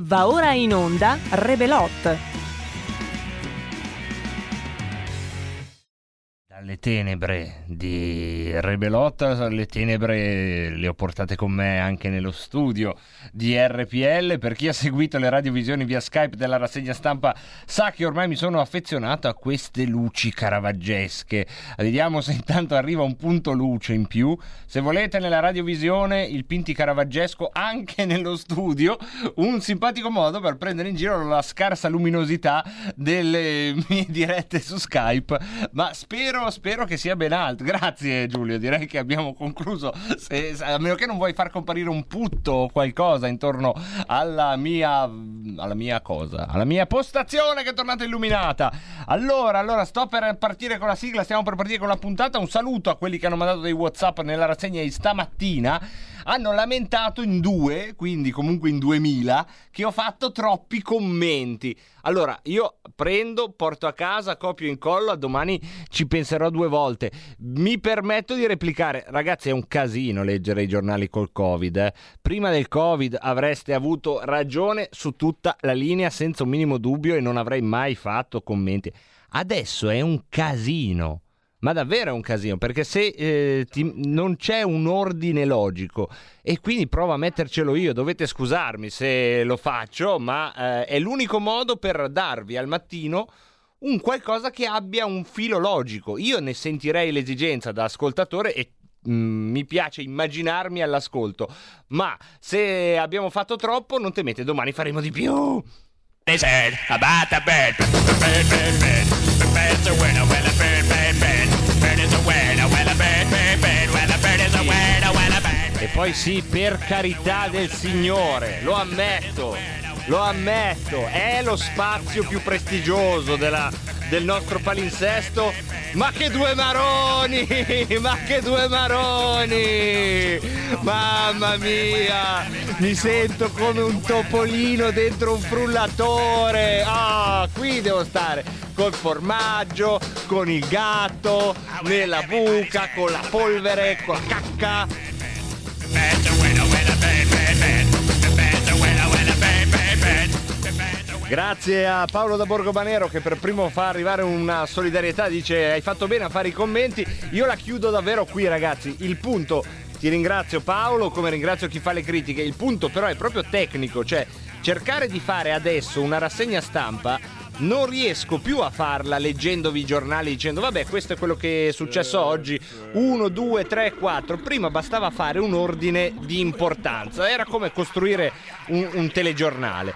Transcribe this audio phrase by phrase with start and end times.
[0.00, 2.37] Va ora in onda Rebelot.
[6.60, 12.96] Le tenebre di Rebelotta, le tenebre le ho portate con me anche nello studio
[13.30, 14.38] di RPL.
[14.40, 17.32] Per chi ha seguito le radiovisioni via Skype della rassegna stampa
[17.64, 21.46] sa che ormai mi sono affezionato a queste luci caravaggesche.
[21.76, 24.36] Vediamo se intanto arriva un punto luce in più.
[24.66, 28.98] Se volete nella radiovisione il Pinti caravaggesco anche nello studio,
[29.36, 32.64] un simpatico modo per prendere in giro la scarsa luminosità
[32.96, 35.38] delle mie dirette su Skype.
[35.72, 37.62] Ma spero spero che sia ben alto.
[37.62, 39.92] Grazie Giulio, direi che abbiamo concluso.
[40.16, 43.74] Se, a meno che non vuoi far comparire un putto o qualcosa intorno
[44.06, 45.02] alla mia,
[45.56, 48.72] alla mia cosa, alla mia postazione che è tornata illuminata.
[49.06, 52.38] Allora, allora, sto per partire con la sigla, stiamo per partire con la puntata.
[52.40, 55.80] Un saluto a quelli che hanno mandato dei WhatsApp nella rassegna di stamattina
[56.28, 61.76] hanno lamentato in due, quindi comunque in 2000, che ho fatto troppi commenti.
[62.02, 67.10] Allora, io prendo, porto a casa, copio e incollo, domani ci penserò due volte.
[67.38, 71.76] Mi permetto di replicare, ragazzi, è un casino leggere i giornali col Covid.
[71.76, 71.92] Eh.
[72.20, 77.20] Prima del Covid avreste avuto ragione su tutta la linea senza un minimo dubbio e
[77.20, 78.92] non avrei mai fatto commenti.
[79.30, 81.22] Adesso è un casino.
[81.60, 86.08] Ma davvero è un casino, perché se eh, ti, non c'è un ordine logico
[86.40, 91.40] e quindi provo a mettercelo io, dovete scusarmi se lo faccio, ma eh, è l'unico
[91.40, 93.26] modo per darvi al mattino
[93.80, 96.16] un qualcosa che abbia un filo logico.
[96.16, 98.74] Io ne sentirei l'esigenza da ascoltatore e
[99.08, 101.52] mm, mi piace immaginarmi all'ascolto,
[101.88, 105.60] ma se abbiamo fatto troppo non temete, domani faremo di più.
[109.58, 111.48] Bird's a winner, well a bird, bird, bird,
[111.80, 115.12] bird is a winner, well a bird, bird, bird, well a bird is a winner,
[115.12, 115.82] well a bird.
[115.82, 119.56] E poi sì, per carità del Signore, lo ammetto,
[120.08, 123.70] lo ammetto, è lo spazio più prestigioso della,
[124.08, 125.52] del nostro palinsesto.
[125.92, 127.46] Ma che due maroni!
[128.00, 130.38] Ma che due maroni!
[130.80, 132.46] Mamma mia!
[132.78, 136.84] Mi sento come un topolino dentro un frullatore!
[136.86, 138.44] Ah, qui devo stare
[138.74, 144.86] col formaggio, con il gatto, nella buca, con la polvere, con la cacca.
[151.28, 156.06] Grazie a Paolo da Borgobanero che per primo fa arrivare una solidarietà, dice hai fatto
[156.06, 157.06] bene a fare i commenti.
[157.32, 159.62] Io la chiudo davvero qui ragazzi, il punto,
[159.98, 164.06] ti ringrazio Paolo come ringrazio chi fa le critiche, il punto però è proprio tecnico,
[164.06, 164.26] cioè
[164.62, 167.20] cercare di fare adesso una rassegna stampa
[167.58, 171.72] non riesco più a farla leggendovi i giornali dicendo vabbè questo è quello che è
[171.72, 172.60] successo oggi.
[172.92, 177.28] 1, 2, 3, 4 prima bastava fare un ordine di importanza.
[177.28, 178.32] Era come costruire
[178.68, 179.94] un, un telegiornale.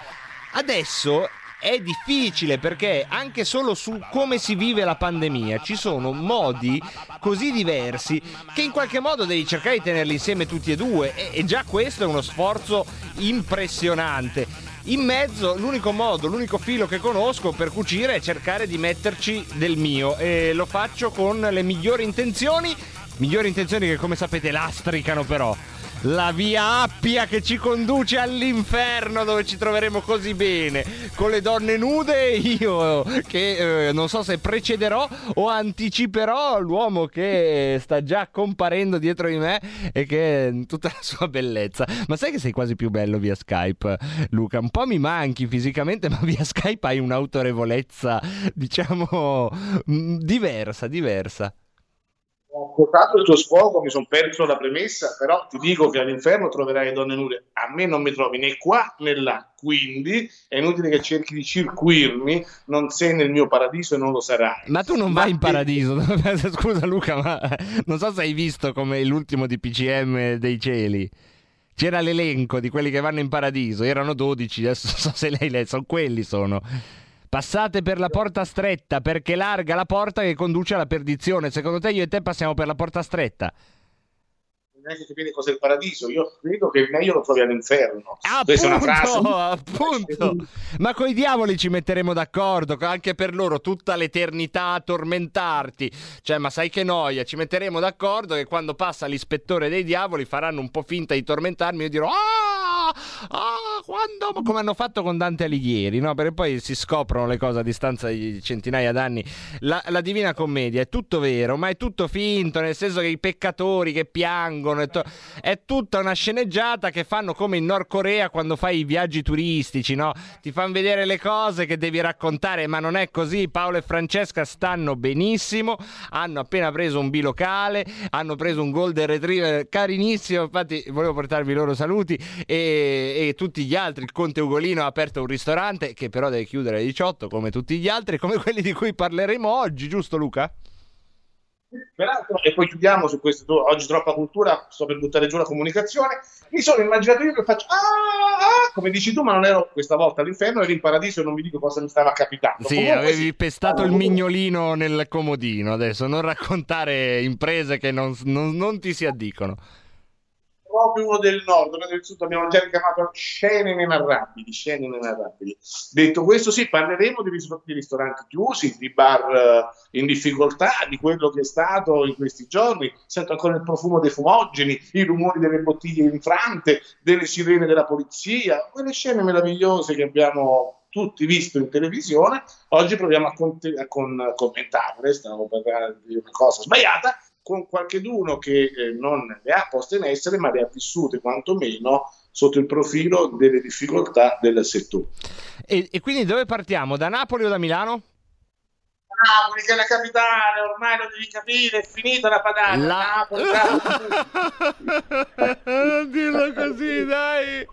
[0.52, 1.28] Adesso
[1.62, 6.82] è difficile perché anche solo su come si vive la pandemia ci sono modi
[7.20, 8.20] così diversi
[8.52, 11.14] che in qualche modo devi cercare di tenerli insieme tutti e due.
[11.30, 12.84] E, già questo è uno sforzo
[13.18, 14.71] impressionante.
[14.86, 19.76] In mezzo l'unico modo, l'unico filo che conosco per cucire è cercare di metterci del
[19.76, 22.74] mio e lo faccio con le migliori intenzioni,
[23.18, 25.56] migliori intenzioni che come sapete lastricano però
[26.02, 30.84] la via Appia che ci conduce all'inferno dove ci troveremo così bene.
[31.14, 37.06] Con le donne nude e io che eh, non so se precederò o anticiperò l'uomo
[37.06, 39.60] che sta già comparendo dietro di me
[39.92, 41.86] e che è tutta la sua bellezza.
[42.08, 43.98] Ma sai che sei quasi più bello via Skype
[44.30, 44.58] Luca?
[44.58, 48.20] Un po' mi manchi fisicamente ma via Skype hai un'autorevolezza
[48.54, 49.50] diciamo
[49.90, 51.54] mm, diversa diversa
[52.54, 56.50] ho ascoltato il tuo sfogo, mi sono perso la premessa, però ti dico che all'inferno
[56.50, 57.44] troverai donne nude.
[57.54, 61.42] A me non mi trovi né qua né là, quindi è inutile che cerchi di
[61.42, 64.64] circuirmi, non sei nel mio paradiso e non lo sarai.
[64.66, 65.98] Ma tu non ma vai in paradiso,
[66.52, 67.40] scusa Luca, ma
[67.86, 71.08] non so se hai visto come l'ultimo di PCM dei cieli.
[71.74, 75.48] C'era l'elenco di quelli che vanno in paradiso, erano 12, adesso non so se lei
[75.48, 76.60] le sono quelli sono.
[77.32, 81.50] Passate per la porta stretta perché larga la porta che conduce alla perdizione.
[81.50, 83.50] Secondo te io e te passiamo per la porta stretta?
[84.84, 86.10] neanche capire cos'è il paradiso.
[86.10, 88.18] Io credo che meglio lo trovi all'inferno.
[88.20, 89.18] Appunto, una frase.
[89.24, 90.36] appunto.
[90.78, 95.90] Ma coi diavoli ci metteremo d'accordo, anche per loro tutta l'eternità a tormentarti.
[96.20, 100.60] Cioè, ma sai che noia, ci metteremo d'accordo che quando passa l'ispettore dei diavoli faranno
[100.60, 102.61] un po' finta di tormentarmi e io dirò "Ah!
[103.28, 106.14] Ah, quando, come hanno fatto con Dante Alighieri, no?
[106.14, 109.24] Perché poi si scoprono le cose a distanza di centinaia d'anni.
[109.60, 113.18] La, la Divina Commedia è tutto vero, ma è tutto finto, nel senso che i
[113.18, 115.04] peccatori che piangono, è, to-
[115.40, 119.94] è tutta una sceneggiata che fanno come in Nord Corea quando fai i viaggi turistici,
[119.94, 120.12] no?
[120.40, 123.48] Ti fanno vedere le cose che devi raccontare, ma non è così.
[123.48, 125.76] Paolo e Francesca stanno benissimo,
[126.10, 131.54] hanno appena preso un bilocale, hanno preso un golden retriever carinissimo, infatti volevo portarvi i
[131.54, 134.04] loro saluti e, e tutti gli altri.
[134.04, 137.78] Il Conte Ugolino ha aperto un ristorante che però deve chiudere alle 18 come tutti
[137.78, 140.52] gli altri, come quelli di cui parleremo oggi, giusto Luca?
[141.94, 146.20] Peraltro, e poi chiudiamo su questo, oggi troppa cultura, sto per buttare giù la comunicazione,
[146.50, 149.96] mi sono immaginato io che faccio, ah, ah, come dici tu, ma non ero questa
[149.96, 152.68] volta all'inferno, ero in paradiso e non vi dico cosa mi stava capitando.
[152.68, 153.34] Sì, Comunque, avevi sì.
[153.34, 159.06] pestato il mignolino nel comodino, adesso non raccontare imprese che non, non, non ti si
[159.06, 159.56] addicono
[160.72, 165.56] proprio uno del nord, noi del sud abbiamo già richiamato scene inenarrabili, scene inenarrabili.
[165.92, 170.96] Detto questo, sì, parleremo di, ris- di ristoranti chiusi, di bar uh, in difficoltà, di
[170.96, 172.90] quello che è stato in questi giorni.
[173.06, 178.68] Sento ancora il profumo dei fumogeni, i rumori delle bottiglie infrante, delle sirene della polizia,
[178.72, 182.44] quelle scene meravigliose che abbiamo tutti visto in televisione.
[182.68, 188.38] Oggi proviamo a, con- a con- commentarle, stavo parlando di una cosa sbagliata, con qualcheduno
[188.38, 192.66] che eh, non le ha poste in essere, ma le ha vissute quantomeno sotto il
[192.66, 195.06] profilo delle difficoltà del settore.
[195.66, 196.96] E, e quindi dove partiamo?
[196.96, 198.02] Da Napoli o da Milano?
[199.22, 202.86] Napoli che è la capitale, ormai lo devi capire, è finita la padana.
[202.86, 203.14] La...
[203.16, 203.44] Napoli,
[205.64, 207.66] non dirlo così, dai.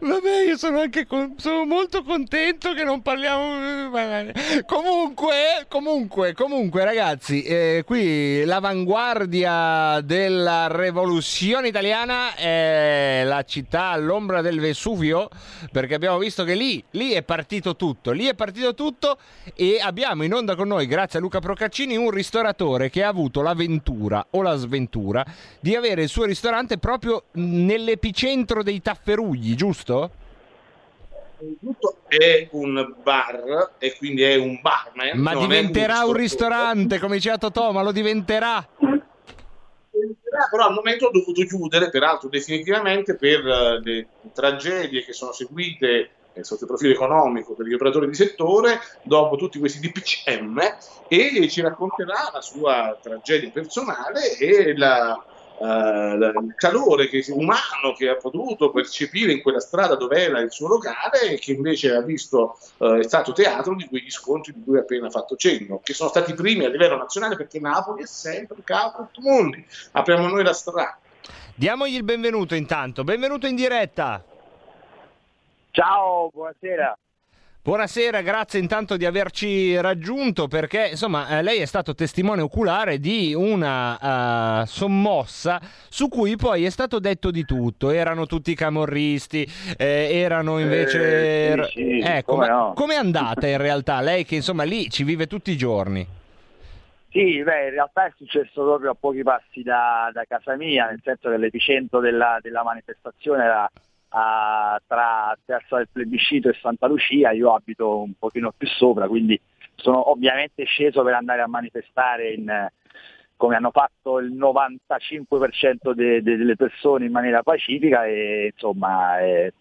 [0.00, 1.34] Vabbè, io sono anche con...
[1.38, 3.90] sono molto contento che non parliamo.
[4.66, 14.60] Comunque, comunque, comunque, ragazzi, eh, qui l'avanguardia della rivoluzione italiana è la città all'ombra del
[14.60, 15.28] Vesuvio,
[15.70, 19.18] perché abbiamo visto che lì, lì è partito tutto, lì è partito tutto
[19.54, 23.08] e abbiamo in onda onda con noi, grazie a Luca Procaccini, un ristoratore che ha
[23.08, 25.24] avuto l'avventura o la sventura
[25.60, 30.10] di avere il suo ristorante proprio nell'epicentro dei tafferugli, giusto?
[32.06, 35.18] È un bar e quindi è un barman.
[35.18, 38.66] Ma diventerà un, un ristorante, come diceva Totò, ma lo diventerà
[40.50, 46.10] però al momento ho dovuto chiudere, peraltro definitivamente per eh, le tragedie che sono seguite
[46.40, 50.60] sotto il profilo economico per gli operatori di settore dopo tutti questi DPCM
[51.08, 55.22] e ci racconterà la sua tragedia personale e la,
[55.58, 55.64] uh,
[56.16, 60.68] il calore che, umano che ha potuto percepire in quella strada dove era il suo
[60.68, 64.76] locale e che invece ha visto uh, è stato teatro di quegli scontri di cui
[64.76, 68.56] ho appena fatto cenno, che sono stati primi a livello nazionale perché Napoli è sempre
[68.64, 69.64] capo mondi.
[69.92, 70.98] Apriamo noi la strada.
[71.54, 74.31] Diamogli il benvenuto intanto, benvenuto in diretta.
[75.74, 76.98] Ciao, buonasera.
[77.62, 83.32] Buonasera, grazie intanto di averci raggiunto perché insomma eh, lei è stato testimone oculare di
[83.32, 85.58] una uh, sommossa
[85.88, 89.46] su cui poi è stato detto di tutto, erano tutti camorristi,
[89.78, 91.52] eh, erano invece...
[91.52, 92.74] Eh, sì, sì, ecco, come, no.
[92.74, 96.06] è andata in realtà lei che insomma lì ci vive tutti i giorni?
[97.08, 101.00] Sì, beh, in realtà è successo proprio a pochi passi da, da casa mia, nel
[101.02, 103.70] senso che l'epicentro della, della manifestazione era
[104.12, 109.40] a, tra Piazza del Plebiscito e Santa Lucia, io abito un pochino più sopra, quindi
[109.74, 112.68] sono ovviamente sceso per andare a manifestare in,
[113.36, 119.52] come hanno fatto il 95% de, de, delle persone in maniera pacifica e insomma eh,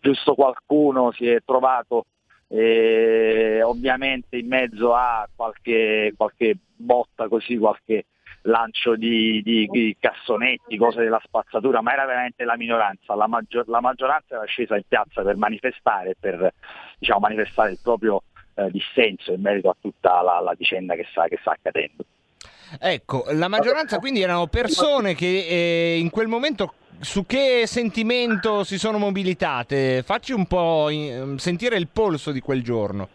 [0.00, 2.04] giusto qualcuno si è trovato
[2.48, 8.04] eh, ovviamente in mezzo a qualche, qualche botta così, qualche
[8.42, 13.14] lancio di, di, di, cassonetti, cose della spazzatura, ma era veramente la minoranza.
[13.14, 16.52] La, maggior, la maggioranza era scesa in piazza per manifestare, per
[16.98, 18.22] diciamo, manifestare il proprio
[18.54, 22.04] eh, dissenso in merito a tutta la, la vicenda che sta, che sta accadendo.
[22.80, 28.78] Ecco, la maggioranza quindi erano persone che eh, in quel momento su che sentimento si
[28.78, 30.02] sono mobilitate?
[30.02, 33.08] Facci un po' in, sentire il polso di quel giorno.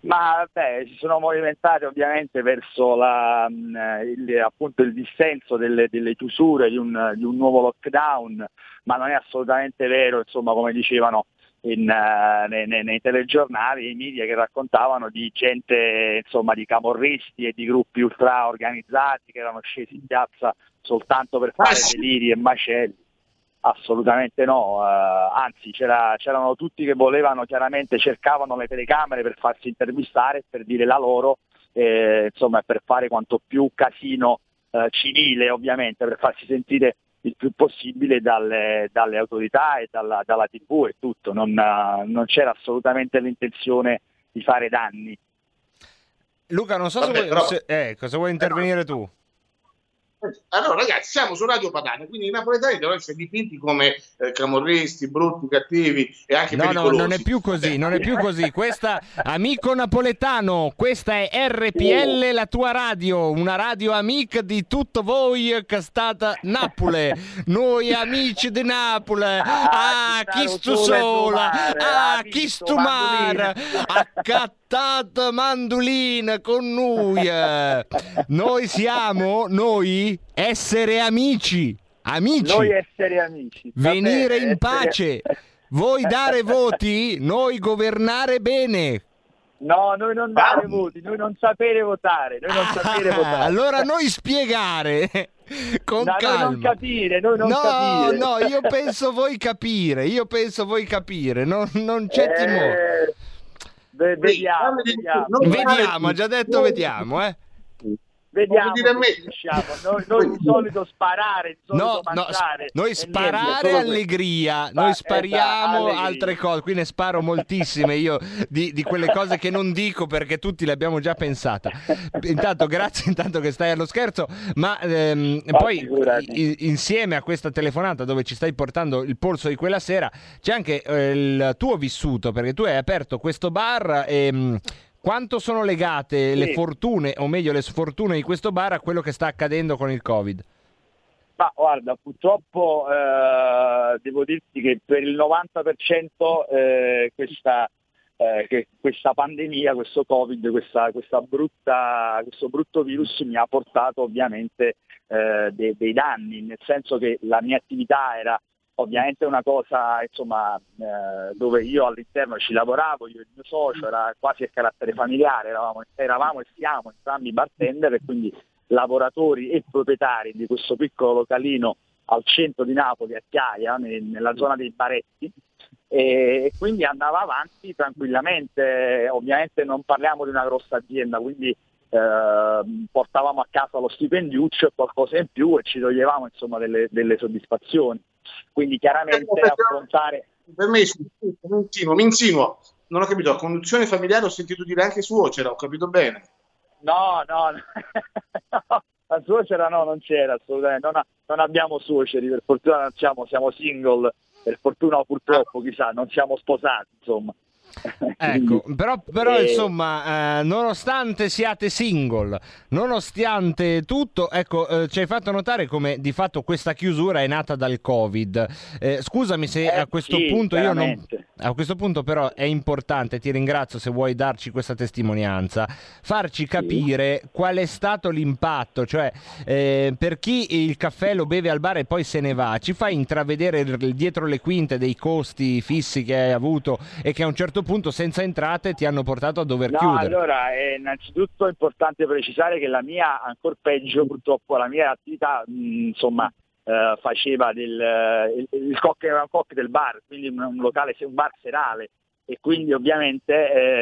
[0.00, 6.14] Ma beh, si sono movimentate ovviamente verso la, mm, il, appunto il dissenso delle, delle
[6.14, 8.46] chiusure di un, di un, nuovo lockdown,
[8.84, 11.26] ma non è assolutamente vero, insomma, come dicevano
[11.62, 17.46] in, uh, nei, nei, nei, telegiornali, i media che raccontavano di gente, insomma, di camorristi
[17.46, 22.36] e di gruppi ultra organizzati che erano scesi in piazza soltanto per fare deliri e
[22.36, 23.06] macelli.
[23.60, 29.68] Assolutamente no, uh, anzi c'era, c'erano tutti che volevano chiaramente, cercavano le telecamere per farsi
[29.68, 31.38] intervistare, per dire la loro,
[31.72, 37.50] eh, insomma per fare quanto più casino uh, civile ovviamente, per farsi sentire il più
[37.54, 44.02] possibile dalle, dalle autorità e dalla, dalla, TV e tutto, non, non, c'era assolutamente l'intenzione
[44.30, 45.18] di fare danni.
[46.48, 47.40] Luca, non so Vabbè, se, vuoi, però...
[47.42, 49.08] se, eh, cosa vuoi intervenire tu?
[50.48, 55.08] Allora, ragazzi, siamo su Radio Padania, quindi i napoletani devono essere dipinti come eh, camorristi,
[55.08, 56.96] brutti, cattivi e anche no, pericolosi.
[56.96, 58.50] No, non è più così, non è più così.
[58.50, 65.62] Questa, amico napoletano, questa è RPL, la tua radio, una radio amica di tutto voi
[65.64, 67.12] che state Napoli.
[67.46, 69.22] Noi amici di Napoli.
[69.22, 73.54] Ah, chi stu sola, ah, chi stu mare,
[74.68, 77.28] accattate mandolina con noi.
[78.28, 81.74] Noi siamo, noi essere amici.
[82.02, 82.54] Amici.
[82.54, 83.72] Noi essere amici.
[83.74, 85.22] Venire bene, in pace.
[85.70, 89.02] Voi dare voti, noi governare bene.
[89.60, 90.68] No, noi non dare ah.
[90.68, 93.44] voti, noi non sapere votare, noi non ah, sapere votare.
[93.44, 95.10] Allora noi spiegare
[95.84, 96.44] con no, calma.
[96.44, 98.16] Noi non capire, noi non no, capire.
[98.16, 103.14] No, io penso voi capire, io penso voi capire, non, non c'è eh, timore.
[103.98, 105.38] Vediamo, vediamo.
[105.40, 107.36] Vediamo, ha già detto vediamo, eh.
[108.38, 109.06] Vediamo dire a me.
[109.82, 112.70] Noi, noi di solito sparare, di solito no, mangiare.
[112.72, 116.60] No, noi sparare niente, allegria, noi spariamo esatto, altre cose.
[116.60, 118.18] Qui ne sparo moltissime io
[118.48, 121.72] di, di, quelle cose che non dico perché tutti le abbiamo già pensate.
[122.22, 125.88] Intanto, grazie intanto che stai allo scherzo, ma ehm, oh, poi
[126.28, 130.52] i, insieme a questa telefonata dove ci stai portando il polso di quella sera, c'è
[130.52, 134.58] anche eh, il tuo vissuto perché tu hai aperto questo bar e ehm,
[135.08, 136.38] quanto sono legate sì.
[136.38, 139.90] le fortune, o meglio le sfortune di questo bar a quello che sta accadendo con
[139.90, 140.44] il Covid?
[141.36, 147.70] Ma guarda, purtroppo eh, devo dirti che per il 90% eh, questa,
[148.16, 154.76] eh, questa, pandemia, questo Covid, questa, questa brutta, questo brutto virus mi ha portato ovviamente
[155.06, 158.38] eh, dei, dei danni, nel senso che la mia attività era
[158.80, 163.44] ovviamente è una cosa insomma, eh, dove io all'interno ci lavoravo, io e il mio
[163.44, 168.32] socio, era quasi a carattere familiare, eravamo, eravamo e siamo entrambi bartender e quindi
[168.68, 174.56] lavoratori e proprietari di questo piccolo localino al centro di Napoli, a Chiaia, nella zona
[174.56, 175.30] dei Baretti,
[175.88, 181.54] e quindi andava avanti tranquillamente, ovviamente non parliamo di una grossa azienda, quindi
[181.90, 186.88] eh, portavamo a casa lo stipendiuccio e qualcosa in più e ci toglievamo insomma delle,
[186.90, 188.00] delle soddisfazioni.
[188.52, 190.28] Quindi chiaramente affrontare...
[190.54, 192.58] Permesso, mi insinuo, mi insinuo,
[192.88, 196.22] non ho capito, conduzione familiare ho sentito dire anche suocera, ho capito bene.
[196.80, 197.50] No, no,
[198.50, 198.82] no.
[199.08, 203.26] la suocera no, non c'era assolutamente, non, ha, non abbiamo suoceri, per fortuna non siamo,
[203.26, 207.34] siamo single, per fortuna o purtroppo, chissà, non siamo sposati, insomma.
[208.16, 209.42] Ecco, però, però e...
[209.42, 216.12] insomma, eh, nonostante siate single, nonostante tutto, ecco, eh, ci hai fatto notare come di
[216.12, 218.46] fatto questa chiusura è nata dal Covid.
[218.80, 221.06] Eh, scusami se eh, a questo sì, punto io non...
[221.40, 225.68] A questo punto però è importante, ti ringrazio se vuoi darci questa testimonianza,
[226.02, 227.28] farci capire sì.
[227.30, 229.12] qual è stato l'impatto, cioè
[229.44, 232.72] eh, per chi il caffè lo beve al bar e poi se ne va, ci
[232.72, 237.34] fai intravedere dietro le quinte dei costi fissi che hai avuto e che a un
[237.36, 240.06] certo punto senza entrate ti hanno portato a dover no, chiudere.
[240.06, 245.86] Allora, è innanzitutto importante precisare che la mia, ancora peggio purtroppo, la mia attività, mh,
[245.88, 246.32] insomma,
[246.64, 251.14] eh, faceva del, il, il cock era un cocktail bar, quindi un, un locale, un
[251.14, 251.90] bar serale
[252.30, 253.32] e quindi ovviamente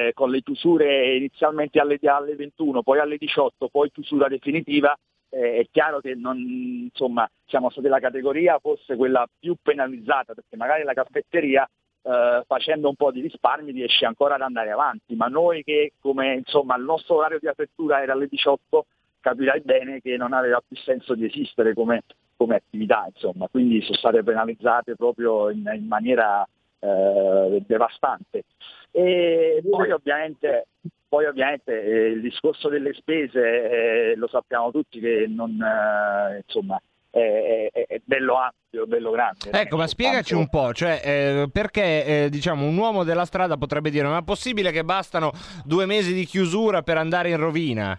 [0.06, 4.96] eh, con le chiusure inizialmente alle, alle, 21, poi alle 18, poi chiusura definitiva,
[5.30, 10.54] eh, è chiaro che non, insomma, siamo stati la categoria forse quella più penalizzata, perché
[10.54, 11.68] magari la caffetteria
[12.06, 16.34] eh, facendo un po' di risparmi riesce ancora ad andare avanti, ma noi che come
[16.34, 18.86] insomma il nostro orario di apertura era alle 18
[19.20, 22.04] capirai bene che non aveva più senso di esistere come,
[22.36, 26.46] come attività, insomma, quindi sono state penalizzate proprio in, in maniera
[26.78, 28.44] eh, devastante.
[28.92, 30.68] E poi ovviamente,
[31.08, 36.80] poi ovviamente eh, il discorso delle spese eh, lo sappiamo tutti che non, eh, insomma,
[37.16, 39.50] è, è, è, bello ampio, bello grande.
[39.50, 43.90] Ecco, ma spiegaci un po', cioè, eh, perché eh, diciamo, un uomo della strada potrebbe
[43.90, 45.32] dire ma è possibile che bastano
[45.64, 47.98] due mesi di chiusura per andare in rovina?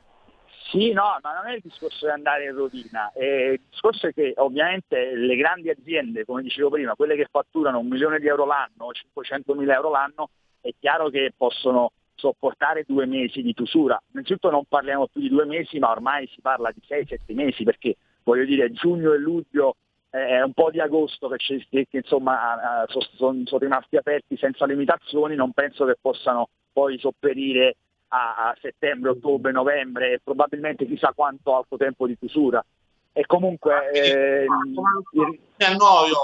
[0.70, 4.14] Sì, no, ma non è il discorso di andare in rovina, eh, il discorso è
[4.14, 8.46] che ovviamente le grandi aziende, come dicevo prima, quelle che fatturano un milione di euro
[8.46, 14.02] l'anno, 500 mila euro l'anno, è chiaro che possono sopportare due mesi di chiusura.
[14.12, 17.64] Innanzitutto non parliamo più di due mesi, ma ormai si parla di sei, sette mesi,
[17.64, 17.96] perché
[18.28, 19.78] voglio dire giugno e luglio
[20.10, 25.36] è un po' di agosto che, che insomma sono, sono, sono rimasti aperti senza limitazioni,
[25.36, 27.76] non penso che possano poi sopperire
[28.10, 32.64] a, a settembre, ottobre, novembre e probabilmente chissà quanto altro tempo di chiusura.
[33.14, 34.46] e comunque eh,
[35.12, 36.18] mi annoio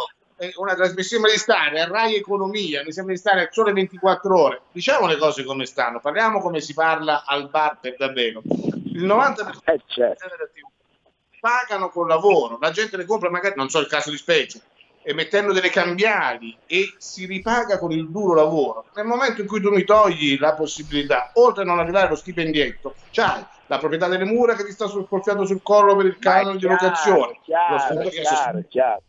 [0.55, 4.61] una trasmissione di stare a Rai Economia, mi sembra di stare sole 24 ore.
[4.71, 8.41] Diciamo le cose come stanno, parliamo come si parla al bar per davvero.
[8.43, 10.25] Il 90% eh, certo.
[11.43, 14.61] Pagano col lavoro, la gente le compra magari, non so il caso di specie,
[15.13, 18.85] mettendo delle cambiali e si ripaga con il duro lavoro.
[18.95, 22.95] Nel momento in cui tu mi togli la possibilità, oltre a non arrivare allo stipendietto,
[23.11, 26.65] c'hai la proprietà delle mura che ti sta colfiato sul collo per il canone di
[26.65, 27.39] locazione.
[27.43, 29.01] Chiaro, chiaro, chiaro.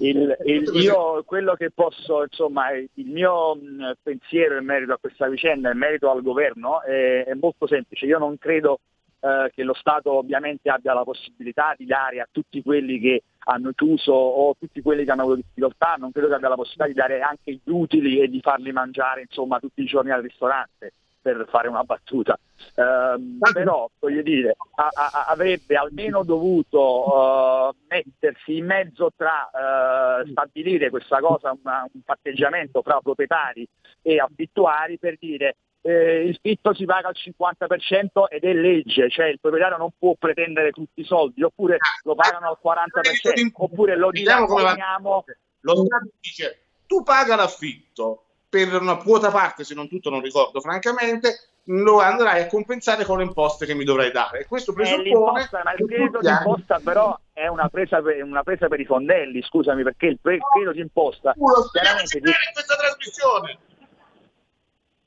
[0.00, 3.56] Il, il, io quello che posso, insomma, il mio
[4.02, 8.04] pensiero in merito a questa vicenda, in merito al governo, è, è molto semplice.
[8.04, 8.80] Io non credo
[9.24, 13.72] eh, che lo Stato ovviamente abbia la possibilità di dare a tutti quelli che hanno
[13.74, 16.92] chiuso o tutti quelli che hanno avuto difficoltà, non credo che abbia la possibilità di
[16.92, 21.46] dare anche gli utili e di farli mangiare insomma tutti i giorni al ristorante per
[21.48, 22.38] fare una battuta.
[22.74, 30.28] Uh, però voglio dire, a, a, avrebbe almeno dovuto uh, mettersi in mezzo tra uh,
[30.28, 33.66] stabilire questa cosa, una, un patteggiamento fra proprietari
[34.02, 39.26] e affittuari per dire eh, il fitto si paga al 50% ed è legge, cioè
[39.26, 44.10] il proprietario non può pretendere tutti i soldi, oppure lo pagano al 40%, oppure lo
[44.10, 45.24] dilaponiamo.
[45.60, 50.60] Lo Stato dice, tu paga l'affitto per una quota parte, se non tutto non ricordo
[50.60, 54.40] francamente, lo andrai a compensare con le imposte che mi dovrai dare.
[54.40, 55.48] E questo presuppone...
[55.64, 59.82] ma il credito d'imposta però è una presa, per, una presa per i fondelli, scusami,
[59.82, 61.34] perché il credito d'imposta...
[61.36, 62.16] Lo chiaramente...
[62.18, 62.24] in
[62.54, 63.58] questa trasmissione!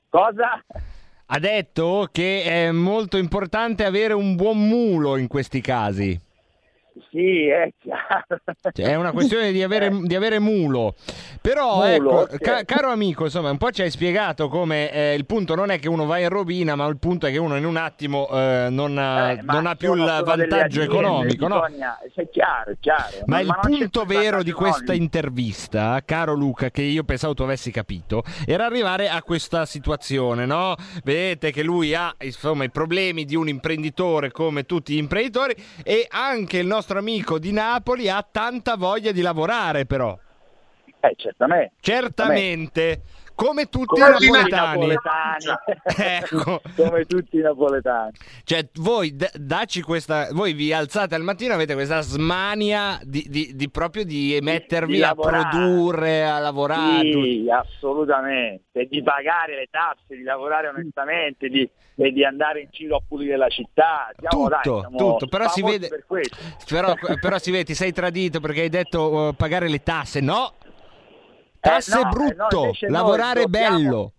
[0.10, 0.64] Cosa?
[1.26, 6.18] Ha detto che è molto importante avere un buon mulo in questi casi.
[7.10, 8.42] Sì, è chiaro.
[8.74, 10.96] Cioè, è una questione di avere, di avere mulo.
[11.42, 12.38] Però, mulo, ecco, okay.
[12.38, 15.80] ca- caro amico, insomma, un po' ci hai spiegato come eh, il punto non è
[15.80, 18.68] che uno va in rovina, ma il punto è che uno in un attimo eh,
[18.70, 21.48] non, ha, eh, non ha più il vantaggio economico.
[21.48, 21.64] No?
[21.66, 23.18] Bisogna, è chiaro, è chiaro.
[23.26, 27.72] Ma, ma il punto vero di questa intervista, caro Luca, che io pensavo tu avessi
[27.72, 30.76] capito, era arrivare a questa situazione, no?
[31.04, 36.08] Vedete che lui ha insomma, i problemi di un imprenditore come tutti gli imprenditori e
[36.10, 40.18] anche il nostro amico di Napoli ha tanta voglia di lavorare però.
[41.00, 41.74] Eh, certamente.
[41.80, 43.02] Certamente.
[43.38, 44.98] Come tutti come i napoletani.
[44.98, 45.46] napoletani.
[45.96, 46.62] ecco.
[46.76, 48.14] come tutti i napoletani.
[48.44, 50.30] Cioè, voi d- dacci questa.
[50.32, 54.98] Voi vi alzate al mattino, avete questa smania di, di, di proprio di emettervi di,
[54.98, 57.12] di a produrre, a lavorare.
[57.12, 58.88] Sì, assolutamente.
[58.90, 63.38] Di pagare le tasse, di lavorare onestamente, di, e di andare in giro a pulire
[63.38, 64.10] la città.
[64.18, 65.28] Siamo, tutto, dai, tutto.
[65.28, 65.90] Però si vede.
[65.90, 66.06] Per
[66.68, 70.22] però, però si vede, ti sei tradito perché hai detto uh, pagare le tasse.
[70.22, 70.54] No,
[71.68, 74.14] Tasse eh, no, brutto, no, lavorare dobbiamo, bello.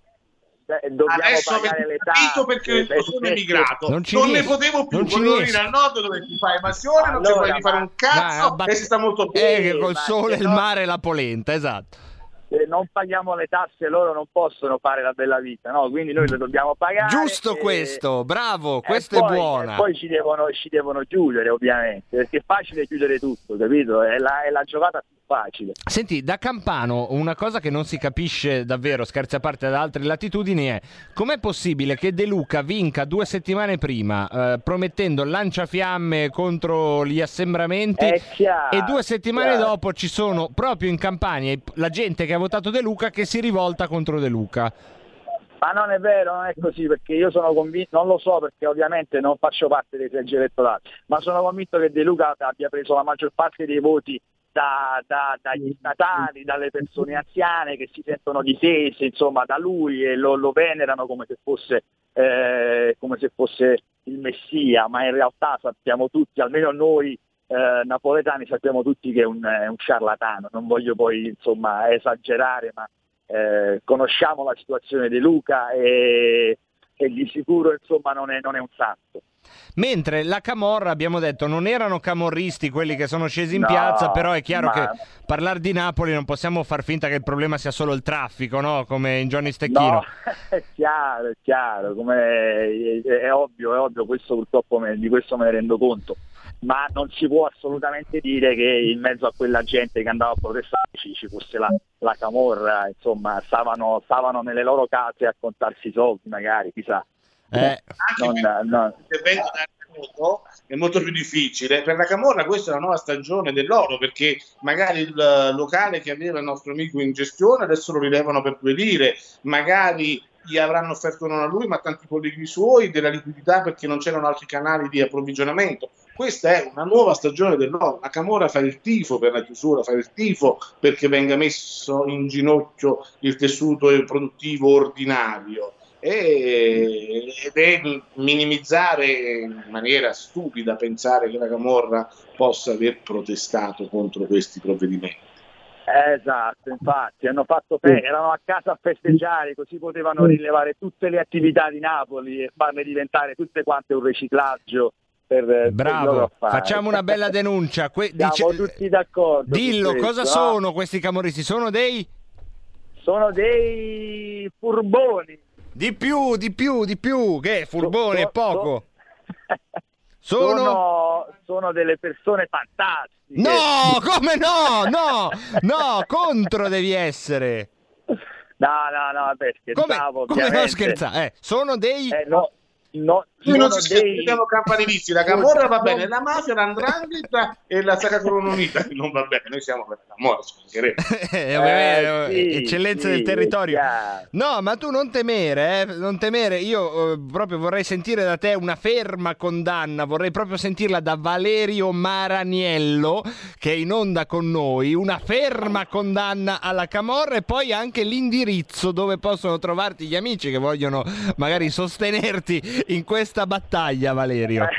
[0.67, 5.07] dobbiamo Adesso pagare le tasse perché eh, sono emigrato non, non ne potevo più non
[5.07, 8.55] volevo venire al nord dove si fa evasione allora, non si può fare un cazzo
[8.55, 12.07] ma, e si sta molto bene eh, col sole, il mare e la polenta esatto
[12.49, 15.91] se non paghiamo le tasse loro non possono fare la bella vita, no?
[15.91, 17.09] quindi noi le dobbiamo pagare.
[17.09, 17.59] Giusto e...
[17.59, 19.73] questo, bravo, questo poi, è buono.
[19.73, 24.03] E poi ci devono, ci devono, chiudere ovviamente, perché è facile chiudere tutto, capito?
[24.03, 25.73] È la, è la giocata più facile.
[25.85, 30.03] Senti, da Campano una cosa che non si capisce davvero, scherzi a parte da altre
[30.03, 30.81] latitudini, è
[31.13, 38.07] com'è possibile che De Luca vinca due settimane prima eh, promettendo lanciafiamme contro gli assembramenti
[38.33, 39.67] chiaro, e due settimane chiaro.
[39.67, 43.41] dopo ci sono proprio in Campania la gente che ha votato De Luca che si
[43.41, 44.73] rivolta contro De Luca.
[45.61, 48.65] Ma non è vero, non è così, perché io sono convinto, non lo so perché
[48.65, 52.95] ovviamente non faccio parte dei seggi elettorali, ma sono convinto che De Luca abbia preso
[52.95, 54.21] la maggior parte dei voti
[54.53, 60.17] da, da, dagli statali, dalle persone anziane che si sentono difese insomma, da lui e
[60.17, 65.59] lo, lo venerano come se, fosse, eh, come se fosse il messia, ma in realtà
[65.61, 70.67] sappiamo tutti, almeno noi eh, napoletani sappiamo tutti che è un, è un, ciarlatano, non
[70.67, 72.89] voglio poi insomma, esagerare, ma
[73.27, 76.59] eh, conosciamo la situazione di Luca e,
[76.95, 79.23] e di sicuro insomma, non, è, non è un santo.
[79.77, 84.11] Mentre la Camorra, abbiamo detto, non erano camorristi quelli che sono scesi in no, piazza,
[84.11, 84.73] però è chiaro ma...
[84.73, 84.89] che
[85.27, 88.85] parlare di Napoli non possiamo far finta che il problema sia solo il traffico, no?
[88.87, 89.91] Come in Johnny Stecchino.
[89.91, 90.05] No,
[90.51, 95.09] è chiaro, è chiaro, come è, è, è ovvio, è ovvio, questo purtroppo me, di
[95.09, 96.17] questo me ne rendo conto
[96.61, 100.41] ma non si può assolutamente dire che in mezzo a quella gente che andava a
[100.41, 105.89] protestare ci, ci fosse la, la, camorra, insomma, stavano, stavano, nelle loro case a contarsi
[105.89, 107.05] i soldi, magari, chissà.
[107.51, 107.83] Eh.
[108.19, 108.95] Non, non.
[110.67, 111.83] è molto più difficile.
[111.83, 116.39] Per la Camorra questa è la nuova stagione dell'oro perché magari il locale che aveva
[116.39, 121.27] il nostro amico in gestione adesso lo rilevano per due lire, magari gli avranno offerto
[121.27, 124.89] non a lui ma a tanti colleghi suoi della liquidità perché non c'erano altri canali
[124.89, 128.01] di approvvigionamento questa è una nuova stagione del no.
[128.03, 132.27] La Camorra fa il tifo per la chiusura, fa il tifo perché venga messo in
[132.27, 135.75] ginocchio il tessuto produttivo ordinario
[136.09, 137.81] e, ed è
[138.15, 145.27] minimizzare in maniera stupida pensare che la Camorra possa aver protestato contro questi provvedimenti.
[145.85, 151.19] Esatto, infatti, hanno fatto fe- erano a casa a festeggiare, così potevano rilevare tutte le
[151.19, 154.93] attività di Napoli e farle diventare tutte quante un riciclaggio.
[155.27, 157.91] Per, Bravo, per facciamo una bella denuncia.
[157.91, 159.55] Que- Siamo dice- tutti d'accordo.
[159.55, 161.43] Dillo, cosa sono questi camorristi?
[161.43, 162.07] Sono dei...
[162.95, 165.39] Sono dei furboni.
[165.73, 168.87] Di più, di più, di più, che furbone è poco.
[170.21, 170.57] Sono...
[170.59, 171.27] sono...
[171.47, 173.41] sono delle persone fantastiche.
[173.41, 174.85] No, come no?
[174.91, 175.31] No,
[175.63, 177.71] no, contro devi essere.
[178.07, 180.27] No, no, no, vabbè, scherzavo.
[180.27, 181.27] Come, come non scherzare?
[181.27, 182.11] Eh, sono dei...
[182.11, 182.51] Eh, no,
[182.91, 184.23] no, noi non ci dei...
[184.25, 189.13] siamo campanilisti, la camorra va bene, la mafia, l'andrangheta e la Sacra Corona Unita non
[189.13, 190.41] va bene, noi siamo per la camorra,
[191.31, 193.81] eh, eh, sì, eccellenza sì, del territorio.
[194.31, 198.55] No, ma tu non temere, eh, non temere, io eh, proprio vorrei sentire da te
[198.55, 203.23] una ferma condanna, vorrei proprio sentirla da Valerio Maraniello
[203.57, 208.91] che è in onda con noi, una ferma condanna alla camorra e poi anche l'indirizzo
[208.91, 211.05] dove possono trovarti gli amici che vogliono
[211.37, 214.67] magari sostenerti in questa battaglia, Valerio?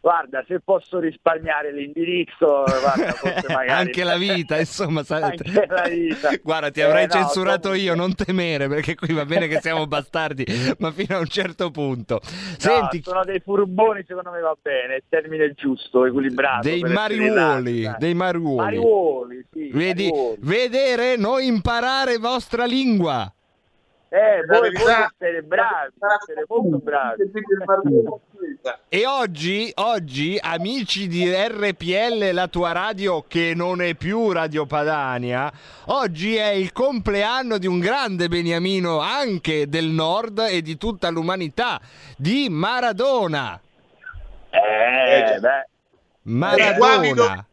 [0.00, 3.14] Guarda, se posso risparmiare l'indirizzo, guarda,
[3.48, 3.68] magari...
[3.68, 6.30] anche la vita, insomma, anche la vita.
[6.42, 9.86] Guarda, ti avrei eh, censurato no, io, non temere, perché qui va bene che siamo
[9.86, 10.46] bastardi,
[10.78, 12.20] ma fino a un certo punto.
[12.22, 13.02] Senti...
[13.02, 16.66] sono dei furboni, secondo me va bene, il termine giusto, equilibrato.
[16.66, 18.56] Dei mariuoli, dei mariuoli.
[18.56, 19.68] Mariuoli, sì.
[19.74, 20.38] Vedi, mariuoli.
[20.40, 23.30] vedere, noi imparare vostra lingua.
[24.10, 25.92] Eh, voi, voi siete bravi,
[26.24, 27.30] siete molto bravi.
[28.88, 35.52] E oggi, oggi, amici di RPL, la tua radio che non è più Radio Padania,
[35.86, 41.80] oggi è il compleanno di un grande beniamino anche del nord e di tutta l'umanità,
[42.16, 43.60] di Maradona.
[44.50, 45.68] Eh, eh beh.
[46.22, 47.46] Maradona.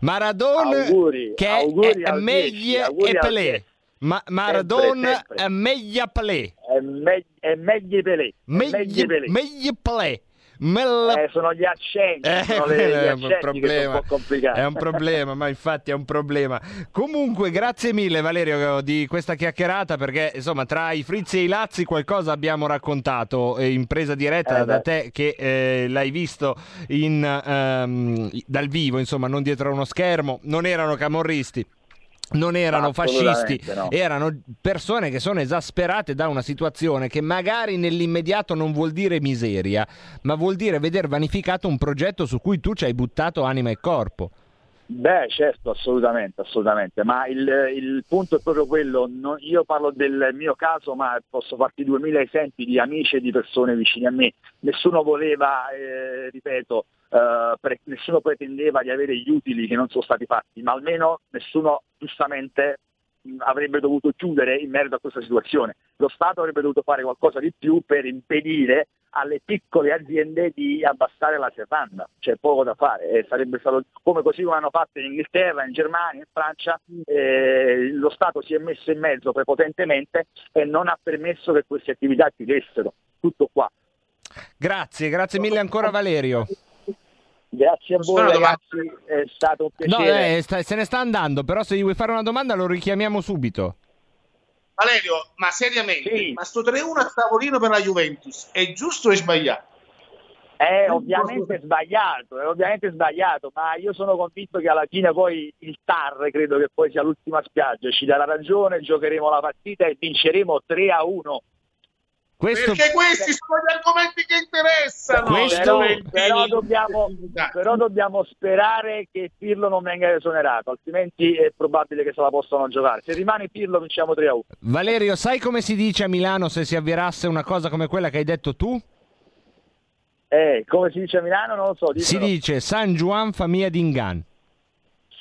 [0.00, 3.64] Maradona auguri, che auguri è meglio e Pelé.
[4.02, 6.54] Ma Maradona è meglio Pelé.
[6.54, 8.34] È, me- è meglio Pelé.
[8.44, 9.28] Meglio Pelé.
[9.28, 10.22] Meglio Pelé.
[10.58, 11.20] Mella...
[11.20, 14.72] Eh, sono gli accenti, eh, sono le, gli accenti è un problema, un è un
[14.74, 16.60] problema, ma infatti è un problema.
[16.92, 21.84] Comunque, grazie mille Valerio di questa chiacchierata perché insomma tra i frizzi e i lazzi
[21.84, 26.54] qualcosa abbiamo raccontato in presa diretta eh, da te che eh, l'hai visto
[26.88, 31.66] in, um, dal vivo, insomma, non dietro uno schermo, non erano camorristi
[32.32, 33.90] non erano fascisti, no.
[33.90, 39.86] erano persone che sono esasperate da una situazione che magari nell'immediato non vuol dire miseria,
[40.22, 43.78] ma vuol dire veder vanificato un progetto su cui tu ci hai buttato anima e
[43.80, 44.30] corpo.
[44.84, 50.30] Beh, certo, assolutamente, assolutamente, ma il, il punto è proprio quello, no, io parlo del
[50.34, 54.34] mio caso, ma posso farti duemila esempi di amici e di persone vicine a me,
[54.60, 60.02] nessuno voleva, eh, ripeto, eh, pre- nessuno pretendeva di avere gli utili che non sono
[60.02, 62.78] stati fatti, ma almeno nessuno giustamente
[63.38, 65.76] avrebbe dovuto chiudere in merito a questa situazione.
[65.96, 71.36] Lo Stato avrebbe dovuto fare qualcosa di più per impedire alle piccole aziende di abbassare
[71.38, 75.04] la serranda, c'è poco da fare, eh, sarebbe stato come così come hanno fatto in
[75.04, 80.64] Inghilterra, in Germania, in Francia, eh, lo Stato si è messo in mezzo prepotentemente e
[80.64, 82.94] non ha permesso che queste attività chiudessero.
[83.20, 83.70] Tutto qua.
[84.56, 86.46] Grazie, grazie mille ancora Valerio.
[87.54, 90.10] Grazie a voi ragazzi, è stato un piacere.
[90.10, 92.66] No, eh, sta, se ne sta andando, però se gli vuoi fare una domanda lo
[92.66, 93.76] richiamiamo subito.
[94.74, 96.32] Valerio, ma seriamente, sì.
[96.32, 99.66] ma sto 3-1 a tavolino per la Juventus è giusto o è sbagliato?
[100.56, 105.76] È ovviamente sbagliato, è ovviamente sbagliato, ma io sono convinto che alla fine poi il
[105.84, 110.60] TAR, credo che poi sia l'ultima spiaggia, ci darà ragione, giocheremo la partita e vinceremo
[110.64, 111.42] 3 a 1
[112.42, 112.72] questo...
[112.72, 115.30] Perché questi sono gli argomenti che interessano.
[115.30, 115.78] Questo...
[115.78, 117.08] Però, però, dobbiamo,
[117.52, 122.66] però, dobbiamo, sperare che Pirlo non venga esonerato, altrimenti è probabile che se la possano
[122.66, 123.02] giocare.
[123.04, 124.42] Se rimane Pirlo vinciamo 3 a 1.
[124.58, 128.18] Valerio, sai come si dice a Milano se si avvirasse una cosa come quella che
[128.18, 128.76] hai detto tu?
[130.26, 131.92] Eh, come si dice a Milano non lo so.
[131.94, 134.24] Si dice San Juan famiglia d'Ingan.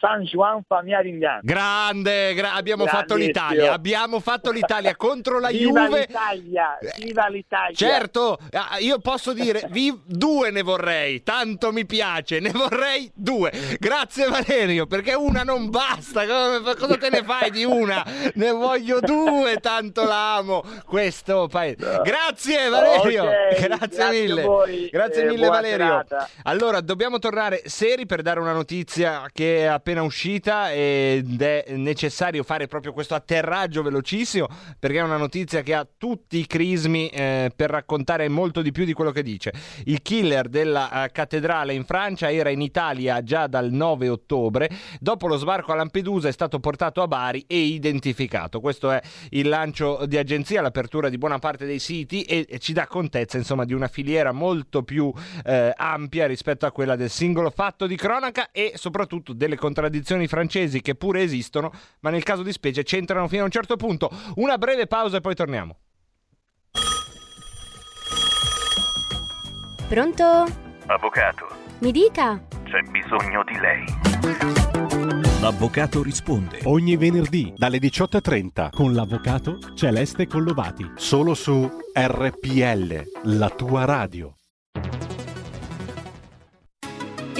[0.01, 5.99] San Juan Famiglia Grande, gra- abbiamo fatto l'Italia, abbiamo fatto l'Italia contro la Viva Juve.
[6.07, 7.75] l'Italia, viva l'Italia.
[7.75, 8.39] Certo,
[8.79, 13.51] io posso dire vi- due ne vorrei, tanto mi piace, ne vorrei due.
[13.79, 18.03] Grazie Valerio, perché una non basta, cosa te ne fai di una?
[18.33, 20.63] Ne voglio due, tanto l'amo.
[20.83, 22.01] Questo paese.
[22.03, 23.29] Grazie Valerio, Ok,
[23.61, 24.41] grazie, grazie mille.
[24.41, 25.77] voi, Grazie eh, mille Valerio.
[25.85, 26.29] serata.
[26.43, 32.43] Allora, dobbiamo tornare seri per dare una notizia che è appena uscita ed è necessario
[32.43, 34.47] fare proprio questo atterraggio velocissimo
[34.79, 38.85] perché è una notizia che ha tutti i crismi eh, per raccontare molto di più
[38.85, 39.51] di quello che dice.
[39.85, 44.69] Il killer della eh, cattedrale in Francia era in Italia già dal 9 ottobre.
[44.99, 48.59] Dopo lo sbarco a Lampedusa è stato portato a Bari e identificato.
[48.59, 49.01] Questo è
[49.31, 53.37] il lancio di agenzia, l'apertura di buona parte dei siti e, e ci dà contezza
[53.37, 55.11] insomma di una filiera molto più
[55.43, 59.80] eh, ampia rispetto a quella del singolo fatto di cronaca e soprattutto delle contraddizioni
[60.27, 64.09] francesi che pure esistono, ma nel caso di specie c'entrano fino a un certo punto.
[64.35, 65.77] Una breve pausa e poi torniamo.
[69.87, 70.23] Pronto?
[70.87, 71.47] Avvocato,
[71.79, 72.41] Mi dica.
[72.63, 73.85] c'è bisogno di lei.
[75.41, 76.59] L'avvocato risponde.
[76.65, 80.91] Ogni venerdì dalle 18.30 con l'avvocato Celeste Collovati.
[80.95, 84.35] Solo su RPL, la tua radio.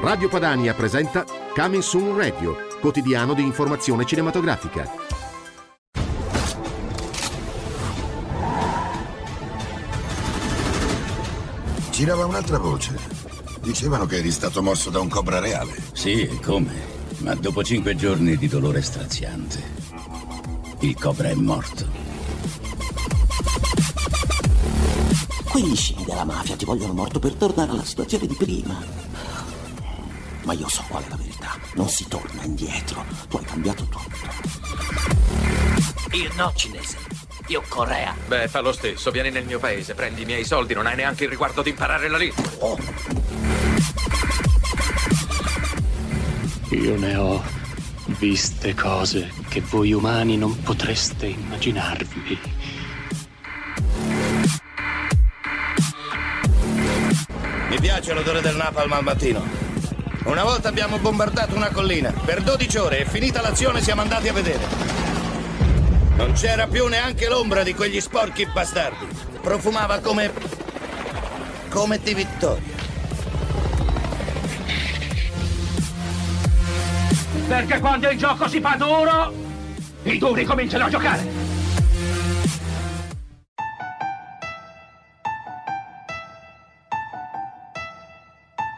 [0.00, 4.88] Radio Padania presenta Coming Soon Radio, quotidiano di informazione cinematografica.
[11.90, 12.96] Girava un'altra voce.
[13.60, 15.74] Dicevano che eri stato morso da un cobra reale.
[15.92, 16.72] Sì, e come?
[17.18, 19.60] Ma dopo cinque giorni di dolore straziante,
[20.80, 21.86] il cobra è morto.
[25.50, 29.07] Quelli scimi della mafia ti vogliono morto per tornare alla situazione di prima.
[30.48, 31.58] Ma io so qual è la verità.
[31.74, 33.04] Non si torna indietro.
[33.28, 34.08] Tu hai cambiato tutto.
[36.12, 36.96] Io no, cinese.
[37.48, 38.16] Io Corea.
[38.26, 39.10] Beh, fa lo stesso.
[39.10, 42.08] Vieni nel mio paese, prendi i miei soldi, non hai neanche il riguardo di imparare
[42.08, 42.42] la lingua.
[42.60, 42.78] Oh.
[46.70, 47.44] Io ne ho
[48.06, 52.38] viste cose che voi umani non potreste immaginarvi.
[57.68, 59.67] Mi piace l'odore del napalm al mattino.
[60.28, 62.12] Una volta abbiamo bombardato una collina.
[62.12, 64.62] Per 12 ore e finita l'azione siamo andati a vedere.
[66.16, 69.06] Non c'era più neanche l'ombra di quegli sporchi bastardi.
[69.40, 70.30] Profumava come...
[71.70, 72.76] come di vittoria.
[77.48, 79.32] Perché quando il gioco si fa duro,
[80.02, 81.26] i duri cominciano a giocare.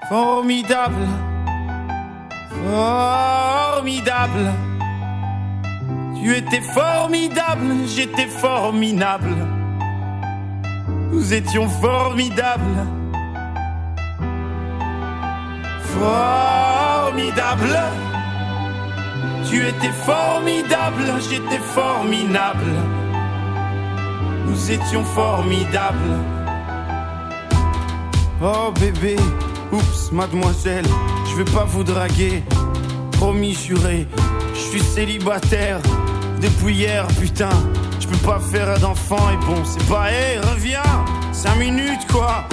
[0.08, 1.29] Formidable,
[2.64, 4.52] formidable.
[6.20, 9.34] Tu étais formidable, j'étais formidable.
[11.12, 12.86] Nous étions formidables.
[15.98, 17.78] Formidable.
[19.48, 22.72] Tu étais formidable, j'étais formidable.
[24.46, 26.16] Nous étions formidables.
[28.42, 29.16] Oh bébé,
[29.72, 30.86] oups, mademoiselle,
[31.30, 32.42] je vais pas vous draguer.
[33.12, 34.06] Promis, juré,
[34.54, 35.80] je suis célibataire
[36.40, 37.50] depuis hier, putain.
[38.00, 40.82] Je peux pas faire d'enfant et bon, c'est pas, hé, reviens,
[41.32, 42.44] cinq minutes quoi.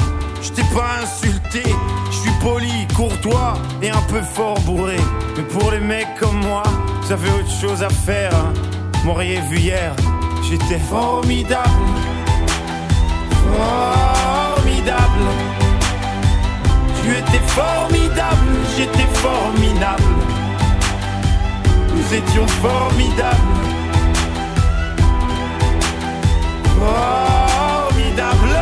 [0.41, 1.63] Je t'ai pas insulté,
[2.11, 4.97] je suis poli, courtois et un peu fort bourré.
[5.35, 6.63] Mais pour les mecs comme moi,
[7.01, 8.33] vous avez autre chose à faire.
[8.35, 8.53] Hein.
[9.03, 9.95] M'auriez vu hier,
[10.43, 10.79] j'étais.
[10.79, 11.69] Formidable.
[17.07, 20.03] Tu étais formidable, j'étais formidable.
[21.95, 23.37] Nous étions formidables.
[26.77, 28.59] Formidable.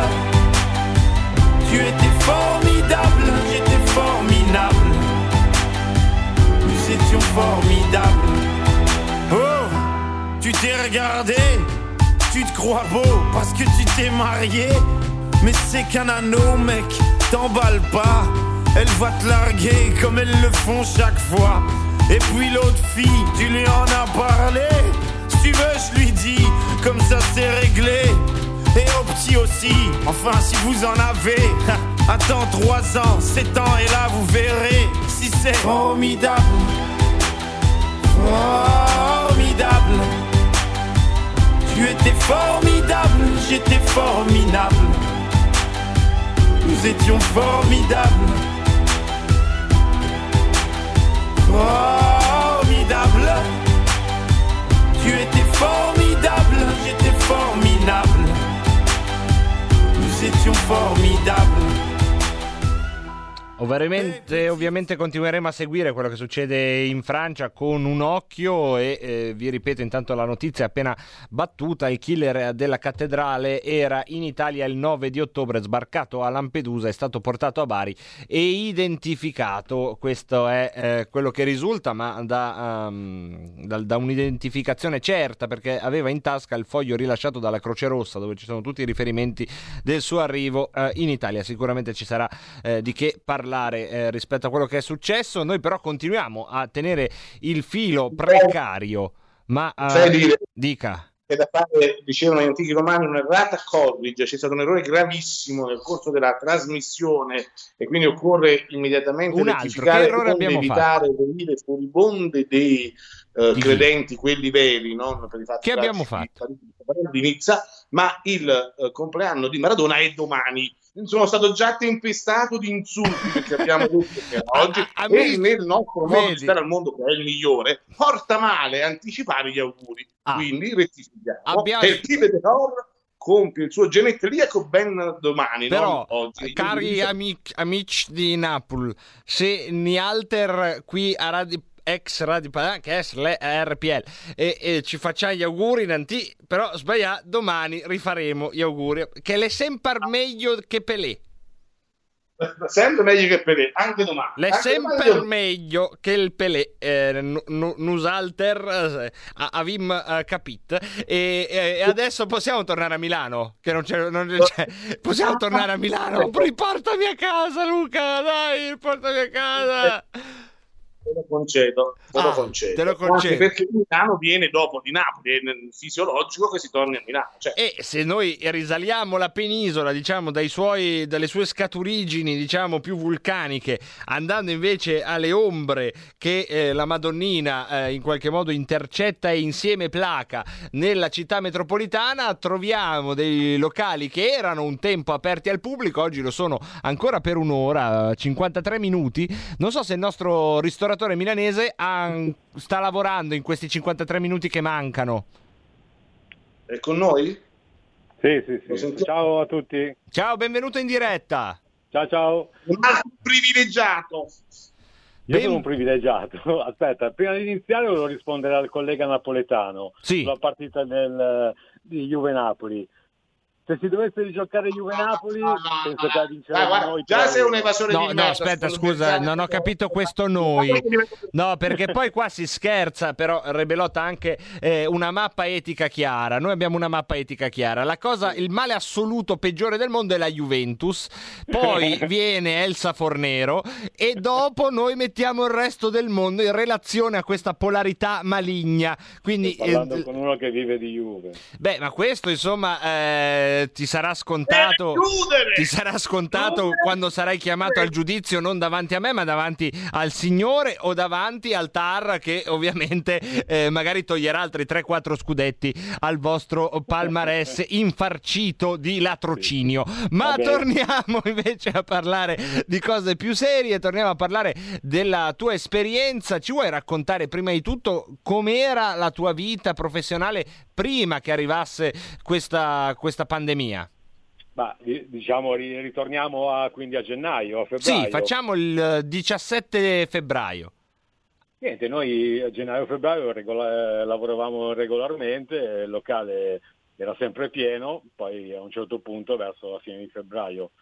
[1.68, 4.76] Tu étais formidable, j'étais formidable.
[6.60, 8.28] Nous étions formidables.
[9.32, 9.66] Oh,
[10.40, 11.34] tu t'es regardé,
[12.32, 14.68] tu te crois beau parce que tu t'es marié.
[15.42, 16.84] Mais c'est qu'un anneau, mec,
[17.30, 18.24] t'emballe pas.
[18.76, 21.62] Elle va te larguer comme elles le font chaque fois.
[22.10, 24.68] Et puis l'autre fille, tu lui en as parlé.
[25.28, 26.46] Si tu veux, je lui dis,
[26.82, 28.02] comme ça c'est réglé.
[28.76, 29.74] Et au petit aussi,
[30.06, 31.50] enfin si vous en avez.
[32.08, 36.42] Attends 3 ans, 7 ans, et là vous verrez si c'est formidable.
[38.24, 40.00] Formidable.
[41.74, 44.76] Tu étais formidable, j'étais formidable.
[46.68, 48.10] Nous étions formidables.
[51.46, 52.15] Formidable.
[63.66, 69.32] Ovviamente, ovviamente continueremo a seguire quello che succede in Francia con un occhio e eh,
[69.34, 70.96] vi ripeto intanto la notizia appena
[71.28, 76.86] battuta, il killer della cattedrale era in Italia il 9 di ottobre, sbarcato a Lampedusa,
[76.86, 77.94] è stato portato a Bari
[78.28, 85.48] e identificato, questo è eh, quello che risulta, ma da, um, da, da, un'identificazione certa
[85.48, 88.86] perché aveva in tasca il foglio rilasciato dalla Croce Rossa dove ci sono tutti i
[88.86, 89.46] riferimenti
[89.82, 92.30] del suo arrivo eh, in Italia, sicuramente ci sarà
[92.62, 95.42] eh, di che parlare parlare eh, rispetto a quello che è successo.
[95.42, 99.12] Noi però continuiamo a tenere il filo precario.
[99.46, 101.10] Ma Sai dire dica.
[101.24, 105.80] È da fare, dicevano gli antichi romani, un'errata corrige, c'è stato un errore gravissimo nel
[105.80, 112.94] corso della trasmissione e quindi occorre immediatamente Un rettificare che abbiamo evitare venire furibonde dei
[113.34, 116.46] eh, credenti, quelli veri, non per i fatti Che abbiamo fatto?
[117.10, 120.72] di Nizza, ma il eh, compleanno di Maradona è domani.
[121.04, 126.06] Sono stato già tempestato di insulti perché abbiamo detto che oggi amici, e nel nostro
[126.06, 130.08] modo di stare al mondo che è il migliore porta male anticipare gli auguri.
[130.22, 136.06] Quindi rettifichiamo Abbiamo- e il Tive de Nor compie il suo genetriaco ben domani Però,
[136.08, 136.52] oggi.
[136.52, 143.02] Cari amici, amici di Napoli, se Nialter qui a Radio ex Radio Padana, che è
[143.02, 144.02] SLE- RPL
[144.34, 149.36] e, e ci facciamo gli auguri in anti, però sbaglia domani rifaremo gli auguri che
[149.36, 151.20] l'è sempre meglio che Pelé.
[152.66, 154.32] Sempre meglio che Pelé anche domani.
[154.36, 159.12] L'è Anche sempre domani- meglio che il Pelé eh, nu- nu- Nusalter eh,
[159.52, 160.72] avim eh, capit.
[161.06, 163.56] E, e- e adesso possiamo tornare a Milano?
[163.58, 164.66] Che non c'è, non c'è-
[165.00, 166.28] possiamo tornare a Milano?
[166.34, 170.04] Riportami a casa Luca dai riportami a casa
[171.06, 173.34] te lo concedo te lo Ah, concedo te lo concedo.
[173.34, 175.40] Anche perché Milano viene dopo di Napoli è
[175.70, 180.48] fisiologico che si torni a Milano cioè, E se noi risaliamo la penisola, diciamo, dai
[180.48, 187.86] suoi, dalle sue scaturigini, diciamo, più vulcaniche, andando invece alle ombre che eh, la Madonnina
[187.86, 194.30] eh, in qualche modo intercetta e insieme placa nella città metropolitana, troviamo dei locali che
[194.30, 199.28] erano un tempo aperti al pubblico, oggi lo sono ancora per un'ora, 53 minuti.
[199.58, 204.60] Non so se il nostro ristoratore milanese ha- sta lavorando in questi 53 minuti che
[204.60, 205.26] mancano.
[206.64, 207.38] è con noi?
[208.20, 208.96] Sì, sì, sì.
[209.04, 209.94] Ciao a tutti.
[210.10, 211.60] Ciao, benvenuto in diretta.
[211.90, 212.50] Ciao, ciao.
[212.64, 214.26] un altro privilegiato
[215.26, 216.62] Io sono un privilegiato.
[216.64, 222.88] Aspetta, prima di iniziare volevo rispondere al collega napoletano sulla partita del, di Juve-Napoli.
[223.66, 227.02] Se si dovesse giocare Juve-Napoli, penso che la vinceremo Dai, guarda, noi.
[227.04, 230.28] già però- sei un evasore No, di no, merda, aspetta, scusa, non ho capito questo
[230.28, 230.70] noi.
[231.32, 236.38] No, perché poi qua si scherza, però Rebelotta anche eh, una mappa etica chiara.
[236.38, 237.82] Noi abbiamo una mappa etica chiara.
[237.82, 241.08] La cosa, il male assoluto peggiore del mondo è la Juventus,
[241.44, 243.62] poi viene Elsa Fornero
[243.96, 248.96] e dopo noi mettiamo il resto del mondo in relazione a questa polarità maligna.
[249.22, 251.32] Quindi Sto parlando eh, con uno che vive di Juve.
[251.58, 254.94] Beh, ma questo insomma eh, ti sarà scontato.
[255.54, 260.12] Ti sarà scontato quando sarai chiamato al giudizio non davanti a me, ma davanti al
[260.12, 266.82] Signore o davanti al TAR che ovviamente eh, magari toglierà altri 3-4 scudetti al vostro
[266.86, 269.84] palmarès infarcito di latrocinio.
[270.10, 276.38] Ma torniamo invece a parlare di cose più serie, torniamo a parlare della tua esperienza.
[276.38, 280.44] Ci vuoi raccontare prima di tutto com'era la tua vita professionale
[280.76, 283.90] prima che arrivasse questa, questa pandemia?
[284.52, 288.04] Ma di- diciamo ri- ritorniamo a, quindi a gennaio, a febbraio.
[288.04, 290.72] Sì, facciamo il eh, 17 febbraio.
[291.58, 296.60] Sì, Niente, noi a gennaio-febbraio regola- lavoravamo regolarmente, il locale
[296.96, 300.72] era sempre pieno, poi a un certo punto verso la fine di febbraio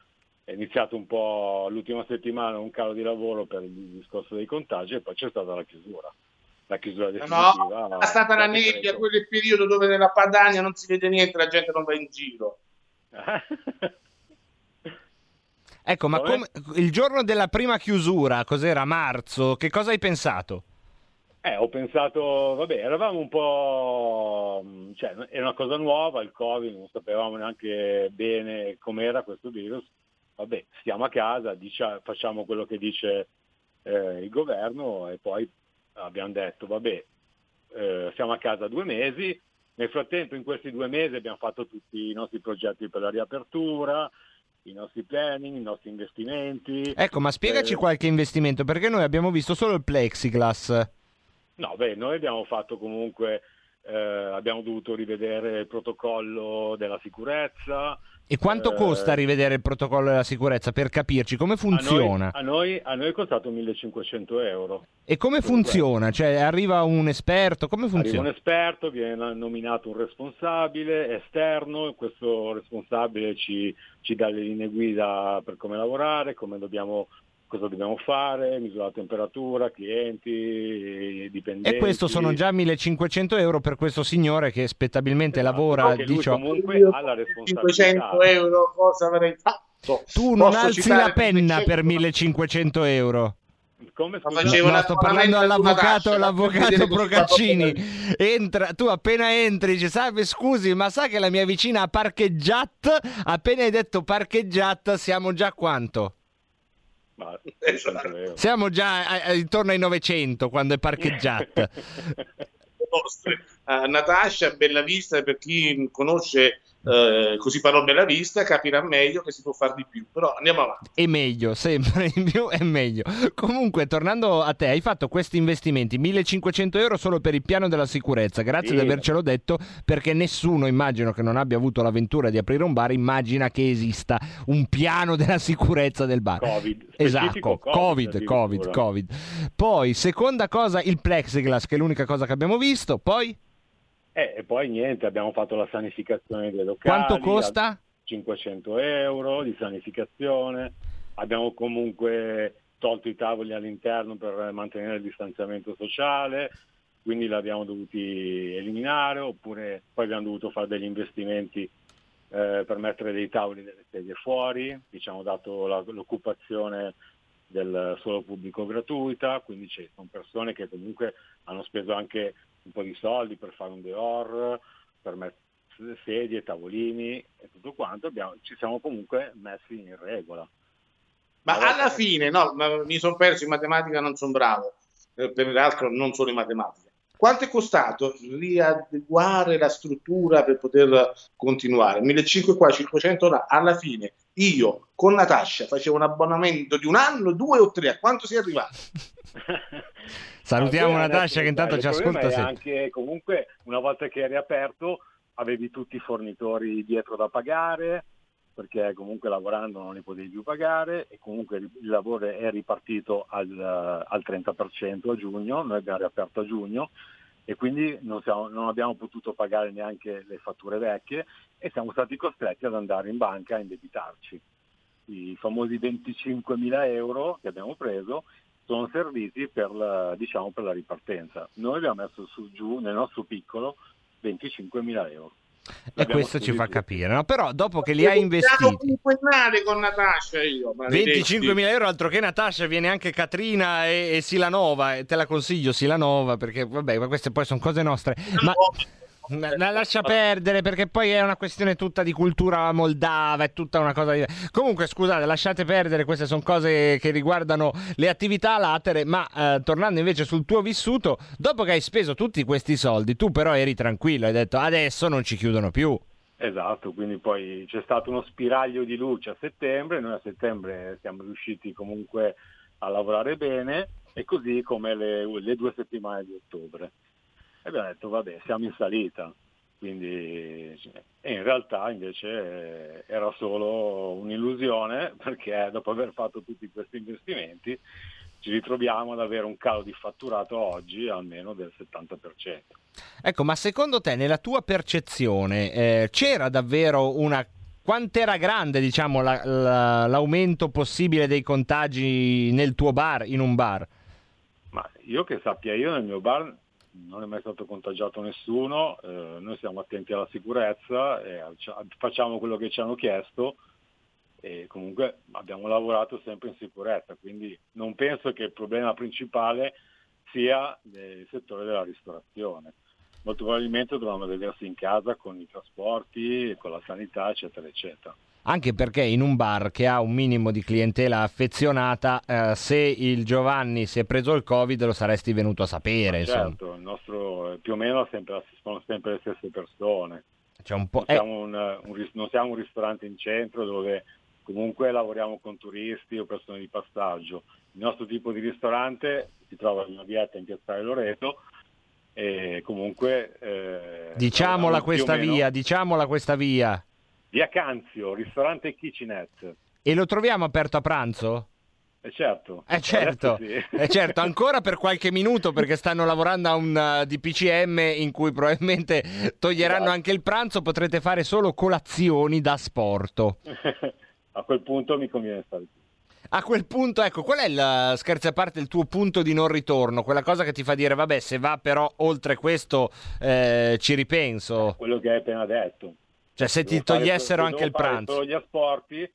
[0.42, 4.94] è iniziato un po' l'ultima settimana un calo di lavoro per il discorso dei contagi
[4.94, 6.12] e poi c'è stata la chiusura.
[6.66, 7.88] La chiusura definitiva.
[7.88, 11.48] No, è stata la nebbia, il periodo dove nella Padania non si vede niente, la
[11.48, 12.58] gente non va in giro.
[15.84, 18.86] ecco, ma come, il giorno della prima chiusura, cos'era?
[18.86, 20.62] Marzo, che cosa hai pensato?
[21.42, 26.88] Eh, ho pensato, vabbè, eravamo un po', cioè, è una cosa nuova, il Covid, non
[26.90, 29.84] sapevamo neanche bene com'era questo virus.
[30.36, 33.28] Vabbè, stiamo a casa, dicia, facciamo quello che dice
[33.82, 35.46] eh, il governo e poi
[35.94, 37.04] abbiamo detto, vabbè,
[37.74, 39.40] eh, siamo a casa due mesi,
[39.76, 44.08] nel frattempo in questi due mesi abbiamo fatto tutti i nostri progetti per la riapertura,
[44.62, 46.92] i nostri planning, i nostri investimenti.
[46.94, 47.76] Ecco, ma spiegaci eh...
[47.76, 50.88] qualche investimento, perché noi abbiamo visto solo il plexiglass.
[51.56, 53.42] No, beh, noi abbiamo fatto comunque,
[53.82, 57.98] eh, abbiamo dovuto rivedere il protocollo della sicurezza.
[58.26, 62.30] E quanto eh, costa rivedere il protocollo della sicurezza per capirci come funziona?
[62.32, 64.86] A noi, a noi, a noi è costato 1500 euro.
[65.04, 66.10] E come funziona?
[66.10, 68.08] Cioè arriva un esperto, come funziona?
[68.08, 74.68] Arriva un esperto, viene nominato un responsabile esterno, questo responsabile ci, ci dà le linee
[74.68, 77.08] guida per come lavorare, come dobbiamo
[77.46, 81.76] cosa dobbiamo fare, misura la temperatura, clienti, dipendenti.
[81.76, 85.94] E questo sono già 1500 euro per questo signore che spettabilmente esatto, lavora.
[85.96, 86.38] Diciamo...
[86.38, 87.82] comunque ha la responsabilità.
[87.84, 90.02] 500 euro cosa avrei fatto?
[90.12, 93.36] Tu non Posso alzi la penna per 1500 euro.
[93.92, 97.72] Come no, sto parlando all'avvocato, l'avvocato Procaccini.
[98.16, 102.96] Entra, tu appena entri dici, salve scusi, ma sa che la mia vicina ha parcheggiato?
[103.24, 106.14] Appena hai detto parcheggiata siamo già quanto?
[107.16, 108.36] Ma, esatto.
[108.36, 111.70] Siamo già a, a, intorno ai 900 quando è parcheggiata.
[113.64, 119.32] uh, Natascia, Bella Vista, per chi conosce eh, così parlo bella vista, capirà meglio che
[119.32, 120.04] si può fare di più.
[120.12, 120.90] Però andiamo avanti.
[120.94, 123.02] È meglio, sempre di più è meglio.
[123.34, 127.86] Comunque, tornando a te, hai fatto questi investimenti, 1500 euro solo per il piano della
[127.86, 128.42] sicurezza.
[128.42, 128.74] Grazie sì.
[128.74, 132.92] di avercelo detto, perché nessuno, immagino che non abbia avuto l'avventura di aprire un bar,
[132.92, 136.40] immagina che esista un piano della sicurezza del bar.
[136.40, 136.86] Covid.
[136.96, 139.14] Esatto, COVID, COVID, COVID.
[139.56, 142.98] Poi, seconda cosa, il plexiglass, che è l'unica cosa che abbiamo visto.
[142.98, 143.36] Poi...
[144.16, 147.04] Eh, e poi niente, abbiamo fatto la sanificazione dei locali.
[147.04, 147.76] Quanto costa?
[148.04, 150.72] 500 euro di sanificazione.
[151.14, 156.50] Abbiamo comunque tolto i tavoli all'interno per mantenere il distanziamento sociale,
[157.02, 163.12] quindi li abbiamo dovuti eliminare, oppure poi abbiamo dovuto fare degli investimenti eh, per mettere
[163.12, 166.94] dei tavoli e delle sedie fuori, diciamo dato la, l'occupazione
[167.48, 172.34] del suolo pubblico gratuita, quindi ci sono persone che comunque hanno speso anche
[172.64, 174.60] un po' di soldi per fare un deor,
[175.00, 180.46] per mettere sedie, tavolini e tutto quanto, abbiamo, ci siamo comunque messi in regola.
[181.42, 182.54] Ma alla fine, no,
[182.86, 184.74] mi sono perso in matematica, non sono bravo,
[185.14, 186.90] eh, peraltro non solo in matematica.
[187.16, 192.00] Quanto è costato riadeguare la struttura per poter continuare?
[192.00, 197.32] 1500 qua, 500 là, alla fine io con Natascia facevo un abbonamento di un anno,
[197.32, 198.74] due o tre, a quanto si è arrivato?
[200.42, 202.28] Salutiamo Natascia che intanto ci ascolta.
[202.28, 205.00] È anche comunque una volta che eri aperto
[205.34, 208.04] avevi tutti i fornitori dietro da pagare
[208.54, 213.50] perché comunque lavorando non li potevi più pagare e comunque il lavoro è ripartito al,
[214.06, 216.90] al 30% a giugno, noi abbiamo riaperto a giugno
[217.44, 221.26] e quindi non, siamo, non, abbiamo potuto pagare neanche le fatture vecchie
[221.58, 224.40] e siamo stati costretti ad andare in banca a indebitarci.
[225.06, 228.24] I famosi 25 mila euro che abbiamo preso
[228.66, 231.48] sono serviti per la, diciamo, per la ripartenza.
[231.54, 233.76] Noi abbiamo messo su giù nel nostro piccolo
[234.20, 235.34] 25 mila euro.
[235.94, 237.24] E questo ci fa capire, no?
[237.24, 238.76] però dopo che li hai investiti
[239.64, 245.16] con Natascia io 25.000 euro altro che Natascia viene anche Katrina e, e Silanova te
[245.16, 248.52] la consiglio Silanova perché vabbè queste poi sono cose nostre ma
[249.28, 253.92] la lascia perdere perché poi è una questione tutta di cultura moldava, è tutta una
[253.92, 254.24] cosa di...
[254.50, 259.98] Comunque scusate, lasciate perdere, queste sono cose che riguardano le attività latere, ma eh, tornando
[259.98, 264.26] invece sul tuo vissuto, dopo che hai speso tutti questi soldi, tu però eri tranquillo,
[264.26, 265.98] hai detto adesso non ci chiudono più.
[266.36, 271.22] Esatto, quindi poi c'è stato uno spiraglio di luce a settembre, noi a settembre siamo
[271.22, 272.34] riusciti comunque
[272.78, 276.92] a lavorare bene e così come le, le due settimane di ottobre
[277.64, 279.32] e abbiamo detto vabbè siamo in salita,
[279.78, 280.78] quindi
[281.20, 287.78] e in realtà invece era solo un'illusione perché dopo aver fatto tutti questi investimenti
[288.40, 292.60] ci ritroviamo ad avere un calo di fatturato oggi almeno del 70%.
[293.22, 297.44] Ecco, ma secondo te, nella tua percezione, eh, c'era davvero una
[297.82, 303.88] quant'era grande diciamo, la, la, l'aumento possibile dei contagi nel tuo bar, in un bar?
[304.72, 306.54] Ma io che sappia, io nel mio bar
[307.08, 311.20] non è mai stato contagiato nessuno, eh, noi siamo attenti alla sicurezza,
[311.98, 313.56] facciamo quello che ci hanno chiesto
[314.40, 319.74] e comunque abbiamo lavorato sempre in sicurezza, quindi non penso che il problema principale
[320.30, 322.74] sia il settore della ristorazione
[323.24, 328.14] molto probabilmente dovranno vedersi in casa con i trasporti, con la sanità, eccetera, eccetera.
[328.46, 333.24] Anche perché in un bar che ha un minimo di clientela affezionata, eh, se il
[333.24, 336.26] Giovanni si è preso il Covid lo saresti venuto a sapere.
[336.26, 340.24] certo, il nostro, più o meno sempre, sono sempre le stesse persone.
[340.62, 341.04] C'è un po'...
[341.06, 344.04] non, siamo un, un, non siamo un ristorante in centro dove
[344.42, 347.44] comunque lavoriamo con turisti o persone di passaggio.
[347.72, 351.40] Il nostro tipo di ristorante si trova in una dieta in Piazzale Loreto,
[352.12, 353.36] e comunque...
[353.40, 356.84] Eh, diciamola questa via, diciamola questa via.
[357.34, 359.56] Via Canzio, ristorante Kitchenette.
[359.82, 361.48] E lo troviamo aperto a pranzo?
[362.00, 362.62] Eh certo.
[362.68, 363.38] Eh certo.
[363.40, 363.54] Sì.
[363.76, 368.30] eh certo, ancora per qualche minuto perché stanno lavorando a un uh, DPCM in cui
[368.30, 369.02] probabilmente
[369.40, 369.96] toglieranno esatto.
[369.96, 373.38] anche il pranzo, potrete fare solo colazioni da sporto.
[374.30, 375.82] a quel punto mi conviene stare qui
[376.36, 379.46] a quel punto, ecco, qual è il, scherzi a parte, il tuo punto di non
[379.46, 380.02] ritorno?
[380.02, 384.74] Quella cosa che ti fa dire, vabbè, se va però oltre questo eh, ci ripenso.
[384.76, 385.94] Quello che hai appena detto.
[386.34, 388.12] Cioè, se ti togliessero fare, anche il pranzo.
[388.12, 389.12] Solo gli asporti,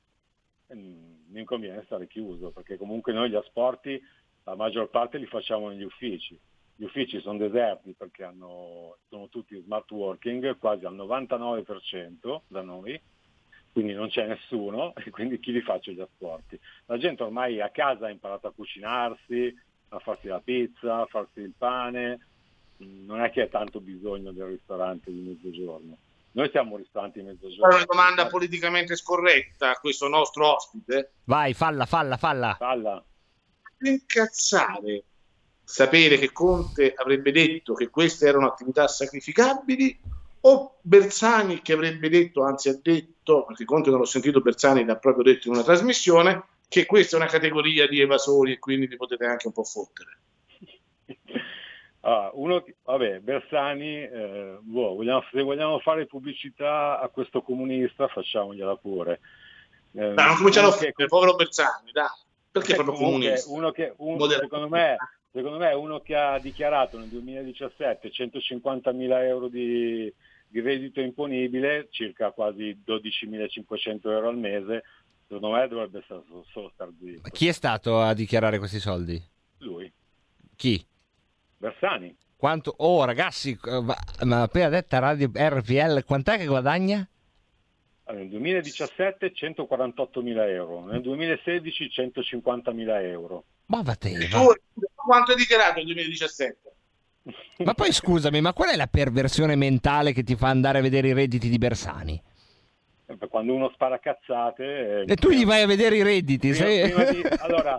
[0.74, 4.02] mm, mi conviene stare chiuso, perché comunque noi gli asporti,
[4.44, 6.38] la maggior parte li facciamo negli uffici.
[6.74, 13.00] Gli uffici sono deserti perché hanno, sono tutti smart working, quasi al 99% da noi
[13.72, 16.58] quindi non c'è nessuno e quindi chi li faccio gli asporti?
[16.86, 19.54] La gente ormai a casa ha imparato a cucinarsi,
[19.88, 22.26] a farsi la pizza, a farsi il pane,
[22.78, 25.96] non è che ha tanto bisogno del ristorante di mezzogiorno.
[26.32, 27.74] Noi siamo ristorante di mezzogiorno.
[27.74, 31.12] Una domanda politicamente scorretta a questo nostro ospite.
[31.24, 32.54] Vai, falla, falla, falla.
[32.58, 33.04] Falla.
[33.82, 35.04] Incazzare
[35.64, 39.98] sapere che Conte avrebbe detto che queste erano attività sacrificabili
[40.42, 44.96] o Bersani che avrebbe detto, anzi ha detto, perché Conte non l'ho sentito, Bersani l'ha
[44.96, 48.96] proprio detto in una trasmissione, che questa è una categoria di evasori e quindi vi
[48.96, 50.18] potete anche un po' fottere.
[52.02, 58.76] Ah, uno, vabbè, Bersani, eh, boh, vogliamo, se vogliamo fare pubblicità a questo comunista facciamogliela
[58.76, 59.20] pure.
[59.92, 62.06] Eh, no, non cominciano a fare, povero Bersani, dai.
[62.50, 63.50] Perché proprio comunista?
[63.50, 64.96] Uno che, uno, secondo me,
[65.30, 70.12] secondo me uno che ha dichiarato nel 2017 150.000 euro di,
[70.48, 74.82] di reddito imponibile, circa quasi 12.500 euro al mese,
[75.28, 77.28] secondo me dovrebbe solo, solo star zitto.
[77.30, 79.22] Chi è stato a dichiarare questi soldi?
[79.58, 79.92] Lui.
[80.56, 80.84] Chi?
[81.60, 82.16] Bersani.
[82.36, 82.74] Quanto?
[82.78, 83.82] Oh ragazzi, eh,
[84.24, 87.06] ma appena detta Radio RPL, quant'è che guadagna?
[88.06, 93.44] Nel 2017 148.000 euro, nel 2016 150.000 euro.
[93.66, 94.26] Ma va te.
[94.94, 96.72] Quanto hai dichiarato nel 2017?
[97.62, 101.08] Ma poi scusami, ma qual è la perversione mentale che ti fa andare a vedere
[101.08, 102.20] i redditi di Bersani?
[103.04, 105.04] Eh, quando uno spara cazzate...
[105.06, 106.50] Eh, e tu gli vai a vedere i redditi?
[106.50, 106.90] Prima, sei...
[106.90, 107.22] prima di...
[107.40, 107.76] Allora,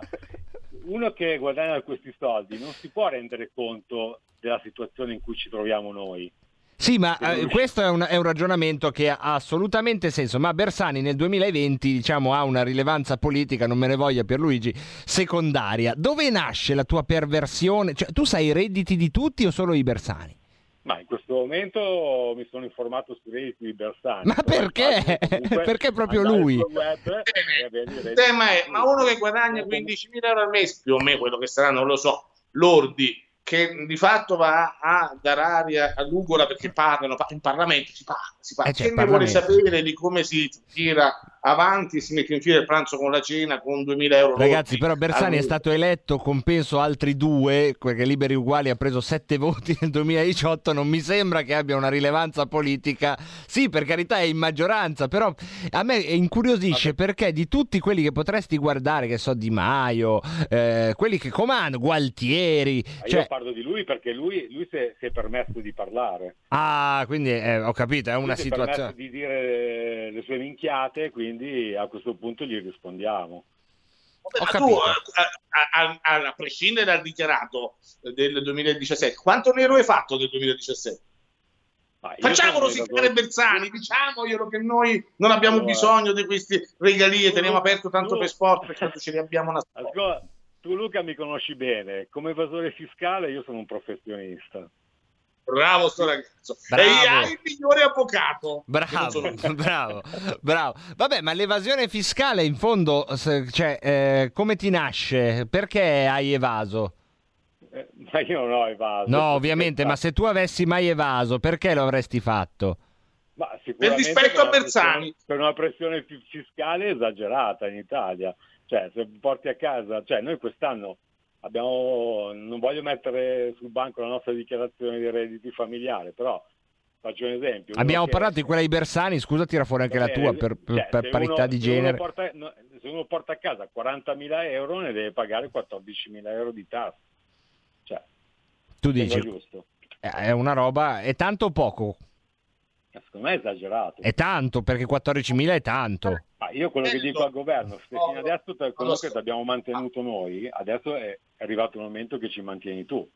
[0.84, 5.48] uno che guadagna questi soldi non si può rendere conto della situazione in cui ci
[5.48, 6.30] troviamo noi.
[6.82, 10.40] Sì, ma eh, questo è un, è un, ragionamento che ha assolutamente senso.
[10.40, 15.94] Ma Bersani nel 2020 diciamo, ha una rilevanza politica, non me ne voglia Pierluigi, secondaria.
[15.96, 17.94] Dove nasce la tua perversione?
[17.94, 20.36] Cioè, tu sai i redditi di tutti o solo i Bersani?
[20.82, 24.24] Ma in questo momento mi sono informato sui redditi di Bersani.
[24.24, 25.18] Ma perché?
[25.48, 26.54] perché proprio lui?
[26.54, 31.38] Il tema è, ma uno che guadagna 15.000 euro al mese, più o meno quello
[31.38, 36.46] che sarà, non lo so, lordi, che di fatto va a dare aria a Lugora
[36.46, 38.70] perché parlano in Parlamento, si parla, si parla.
[38.72, 41.12] Eh, Chi ne vuole sapere di come si tira
[41.44, 44.36] avanti, si mette in fila il pranzo con la cena con 2000 euro.
[44.36, 49.00] Ragazzi, però Bersani è stato eletto con penso altri due, perché Liberi Uguali ha preso
[49.00, 53.16] sette voti nel 2018, non mi sembra che abbia una rilevanza politica.
[53.46, 55.34] Sì, per carità è in maggioranza, però
[55.70, 57.04] a me incuriosisce Vabbè.
[57.04, 61.78] perché di tutti quelli che potresti guardare, che so Di Maio, eh, quelli che comandano,
[61.78, 62.82] Gualtieri...
[63.04, 63.20] Cioè...
[63.20, 66.36] Io parlo di lui perché lui, lui si, è, si, è, permesso di parlare.
[66.48, 68.92] Ah, quindi eh, ho capito, è una lui situazione...
[68.94, 73.44] di dire le sue minchiate, quindi quindi a questo punto gli rispondiamo.
[74.22, 74.94] Vabbè, tu, a,
[75.72, 81.00] a, a, a, prescindere dal dichiarato del 2017, quanto nero hai fatto del 2017?
[82.18, 87.90] Facciamolo rosicare Bersani, diciamoglielo che noi non abbiamo allora, bisogno di questi regalie, teniamo aperto
[87.90, 89.98] tanto tu, per sport perché ce li abbiamo nascosti.
[90.60, 94.68] tu Luca mi conosci bene, come evasore fiscale io sono un professionista.
[95.44, 96.56] Bravo sto ragazzo.
[96.68, 96.82] Bravo.
[96.82, 98.62] E hai il migliore avvocato.
[98.66, 100.02] Bravo, bravo,
[100.40, 100.74] bravo.
[100.96, 103.06] Vabbè, ma l'evasione fiscale in fondo,
[103.50, 105.46] cioè, eh, come ti nasce?
[105.46, 106.94] Perché hai evaso?
[107.72, 109.10] Eh, ma io non ho evaso.
[109.10, 112.76] No, ovviamente, ma se tu avessi mai evaso, perché lo avresti fatto?
[113.34, 115.14] Ma sicuramente rispetto per a Bersani.
[115.24, 118.34] Per una pressione fi- fiscale esagerata in Italia.
[118.66, 120.98] Cioè, se porti a casa, cioè noi quest'anno
[121.44, 126.42] abbiamo, non voglio mettere sul banco la nostra dichiarazione di redditi familiare, però
[127.00, 127.74] faccio un esempio.
[127.76, 130.56] Abbiamo parlato di quella di Bersani, scusa, tira fuori anche la Va tua bene, per,
[130.66, 131.96] cioè, per parità uno- di se uno genere.
[131.96, 132.30] porta-
[132.80, 136.96] se uno porta a casa 40.000 euro ne deve pagare 14.000 euro di tasse.
[137.84, 138.02] Cioè,
[138.80, 139.64] Tu dici, giusto.
[140.00, 141.96] eh, è una roba, è tanto o poco?
[143.00, 144.02] Secondo me è esagerato.
[144.02, 146.24] È tanto, perché 14.000 è tanto.
[146.38, 150.02] Ma io quello che dico al governo, se fino adesso te- comunque ti abbiamo mantenuto
[150.02, 153.08] noi, adesso è arrivato il momento che ci mantieni tu.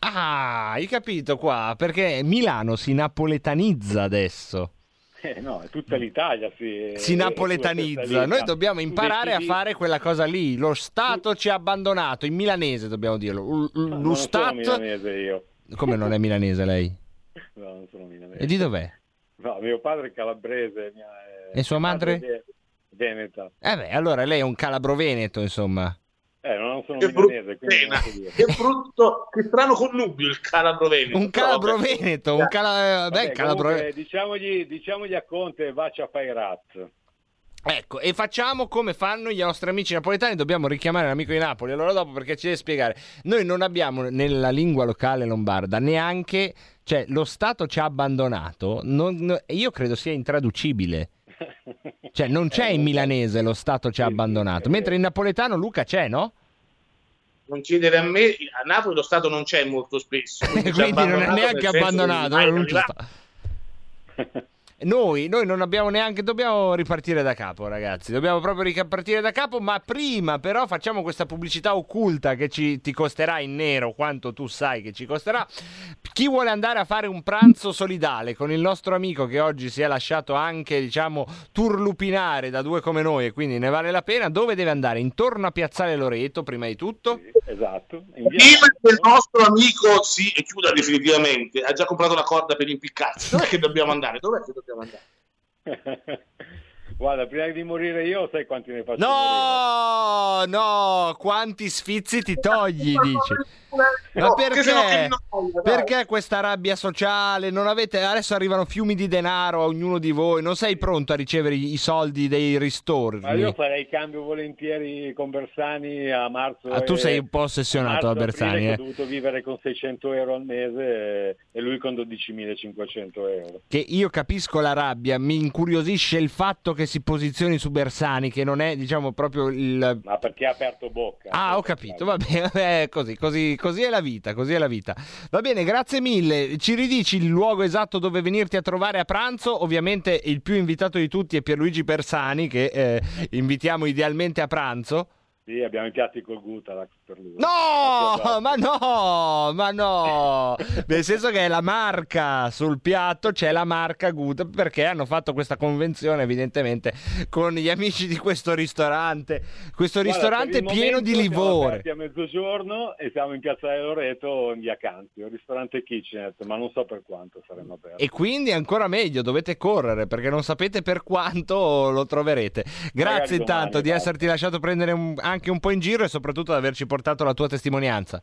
[0.00, 4.72] Ah, hai capito qua, perché Milano si napoletanizza adesso.
[5.20, 8.24] Eh, no, è tutta l'Italia si, Si napoletanizza.
[8.24, 10.56] Noi dobbiamo imparare a fare quella cosa lì.
[10.56, 13.42] Lo Stato ci ha abbandonato, in milanese dobbiamo dirlo.
[13.42, 14.54] L- l- Lo non sono Stato...
[14.54, 15.44] milanese io.
[15.74, 17.06] Come non è milanese lei?
[17.54, 18.42] No, non sono milanese.
[18.42, 18.90] E di dov'è?
[19.36, 20.92] No, mio padre è calabrese.
[20.94, 21.06] Mia
[21.52, 21.58] è...
[21.58, 22.44] E sua madre?
[22.90, 23.50] Veneta.
[23.60, 25.96] Eh beh, allora lei è un calabro veneto, insomma.
[26.40, 28.00] Eh, non sono Che milanese, quindi non.
[28.34, 31.18] Che brutto, che strano connubio il calabro veneto.
[31.18, 33.08] Un calabro Però, veneto, un cala...
[33.08, 33.68] Vabbè, beh, calabro...
[33.68, 36.88] comunque, diciamogli, diciamogli a Conte, vaccia a raz.
[37.64, 41.92] Ecco, e facciamo come fanno i nostri amici napoletani, dobbiamo richiamare l'amico di Napoli, allora
[41.92, 42.96] dopo perché ci deve spiegare.
[43.24, 46.54] Noi non abbiamo nella lingua locale lombarda neanche,
[46.88, 51.10] cioè lo Stato ci ha abbandonato, non- no- io credo sia intraducibile.
[52.10, 56.08] Cioè non c'è in milanese lo Stato ci ha abbandonato, mentre in napoletano Luca c'è,
[56.08, 56.32] no?
[57.44, 60.46] Non chiedere a me, a Napoli lo Stato non c'è molto spesso.
[60.48, 62.66] Quindi, Quindi non è neanche abbandonato, non.
[64.80, 69.58] Noi, noi non abbiamo neanche, dobbiamo ripartire da capo ragazzi, dobbiamo proprio ripartire da capo,
[69.58, 74.46] ma prima però facciamo questa pubblicità occulta che ci, ti costerà in nero quanto tu
[74.46, 75.44] sai che ci costerà.
[76.18, 79.82] Chi vuole andare a fare un pranzo solidale con il nostro amico che oggi si
[79.82, 84.28] è lasciato anche, diciamo, turlupinare da due come noi e quindi ne vale la pena,
[84.28, 84.98] dove deve andare?
[84.98, 87.20] Intorno a Piazzale Loreto, prima di tutto.
[87.44, 88.06] Esatto.
[88.12, 93.36] Prima che il nostro amico si chiuda definitivamente, ha già comprato la corda per impiccarsi.
[93.36, 94.18] Dov'è che dobbiamo andare?
[94.18, 96.24] Dov'è che dobbiamo andare?
[96.98, 102.96] Guarda, prima di morire io, sai quanti ne faccio No, no, quanti sfizi ti togli,
[102.98, 103.34] dici.
[103.70, 105.08] Ma perché?
[105.62, 107.50] Perché questa rabbia sociale?
[107.50, 110.42] Non avete, adesso arrivano fiumi di denaro a ognuno di voi.
[110.42, 113.20] Non sei pronto a ricevere i soldi dei ristorni?
[113.20, 116.68] Ma io farei cambio volentieri con Bersani a marzo.
[116.68, 118.72] Ah, tu sei un po' ossessionato a da Bersani, eh.
[118.72, 123.60] Ho dovuto vivere con 600 euro al mese e- lui con 12.500 euro.
[123.68, 128.44] Che io capisco la rabbia, mi incuriosisce il fatto che si posizioni su Bersani, che
[128.44, 130.00] non è, diciamo, proprio il.
[130.02, 131.30] Ma perché ha aperto bocca?
[131.30, 132.16] Ah, ho capito, va
[132.52, 134.94] bene, così, così, così è la vita, così è la vita.
[135.30, 136.56] Va bene, grazie mille.
[136.56, 139.62] Ci ridici il luogo esatto dove venirti a trovare a pranzo?
[139.62, 145.08] Ovviamente il più invitato di tutti è Pierluigi Persani, che eh, invitiamo idealmente a pranzo.
[145.44, 147.32] Sì, abbiamo i piatti col Gutalax per lui.
[147.36, 150.56] No, ma no, ma no.
[150.86, 155.32] Nel senso che è la marca sul piatto, c'è la marca Good perché hanno fatto
[155.32, 156.92] questa convenzione evidentemente
[157.30, 159.42] con gli amici di questo ristorante.
[159.74, 161.66] Questo Guarda, ristorante pieno di siamo livore.
[161.68, 166.44] aperti a mezzogiorno e siamo in Piazza del Loreto in via Canzi, un ristorante kitchenet,
[166.44, 168.04] ma non so per quanto saremo aperti.
[168.04, 172.64] E quindi ancora meglio, dovete correre perché non sapete per quanto lo troverete.
[172.92, 176.08] Grazie Magari intanto domani, di esserti lasciato prendere un- anche un po' in giro e
[176.08, 178.22] soprattutto di averci portato la tua testimonianza.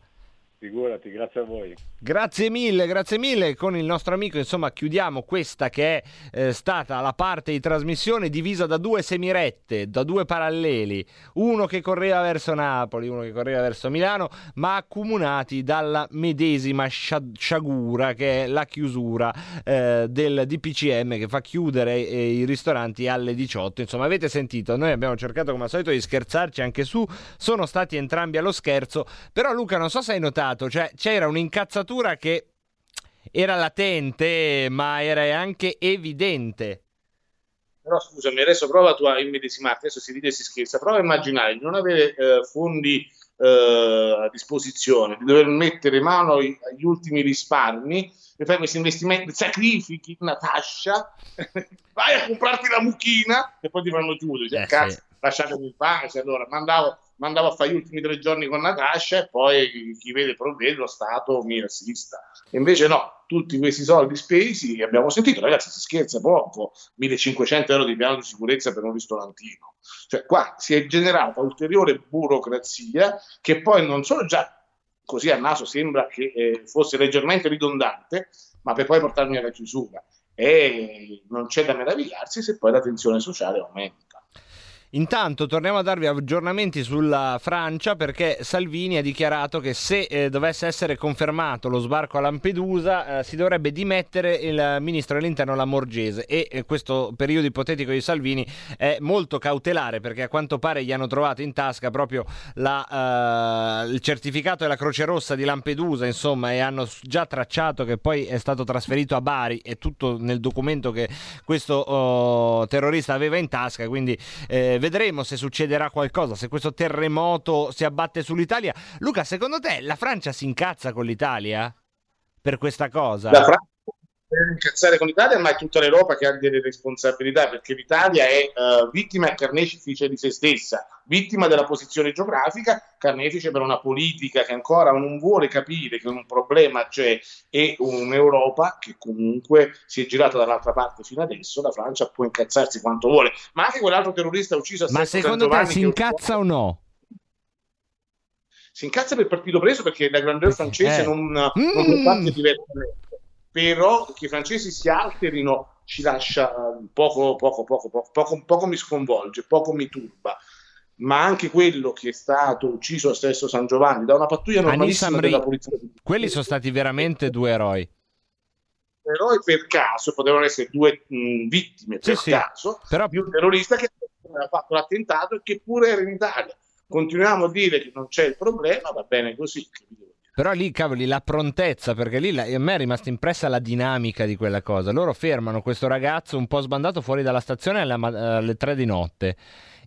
[0.57, 1.75] Figurati, grazie a voi.
[1.99, 3.55] Grazie mille, grazie mille.
[3.55, 8.29] Con il nostro amico, insomma, chiudiamo questa che è eh, stata la parte di trasmissione
[8.29, 13.59] divisa da due semirette, da due paralleli, uno che correva verso Napoli, uno che correva
[13.61, 19.33] verso Milano, ma accomunati dalla medesima scia- sciagura che è la chiusura
[19.63, 23.81] eh, del DPCM che fa chiudere eh, i ristoranti alle 18.
[23.81, 27.05] Insomma, avete sentito, noi abbiamo cercato come al solito di scherzarci anche su,
[27.37, 32.17] sono stati entrambi allo scherzo, però Luca non so se hai notato, cioè c'era un'incazzatura
[32.17, 32.45] che
[33.31, 36.83] era latente, ma era anche evidente.
[37.81, 41.01] Però scusami, adesso prova tu a immedesimarti, adesso si ride e si scherza, prova a
[41.01, 43.05] immaginare di non avere eh, fondi
[43.37, 50.17] eh, a disposizione, di dover mettere mano agli ultimi risparmi e fai questi investimenti, sacrifichi
[50.21, 51.13] Natascia,
[51.93, 54.49] vai a comprarti la mucchina e poi ti fanno chiudere.
[54.49, 55.15] Cioè, Eh, cazzo, sì.
[55.19, 56.19] lasciatemi in pace.
[56.19, 60.35] Allora, mandavo, mandavo a fare gli ultimi tre giorni con Natascia e poi chi vede
[60.35, 62.19] provvede lo Stato mi assista.
[62.51, 67.95] Invece no, tutti questi soldi spesi, abbiamo sentito, ragazzi, si scherza poco, 1500 euro di
[67.95, 69.75] piano di sicurezza per un ristorantino.
[70.07, 74.49] Cioè qua si è generata ulteriore burocrazia che poi non solo già
[75.05, 78.29] così a naso sembra che eh, fosse leggermente ridondante,
[78.63, 80.03] ma per poi portarmi alla chiusura.
[80.33, 84.04] E non c'è da meravigliarsi se poi la tensione sociale aumenta.
[84.95, 90.67] Intanto torniamo a darvi aggiornamenti sulla Francia perché Salvini ha dichiarato che se eh, dovesse
[90.67, 96.47] essere confermato lo sbarco a Lampedusa eh, si dovrebbe dimettere il ministro dell'interno Lamorgese e
[96.49, 101.07] eh, questo periodo ipotetico di Salvini è molto cautelare perché a quanto pare gli hanno
[101.07, 102.23] trovato in tasca proprio
[102.53, 107.97] la, eh, il certificato della Croce Rossa di Lampedusa insomma e hanno già tracciato che
[107.97, 111.09] poi è stato trasferito a Bari è tutto nel documento che
[111.43, 114.17] questo oh, terrorista aveva in tasca quindi
[114.47, 118.71] eh, vedremo se succederà qualcosa, se questo terremoto si abbatte sull'Italia.
[118.99, 121.73] Luca, secondo te la Francia si incazza con l'Italia
[122.39, 123.31] per questa cosa?
[123.31, 123.74] La Francia
[124.35, 128.51] deve incazzare con l'Italia, ma è tutta l'Europa che ha delle responsabilità, perché l'Italia è
[128.53, 134.43] uh, vittima e carnefice di se stessa, vittima della posizione geografica, carnefice per una politica
[134.43, 137.19] che ancora non vuole capire che un problema c'è
[137.49, 142.81] e un'Europa che comunque si è girata dall'altra parte fino adesso, la Francia può incazzarsi
[142.81, 146.79] quanto vuole, ma anche quell'altro terrorista ucciso a Ma secondo te si incazza o no?
[148.71, 151.05] Si incazza per partito preso perché la grandeur francese eh.
[151.05, 152.03] non, non mm.
[152.03, 153.04] parte diversamente
[153.55, 156.53] però che i francesi si alterino ci lascia
[156.91, 160.37] poco, poco, poco, poco, poco, mi sconvolge, poco mi turba.
[160.95, 165.21] Ma anche quello che è stato ucciso a stesso San Giovanni da una pattuglia normalissima
[165.21, 165.71] della polizia.
[166.03, 167.89] Quelli sono stati veramente due eroi.
[169.03, 172.89] Eroi per caso, potevano essere due mh, vittime per sì, caso, sì.
[172.89, 173.07] Però...
[173.07, 173.89] di un terrorista che
[174.27, 176.53] aveva fatto l'attentato e che pure era in Italia.
[176.89, 179.65] Continuiamo a dire che non c'è il problema, va bene così.
[180.35, 184.25] Però lì, cavoli, la prontezza, perché lì la, a me è rimasta impressa la dinamica
[184.25, 184.91] di quella cosa.
[184.91, 189.37] Loro fermano questo ragazzo un po' sbandato fuori dalla stazione alle, alle tre di notte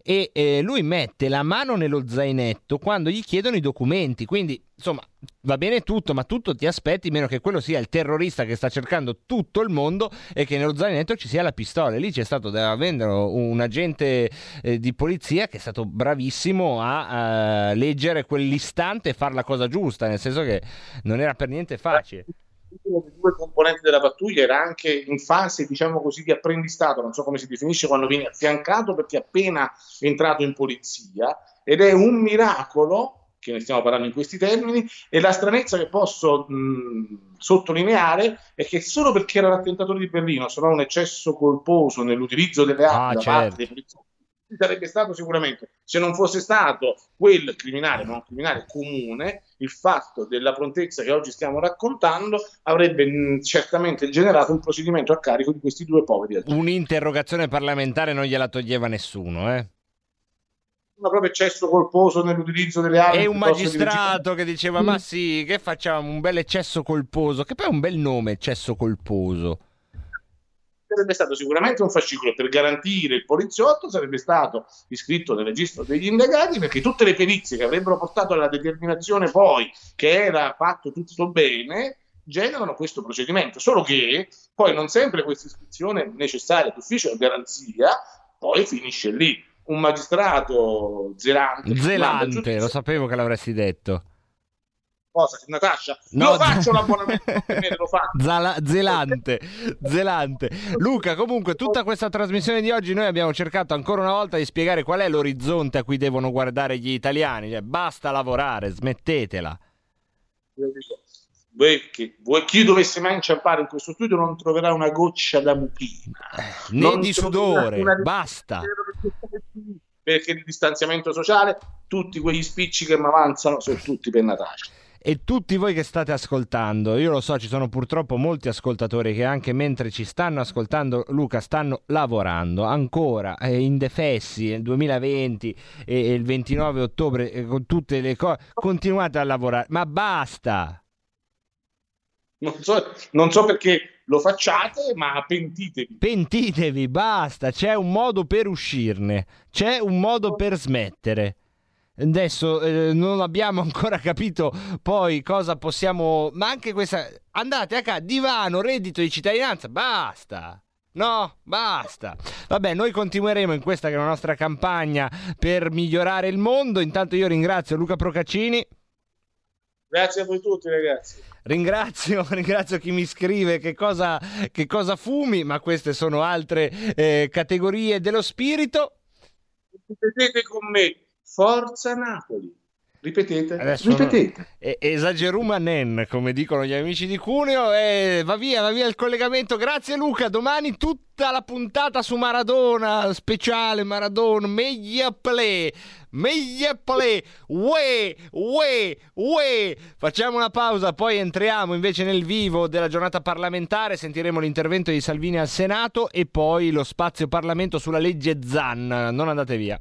[0.08, 4.24] e eh, lui mette la mano nello zainetto quando gli chiedono i documenti.
[4.24, 5.02] Quindi, insomma,
[5.42, 8.70] va bene tutto, ma tutto ti aspetti, meno che quello sia il terrorista che sta
[8.70, 11.94] cercando tutto il mondo e che nello zainetto ci sia la pistola.
[11.94, 14.30] E lì c'è stato da vendere un agente
[14.62, 19.68] eh, di polizia che è stato bravissimo a, a leggere quell'istante e fare la cosa
[19.68, 20.62] giusta, nel senso che
[21.02, 22.24] non era per niente facile
[22.82, 27.12] uno dei due componenti della pattuglia era anche in fase, diciamo così, di apprendistato, non
[27.12, 31.92] so come si definisce, quando viene affiancato perché è appena entrato in polizia ed è
[31.92, 37.36] un miracolo che ne stiamo parlando in questi termini, e la stranezza che posso mh,
[37.38, 42.64] sottolineare è che solo perché era l'attentatore di Berlino, se non un eccesso colposo nell'utilizzo
[42.64, 43.40] delle armi ah, da certo.
[43.40, 44.07] parte dei poliziotti,
[44.56, 50.26] sarebbe stato sicuramente, se non fosse stato quel criminale, ma un criminale comune, il fatto
[50.26, 55.60] della prontezza che oggi stiamo raccontando avrebbe mh, certamente generato un procedimento a carico di
[55.60, 56.58] questi due poveri agenti.
[56.58, 59.68] Un'interrogazione parlamentare non gliela toglieva nessuno, eh?
[61.00, 63.22] Ma proprio eccesso colposo nell'utilizzo delle armi.
[63.22, 66.10] E un magistrato che diceva: Ma sì, che facciamo?
[66.10, 67.44] Un bel eccesso colposo.
[67.44, 69.60] Che poi è un bel nome, eccesso colposo
[70.88, 76.06] sarebbe stato sicuramente un fascicolo per garantire il poliziotto, sarebbe stato iscritto nel registro degli
[76.06, 81.28] indagati perché tutte le perizie che avrebbero portato alla determinazione poi che era fatto tutto
[81.28, 87.88] bene generano questo procedimento, solo che poi non sempre questa iscrizione necessaria d'ufficio o garanzia
[88.38, 89.44] poi finisce lì.
[89.68, 91.76] Un magistrato zelante.
[91.76, 94.02] Zelante, lo sapevo che l'avresti detto
[95.18, 95.98] cosa, Natascia?
[96.10, 97.24] No, lo faccio l'abbonamento,
[97.76, 98.20] lo faccio.
[98.20, 99.40] Zala- zelante,
[99.82, 100.50] zelante.
[100.76, 104.84] Luca, comunque, tutta questa trasmissione di oggi noi abbiamo cercato ancora una volta di spiegare
[104.84, 107.50] qual è l'orizzonte a cui devono guardare gli italiani.
[107.50, 109.58] Cioè, basta lavorare, smettetela.
[111.52, 115.56] Voi, che, voi, chi dovesse mai inciampare in questo studio non troverà una goccia da
[115.56, 116.18] mucchina.
[116.36, 118.62] Eh, né non di sudore, basta.
[120.00, 121.58] Perché il distanziamento sociale,
[121.88, 124.56] tutti quegli spicci che mi avanzano sono tutti per Natale
[124.98, 126.96] e tutti voi che state ascoltando.
[126.98, 131.40] Io lo so, ci sono purtroppo molti ascoltatori che anche mentre ci stanno ascoltando, Luca,
[131.40, 138.00] stanno lavorando ancora eh, indefessi nel 2020 e, e, il 29 ottobre eh, con tutte
[138.00, 138.38] le cose.
[138.52, 140.82] Continuate a lavorare, ma basta.
[142.40, 145.96] Non so, non so perché lo facciate, ma pentitevi.
[145.98, 147.50] Pentitevi, basta.
[147.50, 151.36] C'è un modo per uscirne, c'è un modo per smettere.
[152.00, 156.30] Adesso eh, non abbiamo ancora capito poi cosa possiamo.
[156.32, 157.08] Ma anche questa.
[157.32, 160.62] Andate a casa, divano, reddito di cittadinanza, basta.
[160.92, 162.16] No, basta.
[162.48, 166.80] Vabbè, noi continueremo in questa che è la nostra campagna per migliorare il mondo.
[166.80, 168.66] Intanto io ringrazio Luca Procaccini.
[169.88, 171.22] Grazie a voi tutti, ragazzi.
[171.44, 174.20] Ringrazio, ringrazio chi mi scrive che cosa,
[174.50, 178.96] che cosa fumi, ma queste sono altre eh, categorie dello spirito.
[179.86, 182.52] Ripetete con me, Forza Napoli.
[183.00, 183.56] Ripetete.
[183.56, 184.46] Adesso Ripetete.
[184.58, 187.72] No, esagerumanen, come dicono gli amici di Cuneo.
[187.72, 189.56] E va via, va via il collegamento.
[189.56, 190.28] Grazie Luca.
[190.28, 195.72] Domani tutta la puntata su Maradona, speciale Maradona, meglio play.
[196.10, 197.22] Meglio play.
[197.46, 199.76] Ue, ue, ue.
[199.96, 203.96] Facciamo una pausa, poi entriamo invece nel vivo della giornata parlamentare.
[203.96, 208.88] Sentiremo l'intervento di Salvini al Senato e poi lo spazio Parlamento sulla legge Zan.
[209.12, 209.80] Non andate via.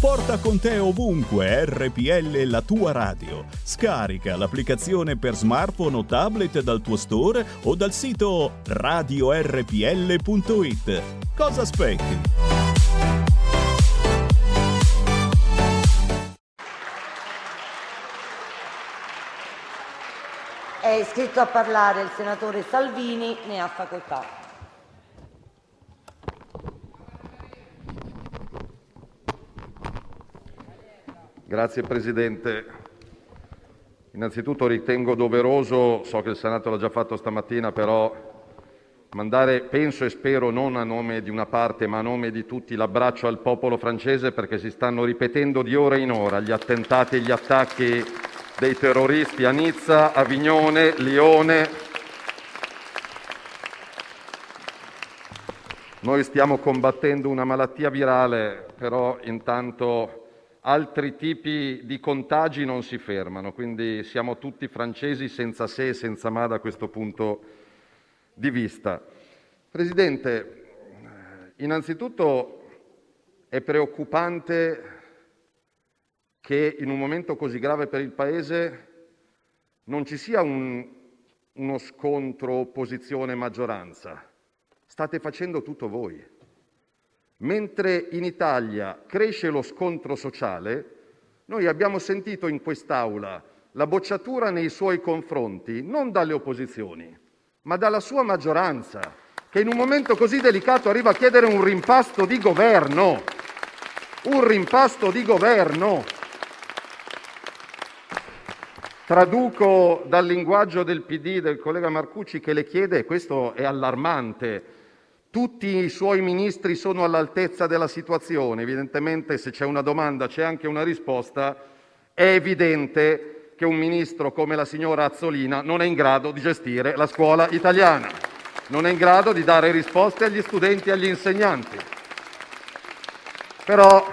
[0.00, 3.46] Porta con te ovunque RPL la tua radio.
[3.62, 9.42] Scarica l'applicazione per smartphone o tablet dal tuo store o dal sito radiorpl.it.
[11.34, 12.20] Cosa aspetti?
[20.82, 24.45] È iscritto a parlare il senatore Salvini, ne ha facoltà.
[31.48, 32.64] Grazie Presidente.
[34.14, 38.12] Innanzitutto ritengo doveroso, so che il Senato l'ha già fatto stamattina, però
[39.10, 42.74] mandare, penso e spero non a nome di una parte, ma a nome di tutti,
[42.74, 47.20] l'abbraccio al popolo francese perché si stanno ripetendo di ora in ora gli attentati e
[47.20, 48.02] gli attacchi
[48.58, 51.68] dei terroristi a Nizza, Avignone, Lione.
[56.00, 60.24] Noi stiamo combattendo una malattia virale, però intanto
[60.68, 66.28] altri tipi di contagi non si fermano, quindi siamo tutti francesi senza se e senza
[66.28, 67.40] ma da questo punto
[68.34, 69.00] di vista.
[69.70, 72.68] Presidente, innanzitutto
[73.48, 74.94] è preoccupante
[76.40, 78.94] che in un momento così grave per il Paese
[79.84, 80.84] non ci sia un,
[81.52, 84.28] uno scontro opposizione-maggioranza.
[84.84, 86.34] State facendo tutto voi.
[87.38, 90.94] Mentre in Italia cresce lo scontro sociale,
[91.46, 97.14] noi abbiamo sentito in quest'Aula la bocciatura nei suoi confronti non dalle opposizioni,
[97.62, 99.00] ma dalla sua maggioranza,
[99.50, 103.22] che in un momento così delicato arriva a chiedere un rimpasto di governo.
[104.24, 106.04] Un rimpasto di governo.
[109.04, 114.75] Traduco dal linguaggio del PD del collega Marcucci che le chiede, e questo è allarmante,
[115.36, 118.62] tutti i suoi Ministri sono all'altezza della situazione.
[118.62, 121.62] Evidentemente se c'è una domanda c'è anche una risposta.
[122.14, 126.96] È evidente che un Ministro come la signora Azzolina non è in grado di gestire
[126.96, 128.08] la scuola italiana,
[128.68, 131.76] non è in grado di dare risposte agli studenti e agli insegnanti.
[133.66, 134.10] Però,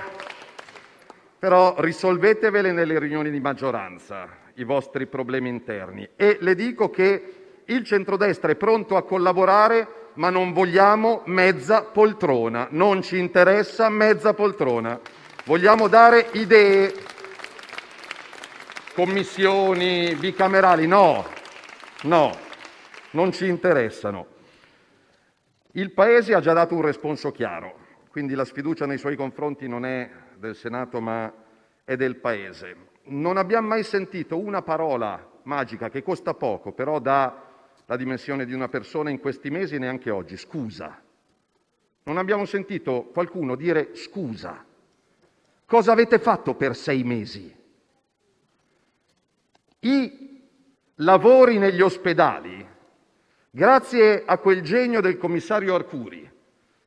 [1.40, 7.86] però risolvetevele nelle riunioni di maggioranza i vostri problemi interni e le dico che il
[7.86, 15.00] centrodestra è pronto a collaborare ma non vogliamo mezza poltrona, non ci interessa mezza poltrona.
[15.46, 16.94] Vogliamo dare idee,
[18.94, 21.26] commissioni bicamerali, no,
[22.04, 22.38] no,
[23.12, 24.28] non ci interessano.
[25.72, 27.76] Il Paese ha già dato un responso chiaro,
[28.10, 31.34] quindi la sfiducia nei suoi confronti non è del Senato ma
[31.84, 32.92] è del Paese.
[33.06, 37.43] Non abbiamo mai sentito una parola magica che costa poco, però dà
[37.86, 40.38] la dimensione di una persona in questi mesi, neanche oggi.
[40.38, 41.02] Scusa.
[42.04, 44.66] Non abbiamo sentito qualcuno dire scusa.
[45.66, 47.56] Cosa avete fatto per sei mesi?
[49.80, 50.42] I
[50.96, 52.66] lavori negli ospedali,
[53.50, 56.30] grazie a quel genio del commissario Arcuri,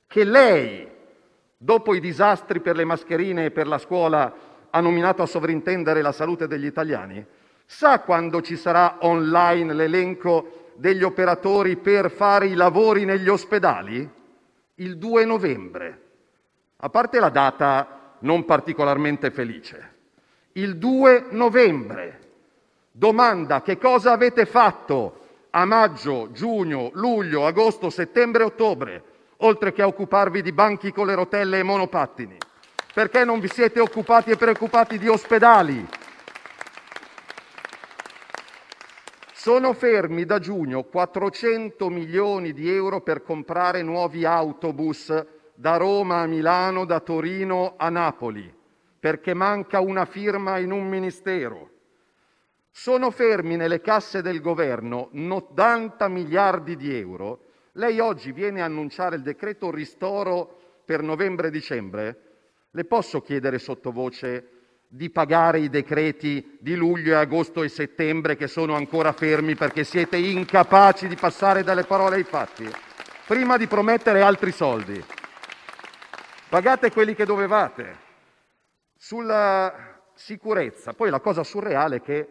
[0.06, 0.86] che lei,
[1.56, 4.34] dopo i disastri per le mascherine e per la scuola,
[4.70, 7.26] ha nominato a sovrintendere la salute degli italiani,
[7.68, 14.08] Sa quando ci sarà online l'elenco degli operatori per fare i lavori negli ospedali?
[14.76, 16.00] Il 2 novembre.
[16.76, 19.94] A parte la data non particolarmente felice.
[20.52, 22.20] Il 2 novembre.
[22.90, 25.20] Domanda: che cosa avete fatto
[25.50, 29.02] a maggio, giugno, luglio, agosto, settembre ottobre,
[29.38, 32.36] oltre che a occuparvi di banchi con le rotelle e monopattini?
[32.92, 35.86] Perché non vi siete occupati e preoccupati di ospedali?
[39.46, 45.24] Sono fermi da giugno 400 milioni di euro per comprare nuovi autobus
[45.54, 48.52] da Roma a Milano, da Torino a Napoli,
[48.98, 51.70] perché manca una firma in un ministero.
[52.72, 57.44] Sono fermi nelle casse del Governo 90 miliardi di euro.
[57.74, 62.20] Lei oggi viene a annunciare il decreto ristoro per novembre-dicembre.
[62.72, 64.55] Le posso chiedere sottovoce
[64.88, 70.16] di pagare i decreti di luglio agosto e settembre che sono ancora fermi perché siete
[70.16, 72.68] incapaci di passare dalle parole ai fatti,
[73.26, 75.02] prima di promettere altri soldi.
[76.48, 78.04] Pagate quelli che dovevate.
[78.96, 82.28] Sulla sicurezza, poi la cosa surreale è che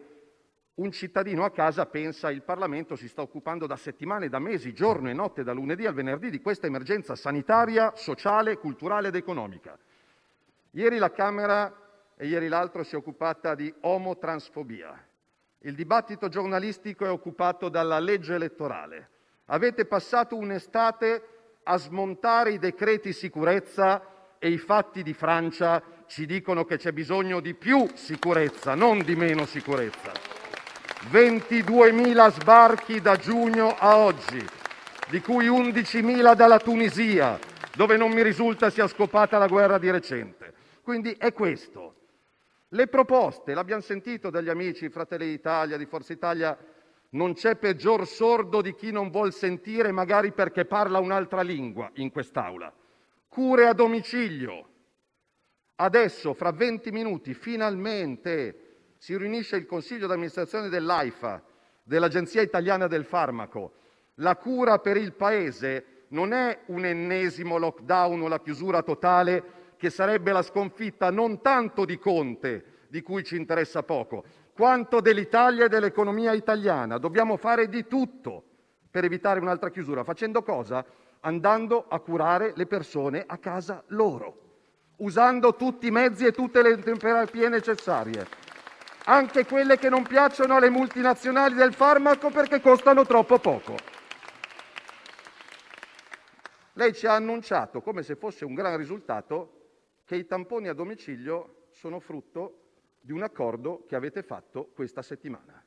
[0.76, 5.08] un cittadino a casa pensa il Parlamento si sta occupando da settimane, da mesi, giorno
[5.08, 9.78] e notte, da lunedì al venerdì, di questa emergenza sanitaria, sociale, culturale ed economica.
[10.72, 11.85] Ieri la Camera
[12.16, 15.06] e ieri l'altro si è occupata di omotransfobia.
[15.60, 19.10] Il dibattito giornalistico è occupato dalla legge elettorale.
[19.46, 21.22] Avete passato un'estate
[21.64, 24.02] a smontare i decreti sicurezza
[24.38, 29.16] e i fatti di Francia ci dicono che c'è bisogno di più sicurezza, non di
[29.16, 30.12] meno sicurezza.
[31.10, 34.44] 22.000 sbarchi da giugno a oggi,
[35.10, 37.38] di cui 11.000 dalla Tunisia,
[37.74, 40.54] dove non mi risulta sia scopata la guerra di recente.
[40.82, 41.94] Quindi è questo.
[42.70, 46.58] Le proposte, l'abbiamo sentito dagli amici di Fratelli d'Italia, di Forza Italia,
[47.10, 52.10] non c'è peggior sordo di chi non vuol sentire, magari perché parla un'altra lingua in
[52.10, 52.72] quest'Aula.
[53.28, 54.68] Cure a domicilio.
[55.76, 61.42] Adesso, fra 20 minuti, finalmente si riunisce il consiglio d'amministrazione dell'AIFA,
[61.84, 63.74] dell'Agenzia italiana del farmaco.
[64.14, 69.90] La cura per il Paese non è un ennesimo lockdown o la chiusura totale che
[69.90, 75.68] sarebbe la sconfitta non tanto di Conte, di cui ci interessa poco, quanto dell'Italia e
[75.68, 76.98] dell'economia italiana.
[76.98, 78.42] Dobbiamo fare di tutto
[78.90, 80.04] per evitare un'altra chiusura.
[80.04, 80.84] Facendo cosa?
[81.20, 84.44] Andando a curare le persone a casa loro,
[84.98, 88.26] usando tutti i mezzi e tutte le terapie necessarie,
[89.04, 93.74] anche quelle che non piacciono alle multinazionali del farmaco perché costano troppo poco.
[96.74, 99.55] Lei ci ha annunciato, come se fosse un gran risultato,
[100.06, 102.60] che i tamponi a domicilio sono frutto
[103.00, 105.62] di un accordo che avete fatto questa settimana.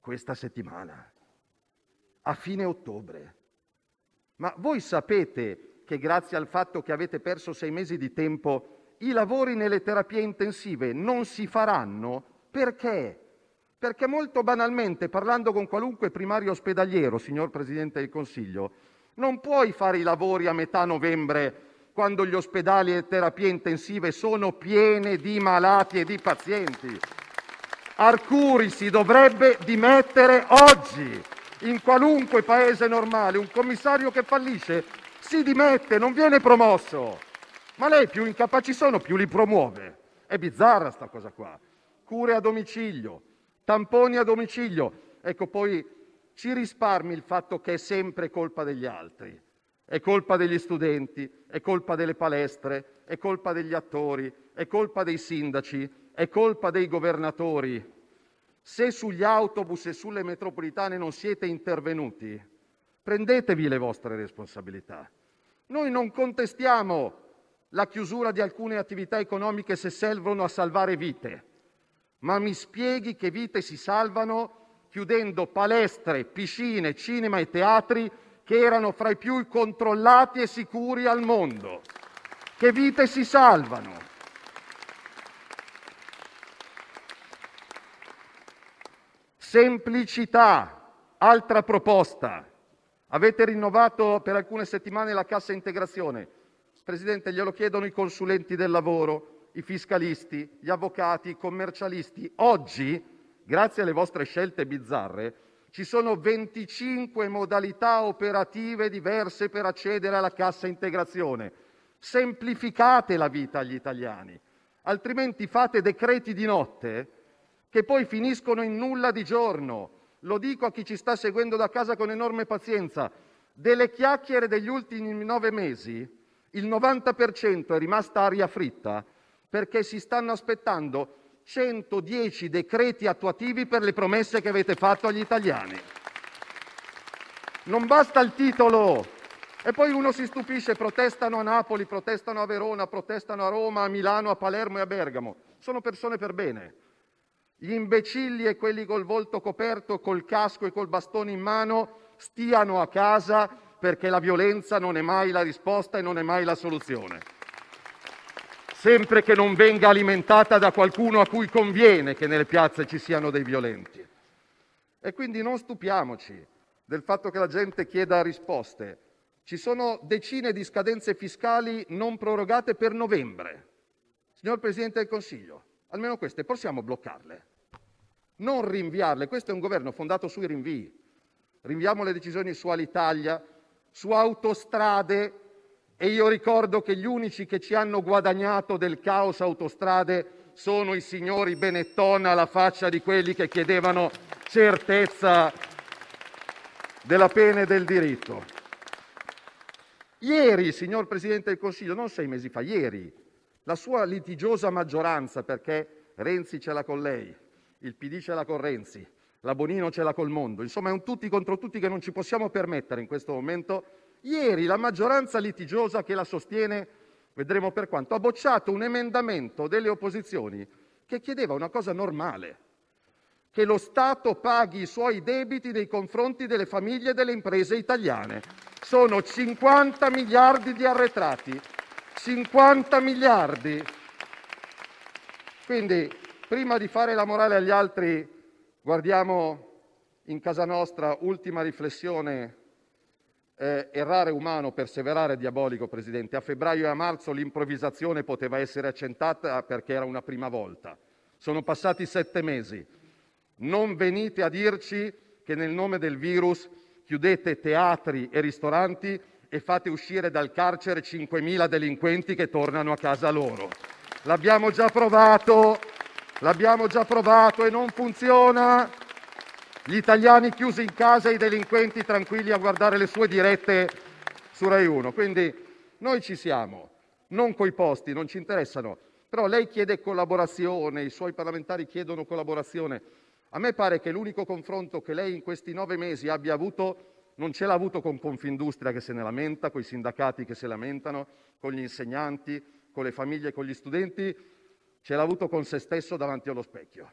[0.00, 1.12] Questa settimana,
[2.22, 3.34] a fine ottobre.
[4.36, 9.12] Ma voi sapete che grazie al fatto che avete perso sei mesi di tempo, i
[9.12, 12.24] lavori nelle terapie intensive non si faranno?
[12.50, 13.20] Perché?
[13.78, 18.72] Perché molto banalmente, parlando con qualunque primario ospedaliero, signor Presidente del Consiglio,
[19.14, 21.65] non puoi fare i lavori a metà novembre
[21.96, 26.94] quando gli ospedali e le terapie intensive sono piene di malati e di pazienti.
[27.94, 31.22] Arcuri si dovrebbe dimettere oggi.
[31.60, 34.84] In qualunque paese normale un commissario che fallisce
[35.20, 37.18] si dimette, non viene promosso.
[37.76, 39.96] Ma lei più incapaci sono, più li promuove.
[40.26, 41.58] È bizzarra sta cosa qua.
[42.04, 43.22] Cure a domicilio,
[43.64, 45.14] tamponi a domicilio.
[45.22, 45.82] Ecco, poi
[46.34, 49.44] ci risparmi il fatto che è sempre colpa degli altri.
[49.88, 55.16] È colpa degli studenti, è colpa delle palestre, è colpa degli attori, è colpa dei
[55.16, 57.94] sindaci, è colpa dei governatori.
[58.60, 62.36] Se sugli autobus e sulle metropolitane non siete intervenuti,
[63.00, 65.08] prendetevi le vostre responsabilità.
[65.66, 67.20] Noi non contestiamo
[67.68, 71.44] la chiusura di alcune attività economiche se servono a salvare vite,
[72.20, 78.10] ma mi spieghi che vite si salvano chiudendo palestre, piscine, cinema e teatri
[78.46, 81.82] che erano fra i più controllati e sicuri al mondo.
[82.56, 83.92] Che vite si salvano.
[89.36, 92.48] Semplicità, altra proposta.
[93.08, 96.28] Avete rinnovato per alcune settimane la cassa integrazione.
[96.84, 102.30] Presidente, glielo chiedono i consulenti del lavoro, i fiscalisti, gli avvocati, i commercialisti.
[102.36, 103.04] Oggi,
[103.42, 105.45] grazie alle vostre scelte bizzarre,
[105.76, 111.52] ci sono 25 modalità operative diverse per accedere alla cassa integrazione.
[111.98, 114.40] Semplificate la vita agli italiani,
[114.84, 117.10] altrimenti fate decreti di notte
[117.68, 119.90] che poi finiscono in nulla di giorno.
[120.20, 123.12] Lo dico a chi ci sta seguendo da casa con enorme pazienza:
[123.52, 126.08] delle chiacchiere degli ultimi nove mesi,
[126.52, 129.04] il 90% è rimasta aria fritta
[129.46, 135.80] perché si stanno aspettando 110 decreti attuativi per le promesse che avete fatto agli italiani.
[137.64, 139.06] Non basta il titolo.
[139.62, 143.88] E poi uno si stupisce, protestano a Napoli, protestano a Verona, protestano a Roma, a
[143.88, 145.36] Milano, a Palermo e a Bergamo.
[145.58, 146.74] Sono persone per bene.
[147.56, 152.80] Gli imbecilli e quelli col volto coperto, col casco e col bastone in mano stiano
[152.80, 156.56] a casa perché la violenza non è mai la risposta e non è mai la
[156.56, 157.35] soluzione.
[158.86, 163.30] Sempre che non venga alimentata da qualcuno a cui conviene che nelle piazze ci siano
[163.30, 164.00] dei violenti.
[165.00, 166.46] E quindi non stupiamoci
[166.84, 169.00] del fatto che la gente chieda risposte.
[169.42, 173.66] Ci sono decine di scadenze fiscali non prorogate per novembre.
[174.34, 177.46] Signor Presidente del Consiglio, almeno queste possiamo bloccarle,
[178.36, 179.26] non rinviarle.
[179.26, 180.96] Questo è un governo fondato sui rinvii.
[181.62, 183.44] Rinviamo le decisioni su Alitalia,
[183.90, 185.45] su autostrade
[185.98, 192.24] ricordo che gli unici che ci hanno guadagnato del caos autostrade sono i signori Benetton
[192.24, 194.10] alla faccia di quelli che chiedevano
[194.48, 195.52] certezza
[197.02, 198.44] della pena e del diritto.
[200.20, 203.12] Ieri, signor Presidente del Consiglio, non sei mesi fa, ieri,
[203.64, 207.34] la sua litigiosa maggioranza, perché Renzi ce l'ha con lei,
[207.80, 209.06] il PD ce l'ha con Renzi,
[209.40, 212.12] la Bonino ce l'ha col mondo, insomma è un tutti contro tutti che non ci
[212.12, 213.84] possiamo permettere in questo momento.
[214.22, 216.88] Ieri la maggioranza litigiosa che la sostiene,
[217.34, 220.66] vedremo per quanto, ha bocciato un emendamento delle opposizioni
[221.06, 222.58] che chiedeva una cosa normale,
[223.50, 228.42] che lo Stato paghi i suoi debiti nei confronti delle famiglie e delle imprese italiane.
[228.82, 231.60] Sono 50 miliardi di arretrati,
[232.14, 233.82] 50 miliardi.
[235.64, 236.10] Quindi,
[236.48, 238.34] prima di fare la morale agli altri,
[238.86, 239.80] Guardiamo
[240.26, 242.54] in casa nostra, ultima riflessione,
[243.56, 246.36] eh, errare umano, perseverare diabolico, Presidente.
[246.36, 250.96] A febbraio e a marzo l'improvvisazione poteva essere accentata perché era una prima volta.
[251.38, 252.84] Sono passati sette mesi.
[253.56, 255.12] Non venite a dirci
[255.44, 256.68] che nel nome del virus
[257.04, 263.30] chiudete teatri e ristoranti e fate uscire dal carcere 5.000 delinquenti che tornano a casa
[263.30, 263.68] loro.
[264.22, 265.78] L'abbiamo già provato
[266.40, 268.90] L'abbiamo già provato e non funziona.
[269.88, 273.88] Gli italiani chiusi in casa e i delinquenti tranquilli a guardare le sue dirette
[274.50, 275.12] su Rai 1.
[275.12, 275.54] Quindi
[275.98, 276.90] noi ci siamo,
[277.28, 278.98] non coi posti, non ci interessano.
[279.28, 283.00] Però lei chiede collaborazione, i suoi parlamentari chiedono collaborazione.
[283.50, 287.52] A me pare che l'unico confronto che lei in questi nove mesi abbia avuto non
[287.52, 291.28] ce l'ha avuto con Confindustria che se ne lamenta, con i sindacati che si lamentano,
[291.60, 292.60] con gli insegnanti,
[292.90, 294.36] con le famiglie, con gli studenti,
[295.00, 297.08] ce l'ha avuto con se stesso davanti allo specchio.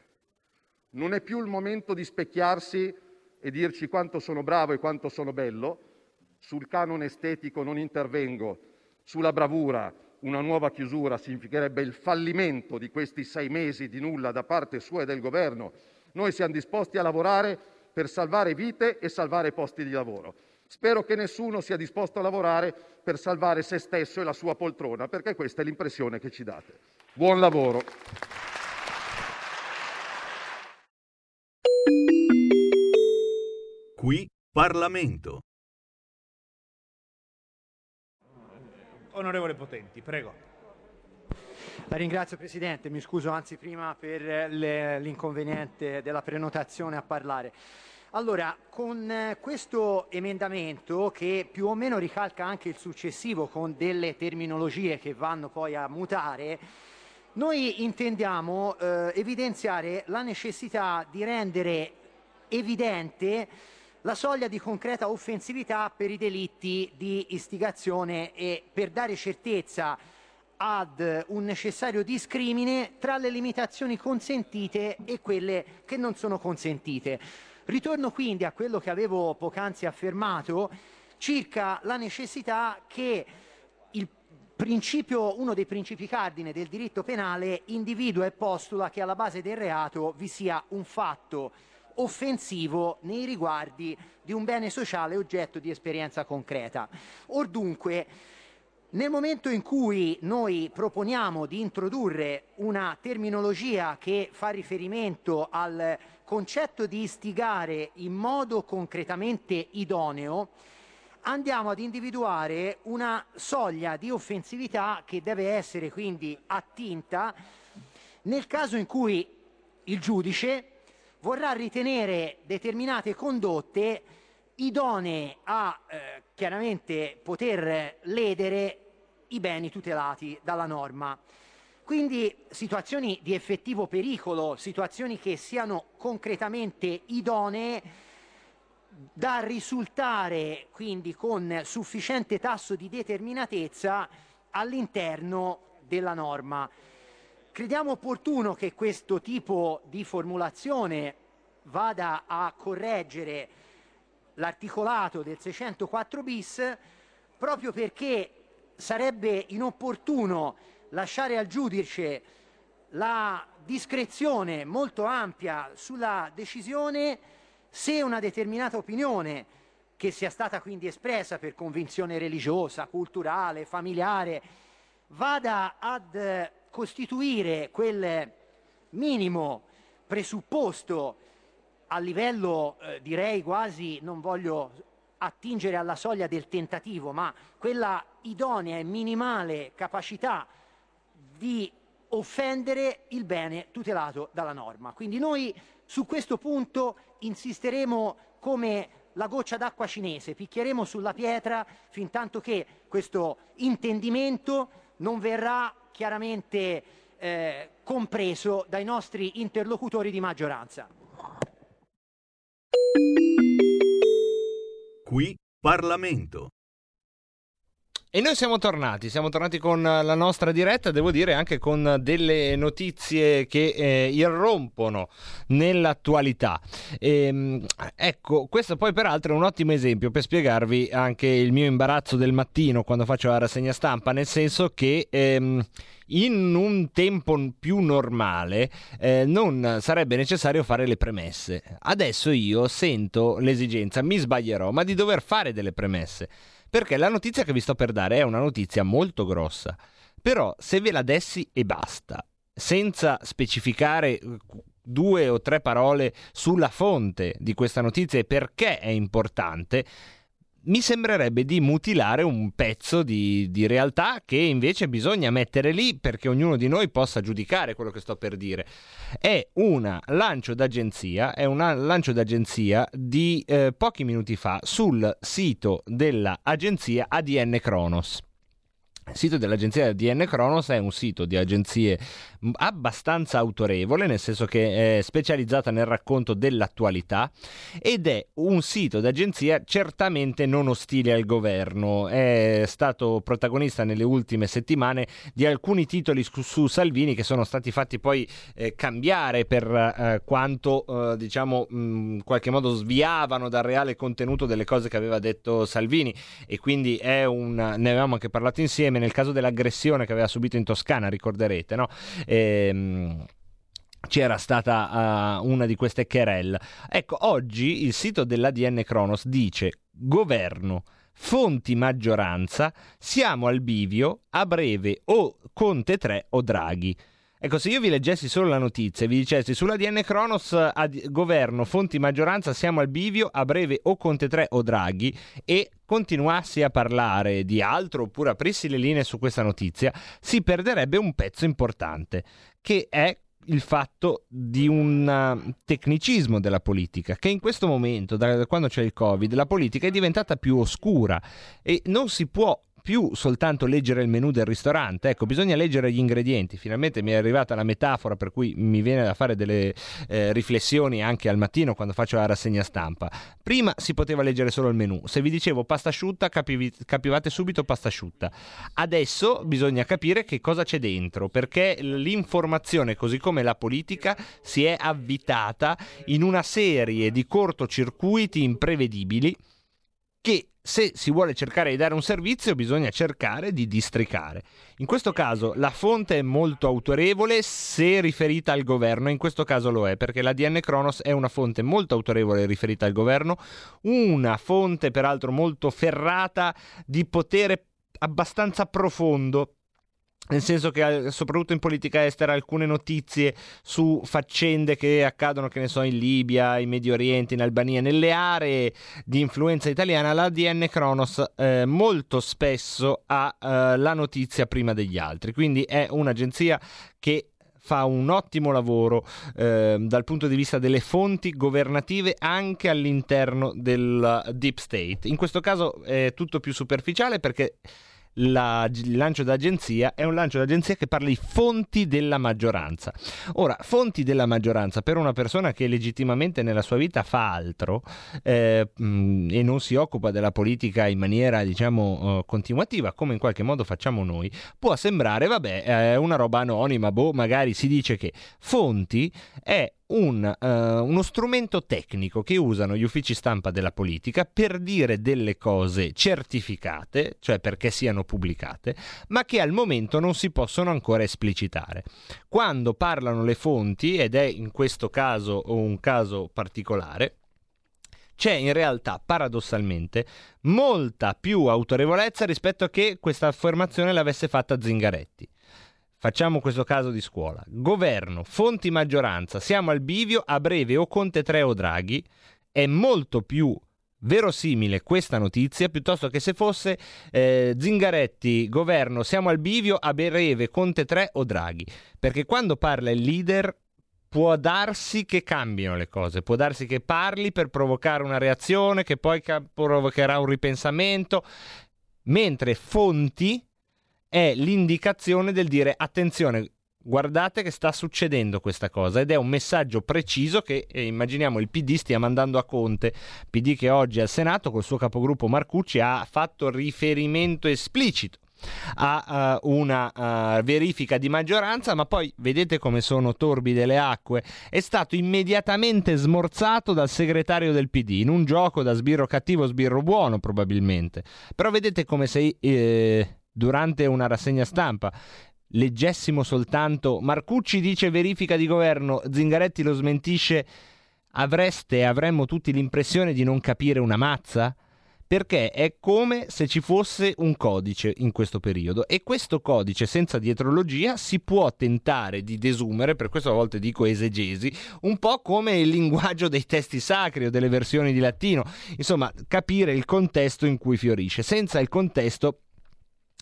[0.94, 2.94] Non è più il momento di specchiarsi
[3.40, 5.78] e dirci quanto sono bravo e quanto sono bello.
[6.38, 8.58] Sul canone estetico non intervengo.
[9.02, 14.44] Sulla bravura, una nuova chiusura significherebbe il fallimento di questi sei mesi di nulla da
[14.44, 15.72] parte sua e del governo.
[16.12, 17.58] Noi siamo disposti a lavorare
[17.92, 20.36] per salvare vite e salvare posti di lavoro.
[20.68, 22.72] Spero che nessuno sia disposto a lavorare
[23.02, 26.78] per salvare se stesso e la sua poltrona, perché questa è l'impressione che ci date.
[27.14, 27.82] Buon lavoro.
[34.04, 35.40] Qui Parlamento.
[39.12, 40.34] Onorevole Potenti, prego.
[41.88, 47.54] La ringrazio Presidente, mi scuso anzi prima per l'inconveniente della prenotazione a parlare.
[48.10, 54.18] Allora, con eh, questo emendamento che più o meno ricalca anche il successivo con delle
[54.18, 56.58] terminologie che vanno poi a mutare,
[57.32, 61.92] noi intendiamo eh, evidenziare la necessità di rendere
[62.48, 63.72] evidente
[64.06, 69.96] la soglia di concreta offensività per i delitti di istigazione e per dare certezza
[70.56, 77.18] ad un necessario discrimine tra le limitazioni consentite e quelle che non sono consentite.
[77.64, 80.70] Ritorno quindi a quello che avevo poc'anzi affermato
[81.16, 83.26] circa la necessità che
[84.56, 90.14] uno dei principi cardine del diritto penale individua e postula che alla base del reato
[90.16, 91.52] vi sia un fatto
[91.96, 96.88] offensivo nei riguardi di un bene sociale oggetto di esperienza concreta.
[97.26, 98.06] Or dunque,
[98.90, 106.86] nel momento in cui noi proponiamo di introdurre una terminologia che fa riferimento al concetto
[106.86, 110.48] di istigare in modo concretamente idoneo,
[111.22, 117.34] andiamo ad individuare una soglia di offensività che deve essere quindi attinta
[118.22, 119.26] nel caso in cui
[119.84, 120.64] il giudice
[121.24, 124.02] vorrà ritenere determinate condotte
[124.56, 128.80] idonee a eh, chiaramente poter ledere
[129.28, 131.18] i beni tutelati dalla norma.
[131.82, 137.82] Quindi situazioni di effettivo pericolo, situazioni che siano concretamente idonee
[139.14, 144.08] da risultare quindi con sufficiente tasso di determinatezza
[144.50, 146.68] all'interno della norma.
[147.54, 151.14] Crediamo opportuno che questo tipo di formulazione
[151.66, 153.48] vada a correggere
[154.34, 156.76] l'articolato del 604 bis
[157.38, 160.56] proprio perché sarebbe inopportuno
[160.88, 162.22] lasciare al giudice
[162.88, 167.20] la discrezione molto ampia sulla decisione
[167.70, 169.46] se una determinata opinione
[169.94, 174.42] che sia stata quindi espressa per convinzione religiosa, culturale, familiare,
[175.06, 178.28] vada ad costituire quel
[178.90, 179.62] minimo
[180.08, 181.16] presupposto
[181.86, 184.72] a livello, eh, direi quasi, non voglio
[185.18, 190.48] attingere alla soglia del tentativo, ma quella idonea e minimale capacità
[191.38, 191.70] di
[192.08, 194.90] offendere il bene tutelato dalla norma.
[194.94, 202.10] Quindi noi su questo punto insisteremo come la goccia d'acqua cinese, picchieremo sulla pietra fin
[202.10, 206.82] tanto che questo intendimento non verrà chiaramente
[207.18, 210.88] eh, compreso dai nostri interlocutori di maggioranza.
[215.04, 216.48] Qui Parlamento.
[218.16, 222.54] E noi siamo tornati, siamo tornati con la nostra diretta, devo dire anche con delle
[222.54, 225.08] notizie che eh, irrompono
[225.48, 226.60] nell'attualità.
[227.00, 227.66] E, ehm,
[227.96, 232.32] ecco, questo poi peraltro è un ottimo esempio per spiegarvi anche il mio imbarazzo del
[232.32, 235.08] mattino quando faccio la rassegna stampa, nel senso che...
[235.10, 235.66] Ehm,
[236.08, 238.70] in un tempo più normale
[239.00, 241.62] eh, non sarebbe necessario fare le premesse.
[241.78, 246.28] Adesso io sento l'esigenza, mi sbaglierò, ma di dover fare delle premesse
[246.74, 249.78] perché la notizia che vi sto per dare è una notizia molto grossa.
[250.20, 254.38] Però se ve la dessi e basta, senza specificare eh,
[254.82, 259.84] due o tre parole sulla fonte di questa notizia e perché è importante,
[260.66, 266.28] mi sembrerebbe di mutilare un pezzo di, di, realtà che invece bisogna mettere lì perché
[266.28, 268.66] ognuno di noi possa giudicare quello che sto per dire.
[269.18, 275.82] È un lancio d'agenzia, è un lancio d'agenzia di eh, pochi minuti fa sul sito
[275.86, 278.20] dell'agenzia ADN Kronos.
[279.06, 281.98] Il sito dell'agenzia DN Kronos è un sito di agenzie
[282.52, 287.30] abbastanza autorevole, nel senso che è specializzata nel racconto dell'attualità
[287.80, 292.08] ed è un sito d'agenzia certamente non ostile al governo.
[292.08, 298.00] È stato protagonista nelle ultime settimane di alcuni titoli su, Salvini che sono stati fatti
[298.00, 304.46] poi eh, cambiare per eh, quanto eh, diciamo in qualche modo sviavano dal reale contenuto
[304.46, 306.14] delle cose che aveva detto Salvini
[306.46, 310.56] e quindi è un ne avevamo anche parlato insieme nel caso dell'aggressione che aveva subito
[310.56, 311.88] in Toscana, ricorderete, no?
[312.26, 313.24] Ehm,
[314.06, 316.60] c'era stata uh, una di queste querelle.
[316.88, 325.02] Ecco, oggi il sito dell'ADN Kronos dice governo, fonti maggioranza, siamo al bivio, a breve
[325.06, 326.96] o Conte 3 o Draghi.
[327.44, 331.66] Ecco, se io vi leggessi solo la notizia e vi dicessi sull'ADN Kronos, ad, governo,
[331.66, 335.14] fonti maggioranza, siamo al bivio, a breve o Conte 3 o Draghi
[335.44, 339.92] e continuassi a parlare di altro oppure aprissi le linee su questa notizia,
[340.22, 342.24] si perderebbe un pezzo importante,
[342.62, 343.14] che è
[343.48, 348.80] il fatto di un uh, tecnicismo della politica, che in questo momento, da quando c'è
[348.80, 351.20] il Covid, la politica è diventata più oscura
[351.60, 355.98] e non si può più soltanto leggere il menù del ristorante, ecco, bisogna leggere gli
[355.98, 356.58] ingredienti.
[356.58, 359.74] Finalmente mi è arrivata la metafora per cui mi viene da fare delle
[360.06, 363.10] eh, riflessioni anche al mattino quando faccio la rassegna stampa.
[363.42, 367.64] Prima si poteva leggere solo il menù, se vi dicevo pasta asciutta capivi, capivate subito
[367.64, 368.30] pasta asciutta.
[368.74, 374.76] Adesso bisogna capire che cosa c'è dentro, perché l'informazione, così come la politica, si è
[374.78, 375.74] avvitata
[376.08, 379.34] in una serie di cortocircuiti imprevedibili
[380.24, 384.42] che se si vuole cercare di dare un servizio bisogna cercare di districare.
[384.78, 389.70] In questo caso la fonte è molto autorevole se riferita al governo, in questo caso
[389.70, 393.36] lo è perché l'ADN Kronos è una fonte molto autorevole riferita al governo,
[393.82, 396.54] una fonte peraltro molto ferrata
[396.86, 397.66] di potere
[397.98, 399.56] abbastanza profondo
[400.28, 405.68] nel senso che soprattutto in politica estera alcune notizie su faccende che accadono, che ne
[405.68, 408.72] so, in Libia, in Medio Oriente, in Albania, nelle aree
[409.04, 415.32] di influenza italiana, l'ADN Kronos eh, molto spesso ha eh, la notizia prima degli altri,
[415.32, 416.58] quindi è un'agenzia
[416.98, 417.28] che
[417.64, 419.06] fa un ottimo lavoro
[419.36, 425.00] eh, dal punto di vista delle fonti governative anche all'interno del deep state.
[425.04, 427.56] In questo caso è tutto più superficiale perché
[428.14, 432.92] la, il lancio d'agenzia è un lancio d'agenzia che parla di fonti della maggioranza.
[433.34, 437.82] Ora, fonti della maggioranza per una persona che legittimamente nella sua vita fa altro
[438.22, 443.42] eh, e non si occupa della politica in maniera, diciamo, uh, continuativa, come in qualche
[443.42, 448.12] modo facciamo noi, può sembrare, vabbè, è una roba anonima, boh, magari si dice che
[448.38, 449.12] fonti
[449.42, 455.00] è un, uh, uno strumento tecnico che usano gli uffici stampa della politica per dire
[455.00, 458.74] delle cose certificate, cioè perché siano pubblicate,
[459.08, 461.84] ma che al momento non si possono ancora esplicitare.
[462.28, 467.16] Quando parlano le fonti, ed è in questo caso un caso particolare,
[468.16, 470.06] c'è in realtà paradossalmente
[470.42, 475.28] molta più autorevolezza rispetto a che questa affermazione l'avesse fatta Zingaretti.
[476.04, 477.42] Facciamo questo caso di scuola.
[477.46, 482.04] Governo, fonti maggioranza, siamo al bivio, a breve o Conte 3 o Draghi.
[482.52, 483.58] È molto più
[484.00, 486.76] verosimile questa notizia piuttosto che se fosse
[487.10, 491.64] eh, Zingaretti, governo, siamo al bivio, a breve Conte 3 o Draghi.
[491.98, 493.56] Perché quando parla il leader
[494.06, 498.98] può darsi che cambino le cose, può darsi che parli per provocare una reazione che
[498.98, 499.22] poi
[499.54, 501.24] provocherà un ripensamento,
[502.02, 503.42] mentre fonti
[504.14, 509.80] è l'indicazione del dire attenzione, guardate che sta succedendo questa cosa ed è un messaggio
[509.80, 512.94] preciso che eh, immaginiamo il PD stia mandando a Conte,
[513.28, 518.18] PD che oggi al Senato col suo capogruppo Marcucci ha fatto riferimento esplicito
[518.76, 524.22] a uh, una uh, verifica di maggioranza, ma poi vedete come sono torbide le acque.
[524.48, 529.82] È stato immediatamente smorzato dal segretario del PD in un gioco da sbirro cattivo, sbirro
[529.82, 531.02] buono, probabilmente.
[531.34, 532.36] Però vedete come sei.
[532.38, 534.92] Eh, durante una rassegna stampa.
[535.48, 540.46] Leggessimo soltanto Marcucci dice verifica di governo, Zingaretti lo smentisce.
[541.16, 544.54] Avreste e avremmo tutti l'impressione di non capire una mazza?
[545.06, 550.18] Perché è come se ci fosse un codice in questo periodo e questo codice senza
[550.18, 555.58] dietrologia si può tentare di desumere, per questo a volte dico esegesi, un po' come
[555.58, 558.44] il linguaggio dei testi sacri o delle versioni di latino,
[558.76, 561.22] insomma capire il contesto in cui fiorisce.
[561.22, 562.43] Senza il contesto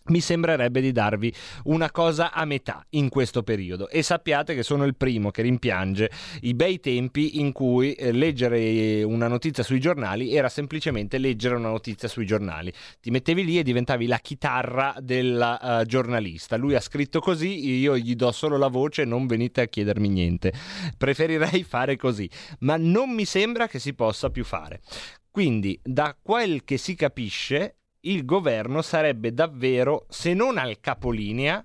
[0.07, 1.33] mi sembrerebbe di darvi
[1.65, 3.89] una cosa a metà in questo periodo.
[3.89, 6.11] E sappiate che sono il primo che rimpiange
[6.43, 11.69] i bei tempi in cui eh, leggere una notizia sui giornali era semplicemente leggere una
[11.69, 12.73] notizia sui giornali.
[13.01, 16.57] Ti mettevi lì e diventavi la chitarra del uh, giornalista.
[16.57, 20.53] Lui ha scritto così io gli do solo la voce non venite a chiedermi niente.
[20.97, 22.29] Preferirei fare così
[22.61, 24.81] ma non mi sembra che si possa più fare.
[25.31, 31.65] Quindi da quel che si capisce il governo sarebbe davvero, se non al capolinea,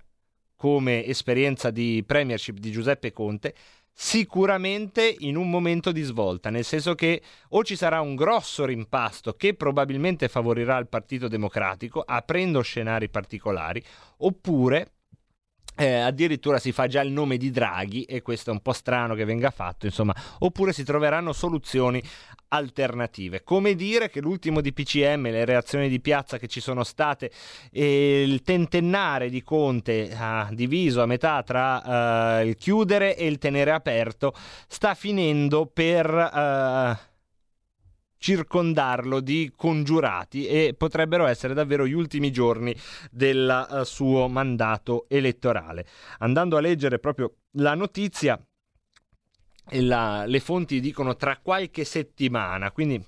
[0.56, 3.54] come esperienza di premiership di Giuseppe Conte,
[3.94, 9.34] sicuramente in un momento di svolta, nel senso che o ci sarà un grosso rimpasto
[9.34, 13.84] che probabilmente favorirà il Partito Democratico, aprendo scenari particolari,
[14.18, 14.97] oppure
[15.78, 19.14] eh, addirittura si fa già il nome di Draghi e questo è un po' strano
[19.14, 22.02] che venga fatto, insomma, oppure si troveranno soluzioni
[22.50, 23.44] alternative.
[23.44, 27.32] Come dire che l'ultimo di PCM, le reazioni di piazza che ci sono state
[27.72, 33.38] e il tentennare di Conte ah, diviso a metà tra uh, il chiudere e il
[33.38, 34.34] tenere aperto
[34.68, 37.16] sta finendo per uh,
[38.18, 42.76] circondarlo di congiurati e potrebbero essere davvero gli ultimi giorni
[43.12, 45.86] del uh, suo mandato elettorale.
[46.20, 48.40] Andando a leggere proprio la notizia,
[49.72, 53.04] la, le fonti dicono tra qualche settimana, quindi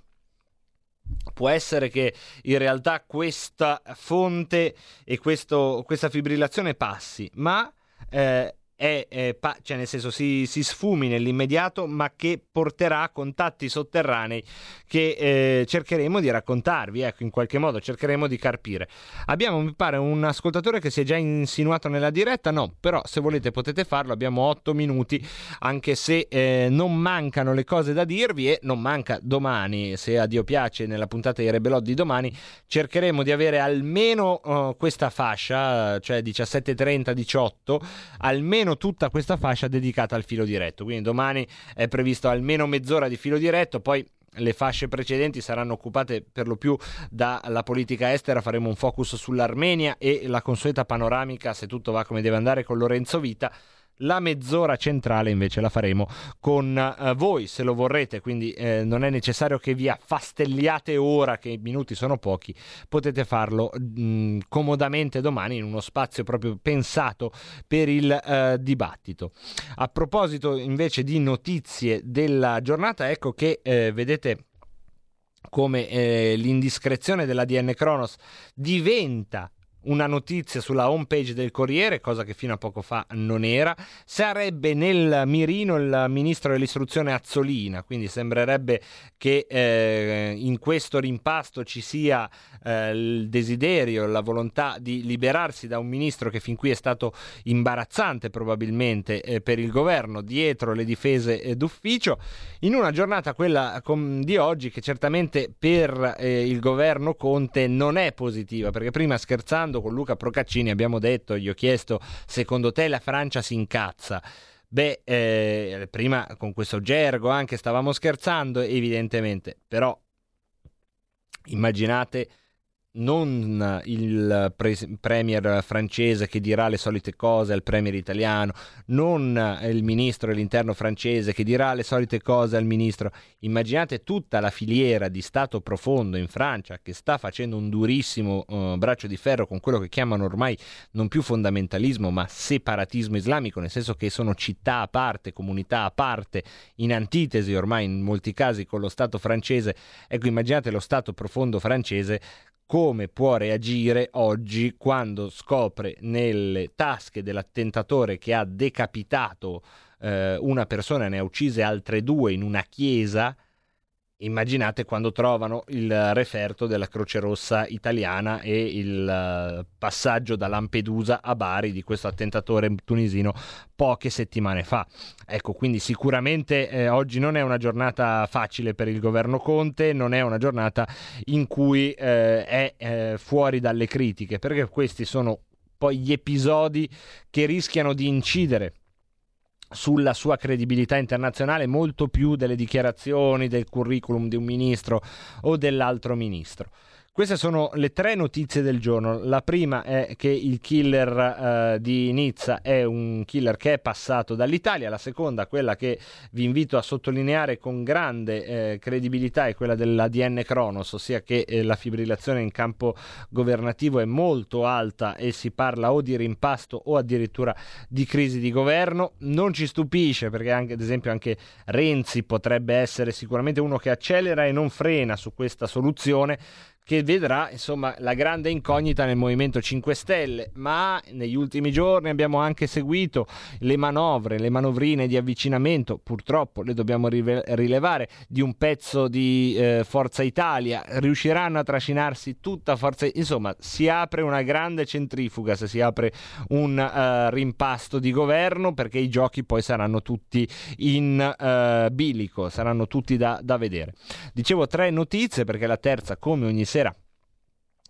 [1.34, 2.14] può essere che
[2.44, 7.72] in realtà questa fonte e questo, questa fibrillazione passi, ma
[8.10, 13.10] eh, è, è pa- cioè nel senso si, si, sfumi nell'immediato, ma che porterà a
[13.10, 14.42] contatti sotterranei
[14.88, 18.88] che eh, cercheremo di raccontarvi, ecco, in qualche modo cercheremo di carpire.
[19.26, 23.20] Abbiamo, mi pare, un ascoltatore che si è già insinuato nella diretta, no, però se
[23.20, 25.22] volete potete farlo, abbiamo otto minuti,
[25.60, 30.26] anche se eh, non mancano le cose da dirvi e non manca domani, se a
[30.26, 32.34] Dio piace, nella puntata di Rebelot di domani,
[32.66, 37.78] cercheremo di avere almeno uh, questa fascia, cioè 17.30-18,
[38.20, 40.84] almeno almeno tutta questa fascia dedicata al filo diretto.
[40.84, 46.22] Quindi domani è previsto almeno mezz'ora di filo diretto, poi le fasce precedenti saranno occupate
[46.22, 46.78] per lo più
[47.10, 52.22] dalla politica estera, faremo un focus sull'Armenia e la consueta panoramica, se tutto va come
[52.22, 53.52] deve andare, con Lorenzo Vita.
[54.04, 56.08] La mezz'ora centrale invece la faremo
[56.40, 61.38] con uh, voi se lo vorrete, quindi eh, non è necessario che vi affastelliate ora
[61.38, 62.56] che i minuti sono pochi,
[62.88, 67.32] potete farlo mh, mm, comodamente domani in uno spazio proprio pensato
[67.68, 69.32] per il uh, dibattito.
[69.76, 74.46] A proposito invece di notizie della giornata, ecco che eh, vedete
[75.50, 78.16] come eh, l'indiscrezione dell'ADN Kronos
[78.54, 79.52] diventa
[79.82, 83.76] una notizia sulla home page del Corriere, cosa che fino a poco fa non era.
[84.06, 88.82] Sarebbe nel mirino il ministro dell'istruzione Azzolina, quindi sembrerebbe
[89.18, 92.30] che eh, in questo rimpasto ci sia
[92.64, 97.14] eh, il desiderio, la volontà di liberarsi da un ministro che fin qui è stato
[97.44, 102.20] imbarazzante probabilmente eh, per il governo dietro le difese eh, d'ufficio,
[102.62, 107.98] in una giornata quella com- di oggi che certamente per eh, il governo Conte non
[107.98, 112.88] è positiva, perché prima scherzando con Luca Procaccini abbiamo detto, gli ho chiesto secondo te
[112.88, 114.22] la Francia si incazza?
[114.68, 119.98] Beh, eh, prima con questo gergo anche stavamo scherzando, evidentemente, però
[121.46, 122.30] immaginate
[122.91, 128.52] non il pre- premier francese che dirà le solite cose al premier italiano,
[128.88, 133.11] non il ministro dell'interno francese che dirà le solite cose al ministro.
[133.40, 138.78] Immaginate tutta la filiera di Stato profondo in Francia che sta facendo un durissimo uh,
[138.78, 140.57] braccio di ferro con quello che chiamano ormai
[140.91, 145.91] non più fondamentalismo ma separatismo islamico, nel senso che sono città a parte, comunità a
[145.91, 146.44] parte,
[146.76, 149.76] in antitesi ormai in molti casi con lo Stato francese.
[150.07, 152.20] Ecco, immaginate lo Stato profondo francese
[152.70, 159.64] come può reagire oggi quando scopre nelle tasche dell'attentatore che ha decapitato
[160.00, 163.36] eh, una persona e ne ha uccise altre due in una chiesa
[164.22, 171.22] Immaginate quando trovano il referto della Croce Rossa italiana e il uh, passaggio da Lampedusa
[171.22, 173.34] a Bari di questo attentatore tunisino
[173.74, 174.86] poche settimane fa.
[175.26, 180.14] Ecco, quindi sicuramente eh, oggi non è una giornata facile per il governo Conte, non
[180.14, 180.86] è una giornata
[181.28, 185.44] in cui eh, è eh, fuori dalle critiche, perché questi sono
[185.78, 186.90] poi gli episodi
[187.30, 188.74] che rischiano di incidere
[189.70, 195.02] sulla sua credibilità internazionale molto più delle dichiarazioni del curriculum di un ministro
[195.41, 196.70] o dell'altro ministro.
[197.11, 199.19] Queste sono le tre notizie del giorno.
[199.23, 204.36] La prima è che il killer uh, di Nizza è un killer che è passato
[204.36, 204.90] dall'Italia.
[204.90, 205.99] La seconda, quella che
[206.31, 211.64] vi invito a sottolineare con grande eh, credibilità, è quella dell'ADN Kronos, ossia che eh,
[211.64, 212.95] la fibrillazione in campo
[213.30, 217.53] governativo è molto alta e si parla o di rimpasto o addirittura
[217.90, 219.14] di crisi di governo.
[219.19, 224.45] Non ci stupisce perché anche, ad esempio anche Renzi potrebbe essere sicuramente uno che accelera
[224.45, 226.38] e non frena su questa soluzione
[226.90, 232.40] che vedrà insomma la grande incognita nel Movimento 5 Stelle, ma negli ultimi giorni abbiamo
[232.40, 233.28] anche seguito
[233.60, 239.84] le manovre, le manovrine di avvicinamento, purtroppo le dobbiamo rilevare, di un pezzo di eh,
[239.88, 245.82] Forza Italia, riusciranno a trascinarsi tutta Forza insomma si apre una grande centrifuga se si
[245.82, 246.11] apre
[246.48, 250.48] un uh, rimpasto di governo perché i giochi poi saranno tutti
[250.78, 253.94] in uh, bilico, saranno tutti da, da vedere.
[254.34, 256.96] Dicevo tre notizie perché la terza come ogni sera sera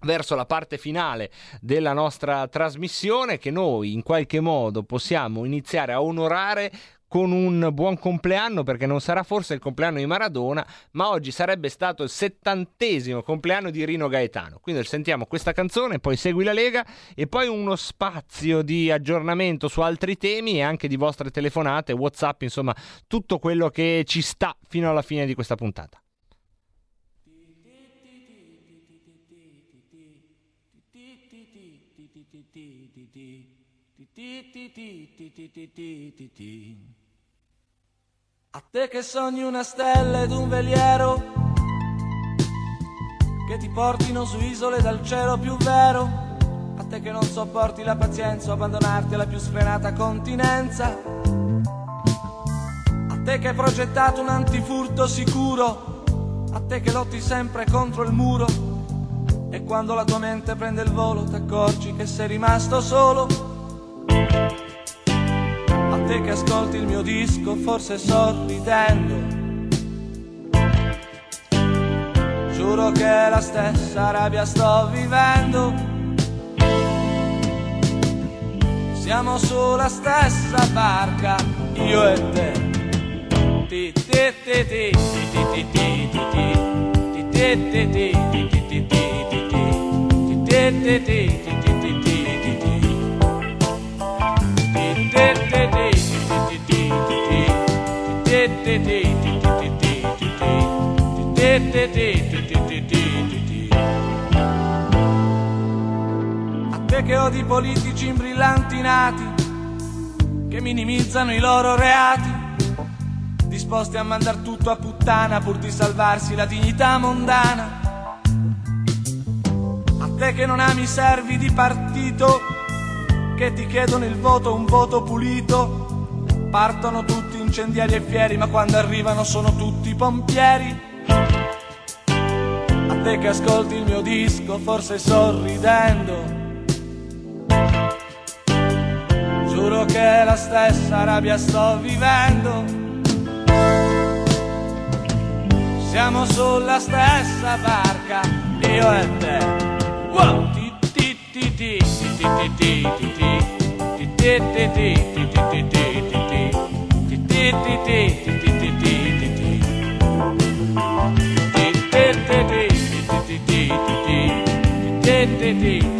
[0.00, 1.30] verso la parte finale
[1.60, 6.72] della nostra trasmissione che noi in qualche modo possiamo iniziare a onorare
[7.06, 11.68] con un buon compleanno perché non sarà forse il compleanno di Maradona, ma oggi sarebbe
[11.68, 14.58] stato il settantesimo compleanno di Rino Gaetano.
[14.60, 16.84] Quindi sentiamo questa canzone, poi segui la Lega
[17.14, 22.42] e poi uno spazio di aggiornamento su altri temi e anche di vostre telefonate, WhatsApp,
[22.42, 22.74] insomma,
[23.06, 26.00] tutto quello che ci sta fino alla fine di questa puntata.
[38.52, 41.22] A te che sogni una stella ed un veliero
[43.46, 46.08] che ti portino su isole dal cielo più vero.
[46.78, 50.86] A te che non sopporti la pazienza o abbandonarti alla più sfrenata continenza.
[53.08, 56.02] A te che hai progettato un antifurto sicuro.
[56.52, 58.46] A te che lotti sempre contro il muro.
[59.50, 63.49] E quando la tua mente prende il volo ti accorgi che sei rimasto solo.
[65.90, 69.38] A te che ascolti il mio disco forse sorridendo
[72.60, 75.72] Giuro che la stessa rabbia sto vivendo.
[78.92, 81.36] Siamo sulla stessa barca,
[81.72, 82.52] io e te.
[83.66, 86.38] Ti ti ti ti ti ti ti ti ti
[87.70, 89.46] ti ti ti ti ti
[90.26, 91.49] ti ti ti ti
[98.72, 98.76] A
[106.86, 109.24] te che odi politici imbrillanti nati,
[110.48, 112.30] che minimizzano i loro reati,
[113.46, 118.20] disposti a mandar tutto a puttana pur di salvarsi la dignità mondana.
[119.98, 122.40] A te che non ami servi di partito,
[123.36, 126.14] che ti chiedono il voto, un voto pulito,
[126.52, 130.88] partono tutti incendiari e fieri, ma quando arrivano sono tutti pompieri
[133.02, 136.38] te che ascolti il mio disco, forse sorridendo.
[139.48, 142.64] Giuro che la stessa rabbia sto vivendo.
[145.88, 148.20] Siamo sulla stessa barca,
[148.60, 149.38] io e te.
[150.10, 150.50] Wow!
[150.52, 153.38] Ti ti ti ti ti ti ti ti
[154.16, 156.29] ti ti ti ti ti ti ti ti
[157.40, 157.52] Dee
[165.40, 165.99] dee dee.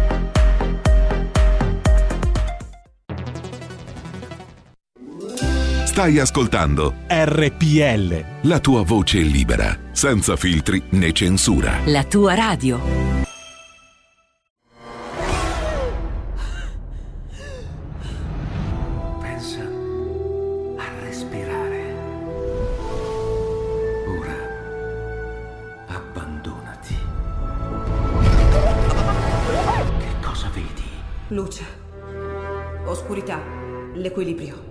[5.91, 8.47] Stai ascoltando RPL.
[8.47, 11.79] La tua voce libera, senza filtri né censura.
[11.83, 12.79] La tua radio.
[19.19, 19.59] Pensa
[20.77, 21.95] a respirare.
[24.17, 24.37] Ora
[25.87, 26.95] abbandonati.
[29.99, 30.89] Che cosa vedi?
[31.27, 31.65] Luce.
[32.85, 33.41] Oscurità.
[33.95, 34.70] L'equilibrio.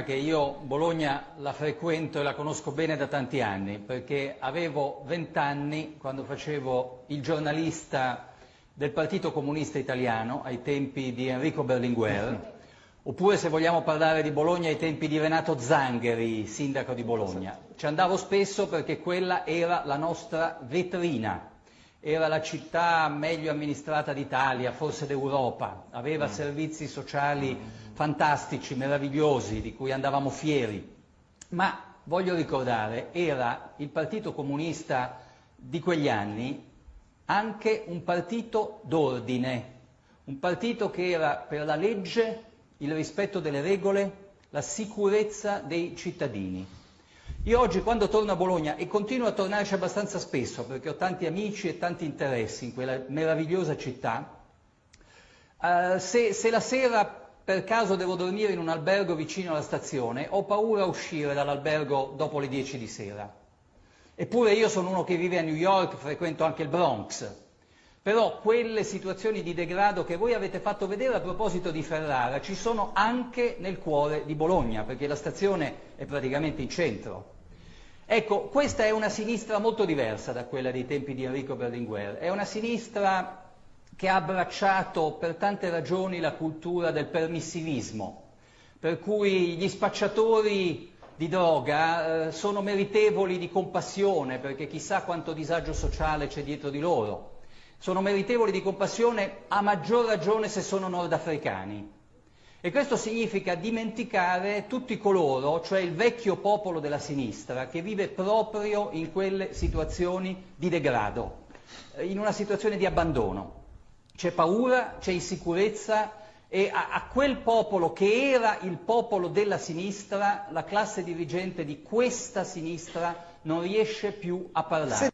[0.00, 5.02] Prima che io Bologna la frequento e la conosco bene da tanti anni, perché avevo
[5.04, 8.28] vent'anni quando facevo il giornalista
[8.72, 12.52] del Partito Comunista Italiano ai tempi di Enrico Berlinguer,
[13.02, 17.58] oppure se vogliamo parlare di Bologna ai tempi di Renato Zangheri, sindaco di Bologna.
[17.76, 21.50] Ci andavo spesso perché quella era la nostra vetrina
[22.02, 26.30] era la città meglio amministrata d'Italia, forse d'Europa, aveva mm.
[26.30, 27.54] servizi sociali
[28.00, 30.90] fantastici, meravigliosi, di cui andavamo fieri.
[31.50, 35.20] Ma voglio ricordare, era il Partito Comunista
[35.54, 36.66] di quegli anni
[37.26, 39.72] anche un partito d'ordine,
[40.24, 42.44] un partito che era per la legge,
[42.78, 46.66] il rispetto delle regole, la sicurezza dei cittadini.
[47.42, 51.26] Io oggi quando torno a Bologna, e continuo a tornarci abbastanza spesso perché ho tanti
[51.26, 54.38] amici e tanti interessi in quella meravigliosa città,
[55.62, 60.26] eh, se, se la sera per caso devo dormire in un albergo vicino alla stazione,
[60.30, 63.32] ho paura a uscire dall'albergo dopo le 10 di sera.
[64.14, 67.48] Eppure io sono uno che vive a New York, frequento anche il Bronx.
[68.02, 72.54] Però quelle situazioni di degrado che voi avete fatto vedere a proposito di Ferrara ci
[72.54, 77.32] sono anche nel cuore di Bologna, perché la stazione è praticamente in centro.
[78.06, 82.16] Ecco, questa è una sinistra molto diversa da quella dei tempi di Enrico Berlinguer.
[82.16, 83.49] È una sinistra
[84.00, 88.30] che ha abbracciato per tante ragioni la cultura del permissivismo,
[88.78, 95.74] per cui gli spacciatori di droga eh, sono meritevoli di compassione, perché chissà quanto disagio
[95.74, 97.40] sociale c'è dietro di loro.
[97.76, 101.92] Sono meritevoli di compassione a maggior ragione se sono nordafricani.
[102.62, 108.88] E questo significa dimenticare tutti coloro, cioè il vecchio popolo della sinistra, che vive proprio
[108.92, 111.48] in quelle situazioni di degrado,
[111.98, 113.58] in una situazione di abbandono
[114.20, 116.12] c'è paura, c'è insicurezza
[116.46, 121.80] e a, a, quel popolo che era il popolo della sinistra, la classe dirigente di
[121.80, 125.10] questa sinistra non riesce più a parlare.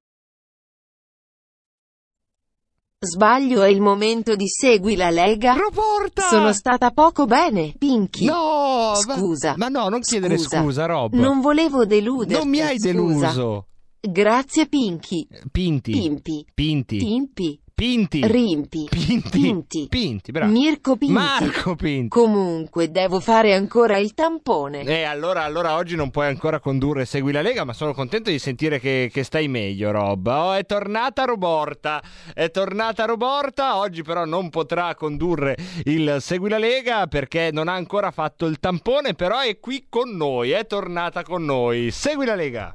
[2.98, 5.54] Sbaglio è il momento di segui la Lega.
[5.54, 6.22] Proporta!
[6.22, 8.24] Sono stata poco bene, Pinky.
[8.24, 8.94] No!
[8.96, 9.50] Scusa.
[9.50, 11.12] Ma, ma no, non chiedere scusa, scusa Rob.
[11.12, 12.32] Non volevo deluderti.
[12.32, 12.90] Non mi hai scusa.
[12.90, 13.66] deluso.
[14.00, 15.28] Grazie, Pinky.
[15.52, 15.92] Pinti.
[15.92, 16.46] Pimpi.
[16.52, 16.98] Pinti.
[16.98, 17.60] Timpi.
[17.78, 18.26] Pinti.
[18.26, 18.88] Rimpi.
[18.88, 19.28] Pinti.
[19.28, 19.86] Pinti.
[19.90, 20.50] Pinti, bravo.
[20.50, 21.12] Mirko Pinti.
[21.12, 22.08] Marco Pinti.
[22.08, 24.80] Comunque, devo fare ancora il tampone.
[24.80, 28.38] Eh, allora, allora oggi non puoi ancora condurre Segui la Lega, ma sono contento di
[28.38, 30.26] sentire che, che stai meglio, Rob.
[30.26, 32.02] Oh, è tornata Roborta.
[32.32, 33.76] È tornata Roborta.
[33.76, 35.54] Oggi però non potrà condurre
[35.84, 40.16] il Segui la Lega perché non ha ancora fatto il tampone, però è qui con
[40.16, 41.90] noi, è tornata con noi.
[41.90, 42.74] Segui la Lega.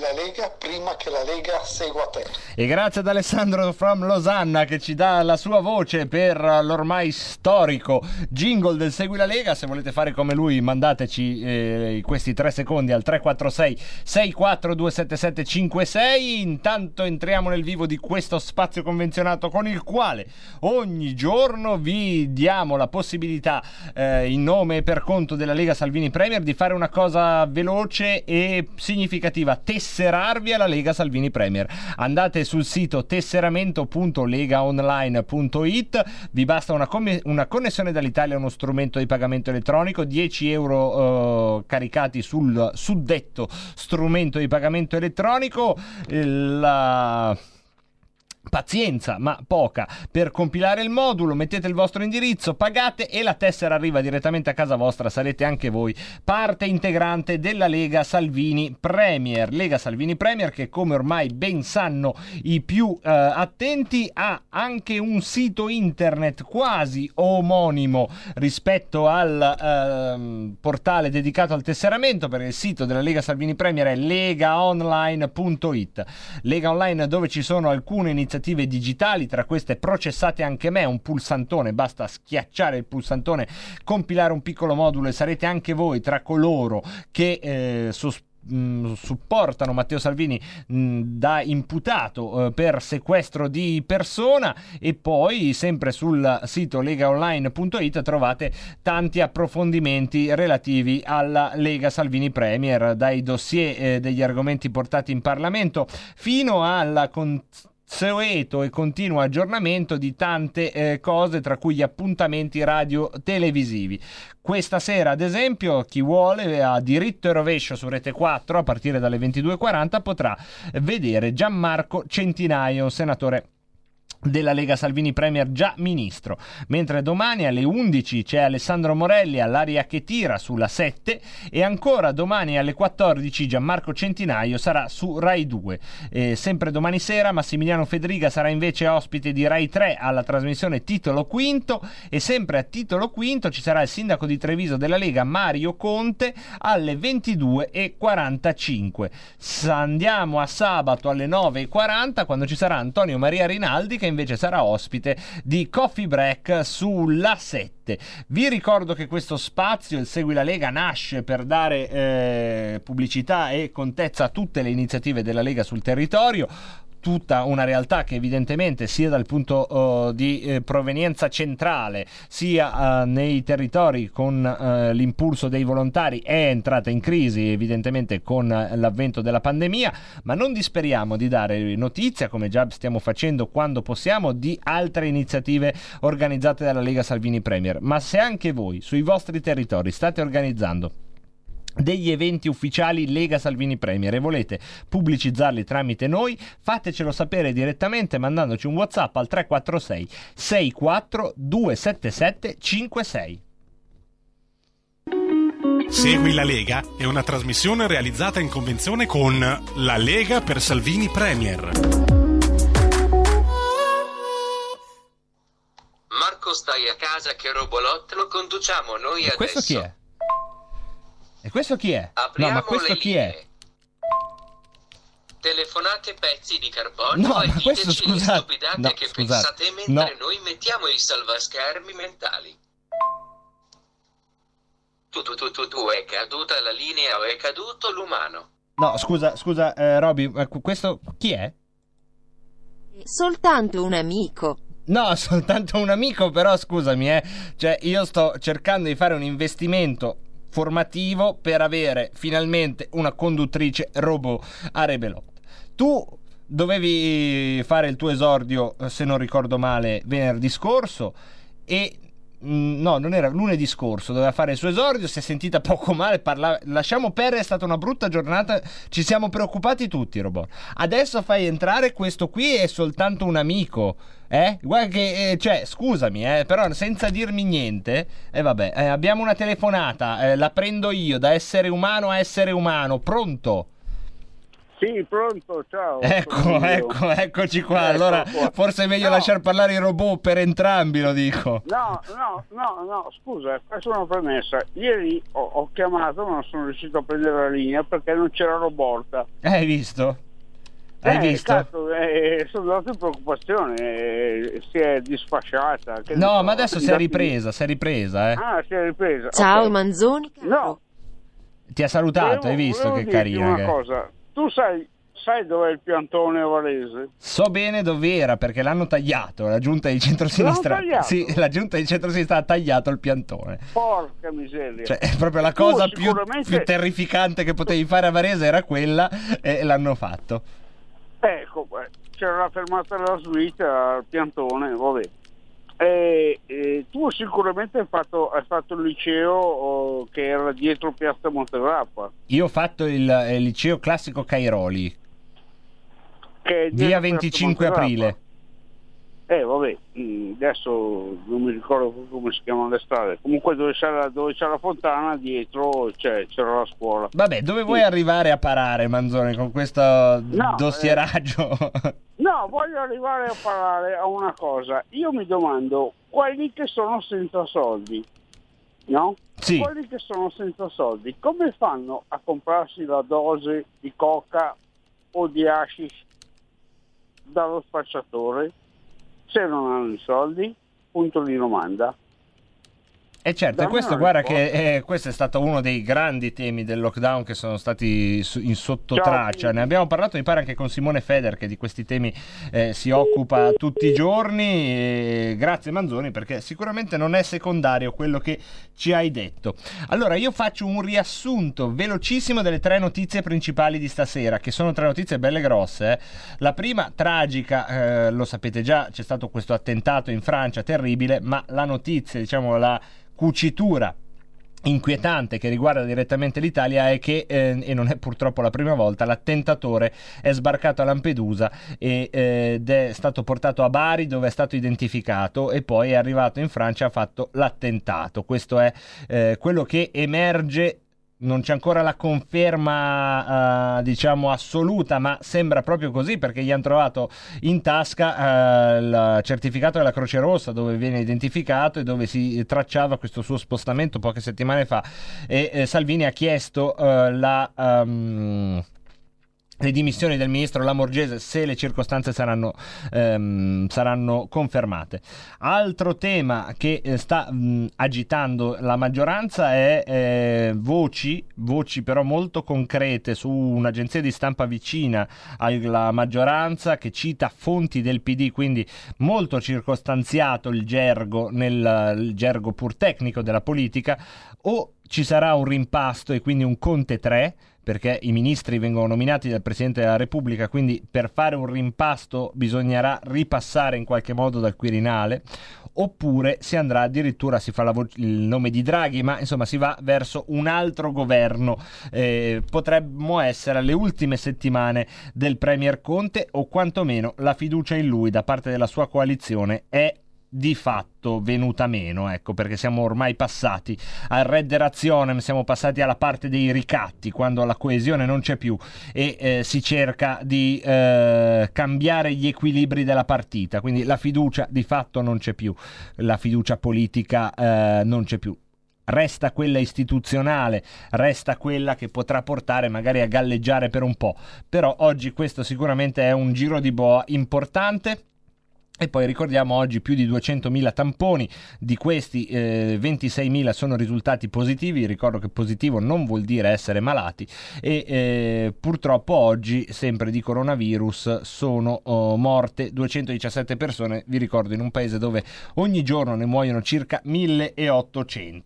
[0.01, 2.25] la Lega prima che la Lega segua te.
[2.55, 8.03] E grazie ad Alessandro from Losanna che ci dà la sua voce per l'ormai storico
[8.27, 9.53] jingle del Segui la Lega.
[9.53, 16.39] Se volete fare come lui, mandateci eh, questi tre secondi al 346 6427756.
[16.39, 20.25] Intanto entriamo nel vivo di questo spazio convenzionato con il quale
[20.61, 23.61] ogni giorno vi diamo la possibilità,
[23.93, 28.23] eh, in nome e per conto della Lega Salvini Premier, di fare una cosa veloce
[28.23, 29.55] e significativa
[30.01, 31.67] tesserarvi alla Lega Salvini Premier.
[31.97, 39.51] Andate sul sito tesseramento.legaonline.it, vi basta una, com- una connessione dall'Italia uno strumento di pagamento
[39.51, 45.77] elettronico, 10 euro eh, caricati sul suddetto strumento di pagamento elettronico.
[46.07, 47.37] La
[48.49, 53.75] Pazienza, ma poca, per compilare il modulo, mettete il vostro indirizzo, pagate e la tessera
[53.75, 59.53] arriva direttamente a casa vostra, sarete anche voi parte integrante della Lega Salvini Premier.
[59.53, 65.21] Lega Salvini Premier che come ormai ben sanno i più eh, attenti ha anche un
[65.21, 73.01] sito internet quasi omonimo rispetto al eh, portale dedicato al tesseramento perché il sito della
[73.01, 76.05] Lega Salvini Premier è legaonline.it.
[76.41, 81.01] Lega Online dove ci sono alcune iniziative iniziative digitali, tra queste processate anche me, un
[81.01, 83.47] pulsantone, basta schiacciare il pulsantone,
[83.83, 86.81] compilare un piccolo modulo e sarete anche voi tra coloro
[87.11, 88.29] che eh, sospettate
[88.95, 96.41] supportano Matteo Salvini mh, da imputato eh, per sequestro di persona e poi sempre sul
[96.45, 98.51] sito legaonline.it trovate
[98.81, 105.87] tanti approfondimenti relativi alla Lega Salvini Premier dai dossier eh, degli argomenti portati in Parlamento
[106.15, 107.43] fino alla con-
[107.91, 113.99] consueto e continuo aggiornamento di tante eh, cose, tra cui gli appuntamenti radio televisivi.
[114.39, 118.97] Questa sera, ad esempio, chi vuole ha diritto e rovescio su Rete 4 a partire
[118.97, 120.35] dalle 22.40 potrà
[120.79, 123.45] vedere Gianmarco Centinaio, senatore
[124.23, 126.37] della Lega Salvini Premier già ministro,
[126.67, 131.19] mentre domani alle 11 c'è Alessandro Morelli all'aria che tira sulla 7
[131.49, 135.79] e ancora domani alle 14 Gianmarco Centinaio sarà su Rai 2.
[136.09, 141.25] E sempre domani sera Massimiliano Federiga sarà invece ospite di Rai 3 alla trasmissione Titolo
[141.25, 145.75] Quinto e sempre a Titolo Quinto ci sarà il sindaco di Treviso della Lega Mario
[145.75, 149.09] Conte alle 22.45.
[149.69, 155.17] Andiamo a sabato alle 9.40 quando ci sarà Antonio Maria Rinaldi che invece sarà ospite
[155.43, 157.97] di Coffee Break sulla 7.
[158.27, 163.71] Vi ricordo che questo spazio, il Segui la Lega, nasce per dare eh, pubblicità e
[163.71, 166.47] contezza a tutte le iniziative della Lega sul territorio
[167.01, 173.05] tutta una realtà che evidentemente sia dal punto uh, di eh, provenienza centrale sia uh,
[173.05, 179.41] nei territori con uh, l'impulso dei volontari è entrata in crisi evidentemente con l'avvento della
[179.41, 185.07] pandemia ma non disperiamo di dare notizia come già stiamo facendo quando possiamo di altre
[185.07, 187.79] iniziative organizzate dalla Lega Salvini Premier.
[187.81, 190.91] Ma se anche voi sui vostri territori state organizzando
[191.75, 198.67] degli eventi ufficiali Lega Salvini Premier e volete pubblicizzarli tramite noi, fatecelo sapere direttamente mandandoci
[198.67, 203.41] un WhatsApp al 346 64 277 56.
[205.89, 209.39] Segui la Lega è una trasmissione realizzata in convenzione con
[209.75, 211.69] La Lega per Salvini Premier.
[216.07, 219.35] Marco stai a casa che Robolot lo conduciamo noi adesso.
[219.35, 219.93] Questo chi è?
[221.41, 222.09] E questo chi è?
[222.13, 223.45] Apriamo no, ma questo le chi è?
[225.39, 228.37] Telefonate pezzi di carbonio No, e ma questo, scusate.
[228.37, 229.53] stupidate No, che scusate.
[229.55, 230.25] pensate mentre No.
[230.27, 232.55] noi mettiamo i salvaschermi mentali.
[235.09, 238.49] Tu, tu, tu, tu, tu, è caduta la linea o è caduto l'umano?
[238.75, 240.31] No, scusa, scusa, eh, Roby,
[240.61, 241.51] questo chi è?
[243.03, 244.57] Soltanto un amico.
[244.85, 247.23] No, soltanto un amico, però scusami, eh.
[247.57, 250.17] Cioè, io sto cercando di fare un investimento
[250.51, 255.23] formativo per avere finalmente una conduttrice robot a Rebelot.
[255.75, 261.15] Tu dovevi fare il tuo esordio, se non ricordo male, venerdì scorso
[261.65, 261.97] e
[262.41, 266.19] no, non era lunedì scorso, doveva fare il suo esordio, si è sentita poco male,
[266.19, 270.49] parlava, lasciamo perdere, è stata una brutta giornata, ci siamo preoccupati tutti, robot.
[270.75, 273.95] Adesso fai entrare questo qui è soltanto un amico.
[274.27, 274.57] Eh?
[274.61, 279.21] Guarda che, eh, cioè, scusami, eh, però senza dirmi niente, e eh, vabbè, eh, abbiamo
[279.21, 283.67] una telefonata, eh, la prendo io, da essere umano a essere umano, pronto?
[284.83, 286.01] Sì, pronto, ciao.
[286.01, 287.89] Ecco, ecco, eccoci qua.
[287.89, 288.49] Ecco allora, qua.
[288.51, 289.11] forse è meglio No.
[289.11, 291.61] lasciar parlare i robot per entrambi, lo dico.
[291.65, 294.59] No, no, no, no, scusa, questa è una premessa.
[294.73, 298.55] Ieri ho, ho chiamato, ma non sono riuscito a prendere la linea perché non c'era
[298.57, 299.23] Roborta.
[299.41, 300.17] Eh, Hai visto?
[301.03, 301.53] Hai Eh, visto?
[301.53, 306.01] cazzo, eh, sono andato in preoccupazione, eh, si è disfasciata.
[306.15, 308.33] No, ma adesso si è ripresa, si è ripresa, eh.
[308.33, 309.29] Ah, si è ripresa.
[309.29, 309.69] Ciao ok.
[309.69, 310.31] Manzoni.
[310.41, 310.79] No,
[311.67, 315.69] Ti ha salutato, volevo- hai visto che carina una che cosa, tu sai, sai dov'è
[315.71, 317.09] il piantone a Varese?
[317.17, 319.47] So bene dove era perché l'hanno tagliato.
[319.47, 320.79] La giunta di centrosinistra.
[321.01, 323.59] Sì, la giunta di centrosinistra ha tagliato il piantone.
[323.71, 324.85] Porca miseria.
[324.85, 328.45] Cioè, è proprio la Tu cosa più, sicuramente- più terrificante che potevi fare a Varese
[328.45, 329.09] era quella
[329.41, 330.41] e l'hanno fatto.
[331.19, 331.67] Ecco,
[332.15, 335.01] c'era la fermata della suite al piantone, vabbè.
[335.81, 341.31] E, e tu sicuramente hai fatto, hai fatto il liceo oh, che era dietro Piazza
[341.31, 342.11] Montegrappa.
[342.27, 344.95] Io ho fatto il, eh, liceo classico Cairoli,
[346.43, 347.81] Che è via Piazza 25 Montegrappa.
[347.81, 348.17] aprile.
[349.31, 350.69] Eh, vabbè, mm, adesso
[351.23, 353.17] non mi ricordo come si chiamano le strade.
[353.21, 357.07] Comunque dove c'è la, dove c'è la fontana, dietro c'è, c'era la scuola.
[357.13, 357.85] Vabbè, dove vuoi Sì.
[357.85, 361.57] arrivare a parare, Manzone, con questo No, dossieraggio?
[362.17, 364.83] No, voglio arrivare a parlare a una cosa.
[364.89, 368.03] Io mi domando, quelli che sono senza soldi,
[368.87, 369.15] no?
[369.35, 369.59] Sì.
[369.59, 374.53] Quelli che sono senza soldi, come fanno a comprarsi la dose di coca
[375.11, 376.03] o di hashish
[377.23, 378.51] dallo spacciatore
[379.31, 380.53] se non hanno i soldi?
[380.91, 381.95] Punto di domanda.
[383.23, 386.79] E certo, e questo guarda che eh, questo è stato uno dei grandi temi del
[386.79, 389.51] lockdown che sono stati su- in sottotraccia.
[389.51, 392.11] Ne abbiamo parlato, mi pare, anche con Simone Feder che di questi temi
[392.51, 394.43] eh, si occupa tutti i giorni.
[394.43, 398.39] E grazie Manzoni perché sicuramente non è secondario quello che
[398.75, 399.53] ci hai detto.
[399.89, 404.85] Allora io faccio un riassunto velocissimo delle tre notizie principali di stasera, che sono tre
[404.85, 405.91] notizie belle grosse.
[405.91, 405.99] eh.
[406.39, 411.43] La prima, tragica, eh, lo sapete già, c'è stato questo attentato in Francia terribile, ma
[411.49, 412.81] la notizia, diciamo la
[413.21, 413.95] cucitura
[414.63, 419.05] inquietante che riguarda direttamente l'Italia è che, eh, e non è purtroppo la prima volta,
[419.05, 419.93] l'attentatore
[420.23, 424.55] è sbarcato a Lampedusa e, eh, ed è stato portato a Bari dove è stato
[424.55, 428.23] identificato e poi è arrivato in Francia e ha fatto l'attentato.
[428.23, 428.73] Questo è
[429.07, 430.79] eh, quello che emerge
[431.21, 436.61] non c'è ancora la conferma, uh, diciamo, assoluta, ma sembra proprio così perché gli hanno
[436.61, 437.09] trovato
[437.41, 442.97] in tasca uh, il certificato della Croce Rossa dove viene identificato e dove si tracciava
[442.97, 444.83] questo suo spostamento poche settimane fa.
[445.27, 447.51] E eh, Salvini ha chiesto uh, la.
[447.55, 448.63] Um,
[449.61, 452.53] le dimissioni del ministro Lamorgese se le circostanze saranno,
[452.91, 455.01] ehm, saranno confermate.
[455.39, 462.43] Altro tema che eh, sta mh, agitando la maggioranza è eh, voci, voci però molto
[462.43, 465.07] concrete su un'agenzia di stampa vicina
[465.37, 468.65] alla maggioranza che cita fonti del PD, quindi
[468.97, 473.97] molto circostanziato il gergo, nel il gergo pur tecnico della politica,
[474.43, 479.29] o ci sarà un rimpasto e quindi un Conte 3 perché i ministri vengono nominati
[479.29, 484.55] dal Presidente della Repubblica, quindi per fare un rimpasto bisognerà ripassare in qualche modo dal
[484.55, 485.21] Quirinale,
[485.73, 489.77] oppure si andrà addirittura, si fa vo- il nome di Draghi, ma insomma si va
[489.81, 491.57] verso un altro governo.
[491.91, 498.09] Eh, potremmo essere alle ultime settimane del Premier Conte o quantomeno la fiducia in lui
[498.09, 499.93] da parte della sua coalizione è
[500.33, 503.77] di fatto venuta meno, ecco, perché siamo ormai passati
[504.07, 508.57] al red razionem, siamo passati alla parte dei ricatti, quando la coesione non c'è più
[508.93, 514.63] e eh, si cerca di eh, cambiare gli equilibri della partita, quindi la fiducia di
[514.63, 515.53] fatto non c'è più,
[515.95, 518.33] la fiducia politica eh, non c'è più.
[518.83, 524.15] Resta quella istituzionale, resta quella che potrà portare magari a galleggiare per un po'.
[524.47, 528.05] Però oggi questo sicuramente è un giro di boa importante
[528.81, 531.29] e poi ricordiamo oggi più di 200.000 tamponi,
[531.59, 537.27] di questi eh, 26.000 sono risultati positivi, ricordo che positivo non vuol dire essere malati.
[537.61, 544.61] E eh, purtroppo oggi sempre di coronavirus sono oh, morte 217 persone, vi ricordo in
[544.61, 545.23] un paese dove
[545.55, 548.41] ogni giorno ne muoiono circa 1.800.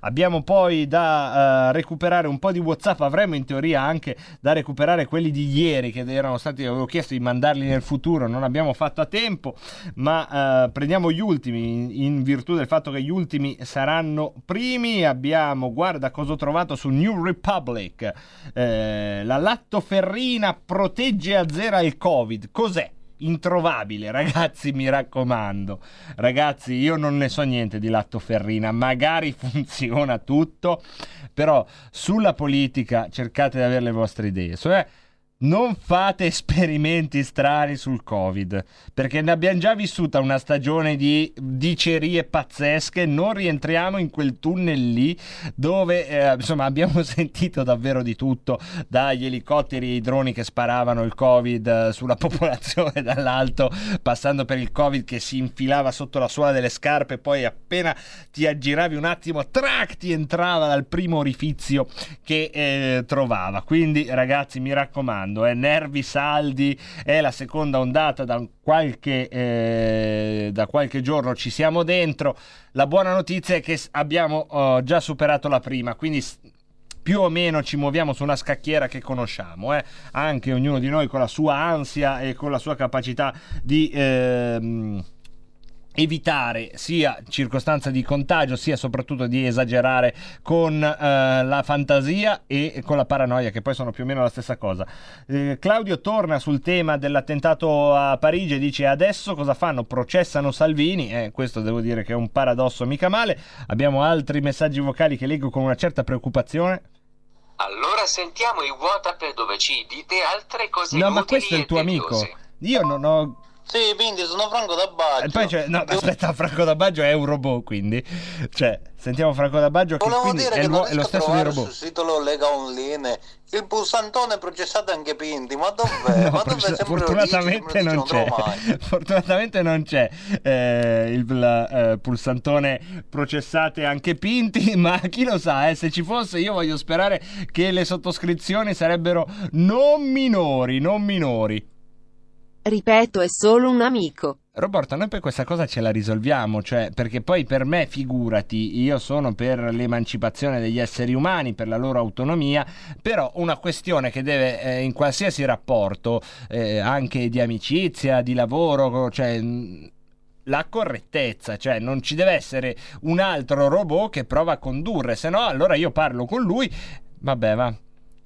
[0.00, 5.06] Abbiamo poi da uh, recuperare un po' di Whatsapp, avremo in teoria anche da recuperare
[5.06, 9.00] quelli di ieri che erano stati, avevo chiesto di mandarli nel futuro, non abbiamo fatto
[9.00, 9.56] a tempo
[9.94, 15.04] ma eh, prendiamo gli ultimi in, virtù del fatto che gli ultimi saranno primi.
[15.04, 18.12] Abbiamo, guarda cosa ho trovato su New Republic,
[18.54, 22.48] eh, la lattoferrina protegge a zero il Covid.
[22.50, 22.90] Cos'è?
[23.18, 25.80] Introvabile, ragazzi, mi raccomando.
[26.16, 30.82] Ragazzi, io non ne so niente di lattoferrina, magari funziona tutto,
[31.32, 34.56] però sulla politica cercate di avere le vostre idee.
[34.56, 34.86] Cioè,
[35.40, 42.24] non fate esperimenti strani sul Covid, perché ne abbiamo già vissuta una stagione di dicerie
[42.24, 45.16] pazzesche, non rientriamo in quel tunnel lì
[45.54, 48.58] dove eh, insomma abbiamo sentito davvero di tutto,
[48.88, 53.70] dagli elicotteri e i droni che sparavano il Covid eh, sulla popolazione dall'alto,
[54.02, 57.96] passando per il Covid che si infilava sotto la suola delle scarpe, poi appena
[58.32, 61.86] ti aggiravi un attimo, track, ti entrava dal primo orifizio
[62.24, 63.62] che eh, trovava.
[63.62, 70.50] Quindi ragazzi mi raccomando, parlando, eh, nervi saldi, è la seconda ondata da qualche, eh,
[70.52, 72.36] da qualche giorno, ci siamo dentro.
[72.72, 76.24] La buona notizia è che abbiamo oh, già superato la prima, quindi
[77.02, 79.84] più o meno ci muoviamo su una scacchiera che conosciamo, eh?
[80.12, 83.32] anche ognuno di noi con la sua ansia e con la sua capacità
[83.62, 83.90] di...
[83.92, 85.04] Ehm,
[85.98, 92.96] evitare sia circostanza di contagio sia soprattutto di esagerare con eh, la fantasia e con
[92.96, 94.86] la paranoia che poi sono più o meno la stessa cosa.
[95.26, 99.82] Eh, Claudio torna sul tema dell'attentato a Parigi e dice adesso cosa fanno?
[99.82, 101.12] processano Salvini?
[101.12, 103.36] Eh, questo devo dire che è un paradosso mica male.
[103.66, 106.82] Abbiamo altri messaggi vocali che leggo con una certa preoccupazione.
[107.56, 111.80] Allora sentiamo i WhatsApp dove ci dite altre cose no ma questo è il tuo
[111.80, 112.24] amico.
[112.60, 113.36] io non ho
[113.70, 115.26] sì, quindi sono Franco da Baggio.
[115.26, 118.02] E poi c'è, no, aspetta, Franco da Baggio è un robot, quindi.
[118.50, 121.42] Cioè, sentiamo Franco da Baggio che Volevo dire è, che il, è lo stesso di
[121.42, 121.64] robot.
[121.64, 123.18] sul sito Lega Online
[123.50, 126.24] il pulsantone processato anche Pinti, ma dov'è?
[126.28, 126.42] No, ma dov'è?
[126.44, 128.26] proce- Sempre fortunatamente non c'è.
[128.80, 130.08] Fortunatamente non c'è
[130.42, 136.38] eh, il eh, pulsantone processate anche Pinti, ma chi lo sa, eh, se ci fosse
[136.38, 141.76] io voglio sperare che le sottoscrizioni sarebbero non minori, non minori.
[142.68, 144.40] Ripeto, è solo un amico.
[144.52, 148.98] Roberto, noi per questa cosa ce la risolviamo, cioè perché poi per me, figurati, io
[148.98, 152.66] sono per l'emancipazione degli esseri umani, per la loro autonomia,
[153.00, 156.20] però una questione che deve eh, in qualsiasi rapporto,
[156.50, 159.40] eh, anche di amicizia, di lavoro, cioè
[160.42, 165.30] la correttezza, cioè non ci deve essere un altro robot che prova a condurre, se
[165.30, 166.70] no allora io parlo con lui.
[167.20, 167.74] Vabbè, va.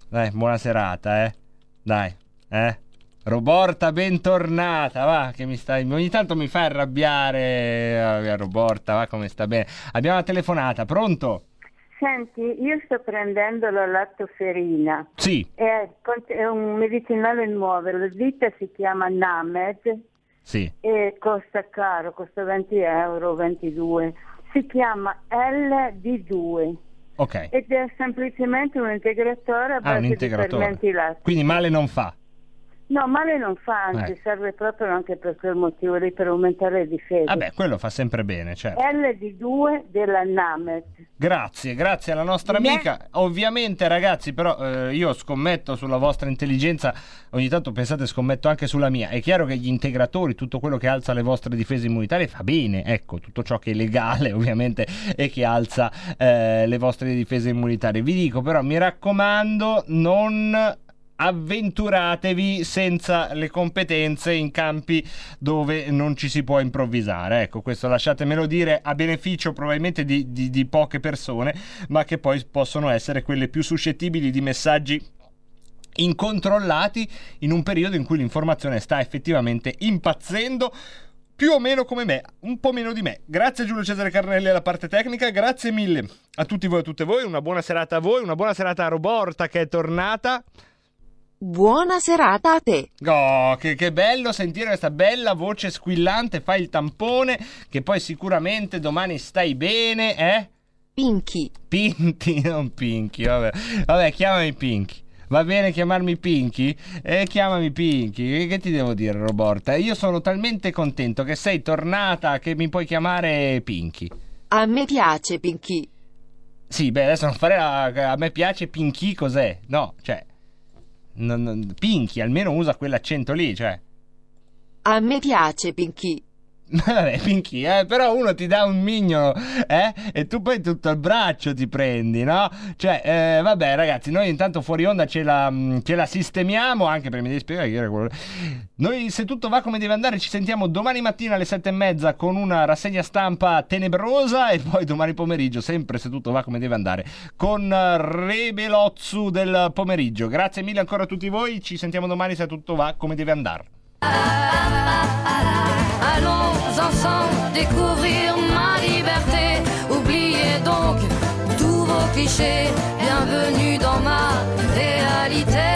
[0.08, 1.34] Dai, buona serata, eh.
[1.80, 2.12] Dai,
[2.48, 2.81] eh.
[3.24, 5.88] Roborta, bentornata, va, che mi stai...
[5.90, 9.66] Ogni tanto mi fai arrabbiare, eh, Roborta, va come sta bene.
[9.92, 11.44] Abbiamo una telefonata, pronto?
[12.00, 15.06] Senti, io sto prendendo la lattoferina.
[15.14, 15.46] Sì.
[15.54, 15.88] È,
[16.26, 20.00] è un medicinale nuovo, la ditta si chiama Named
[20.42, 20.68] Sì.
[20.80, 24.14] e costa caro, costa 20 euro, 22.
[24.52, 26.74] Si chiama LD2
[27.16, 27.48] Ok.
[27.52, 30.78] ed è semplicemente un integratore a Ah, base un integratore.
[31.22, 32.12] Quindi male non fa.
[32.92, 34.20] No, male non fa, anzi Eh.
[34.22, 37.24] serve proprio anche per quel motivo lì, per aumentare le difese.
[37.24, 38.82] Vabbè, quello fa sempre bene, certo.
[38.82, 40.84] LD2 della Named.
[41.16, 43.06] Grazie, grazie alla nostra amica.
[43.12, 46.92] Ovviamente, ragazzi, però eh, io scommetto sulla vostra intelligenza.
[47.30, 49.08] Ogni tanto pensate, scommetto anche sulla mia.
[49.08, 52.84] È chiaro che gli integratori, tutto quello che alza le vostre difese immunitarie, fa bene.
[52.84, 54.86] Ecco, tutto ciò che è legale, ovviamente,
[55.16, 58.02] e che alza eh, le vostre difese immunitarie.
[58.02, 60.76] Vi dico, però, mi raccomando, non
[61.22, 65.06] avventuratevi senza le competenze in campi
[65.38, 67.42] dove non ci si può improvvisare.
[67.42, 71.54] Ecco, questo lasciatemelo dire a beneficio probabilmente di, di- di poche persone,
[71.88, 75.00] ma che poi possono essere quelle più suscettibili di messaggi
[75.94, 77.08] incontrollati
[77.40, 80.74] in un periodo in cui l'informazione sta effettivamente impazzendo.
[81.34, 83.20] Più o meno come me, un po' meno di me.
[83.24, 87.04] Grazie Giulio Cesare Carnelli alla parte tecnica, grazie mille a tutti voi e a tutte
[87.04, 90.44] voi, una buona serata a voi, una buona serata a Roborta che è tornata.
[91.44, 92.90] Buona serata a te.
[93.04, 97.36] Oh, che, che bello sentire questa bella voce squillante, fai il tampone,
[97.68, 100.48] che poi sicuramente domani stai bene, eh?
[100.94, 101.50] Pinky.
[101.66, 103.50] Pinti, non Pinky, vabbè.
[103.86, 105.02] Vabbè, chiamami Pinky.
[105.26, 106.76] Va bene chiamarmi Pinky?
[107.02, 108.46] Eh, chiamami Pinky.
[108.46, 109.74] Che ti devo dire, Roborta?
[109.74, 114.08] Io sono talmente contento che sei tornata che mi puoi chiamare Pinky.
[114.48, 115.88] A me piace Pinky.
[116.68, 119.58] Sì, beh, adesso non fare la- a me piace Pinky cos'è?
[119.66, 120.24] No, cioè
[121.14, 123.78] Pinky almeno usa quell'accento lì, cioè
[124.82, 126.22] A me piace Pinky.
[126.86, 129.34] Vabbè, Pinky, eh, però uno ti dà un mignolo,
[129.66, 129.92] eh?
[130.12, 132.48] E tu poi tutto il braccio ti prendi, no?
[132.76, 137.10] Cioè, eh, vabbè, ragazzi, noi intanto fuori onda ce la, mm, ce la sistemiamo, anche
[137.10, 138.08] perché mi devi spiegare chi era quello.
[138.76, 142.14] Noi, se tutto va come deve andare, ci sentiamo domani mattina alle sette e mezza
[142.14, 146.74] con una rassegna stampa tenebrosa e poi domani pomeriggio, sempre se tutto va come deve
[146.74, 147.04] andare,
[147.36, 150.26] con eh, Rebelozzu del pomeriggio.
[150.26, 153.64] Grazie mille ancora a tutti voi, ci sentiamo domani se tutto va come deve andare.
[156.14, 156.52] Allons
[156.88, 159.62] ensemble découvrir ma liberté.
[159.90, 160.98] Oubliez donc
[161.58, 162.68] tous vos clichés.
[163.00, 164.28] Bienvenue dans ma
[164.74, 165.71] réalité.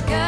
[0.00, 0.27] look at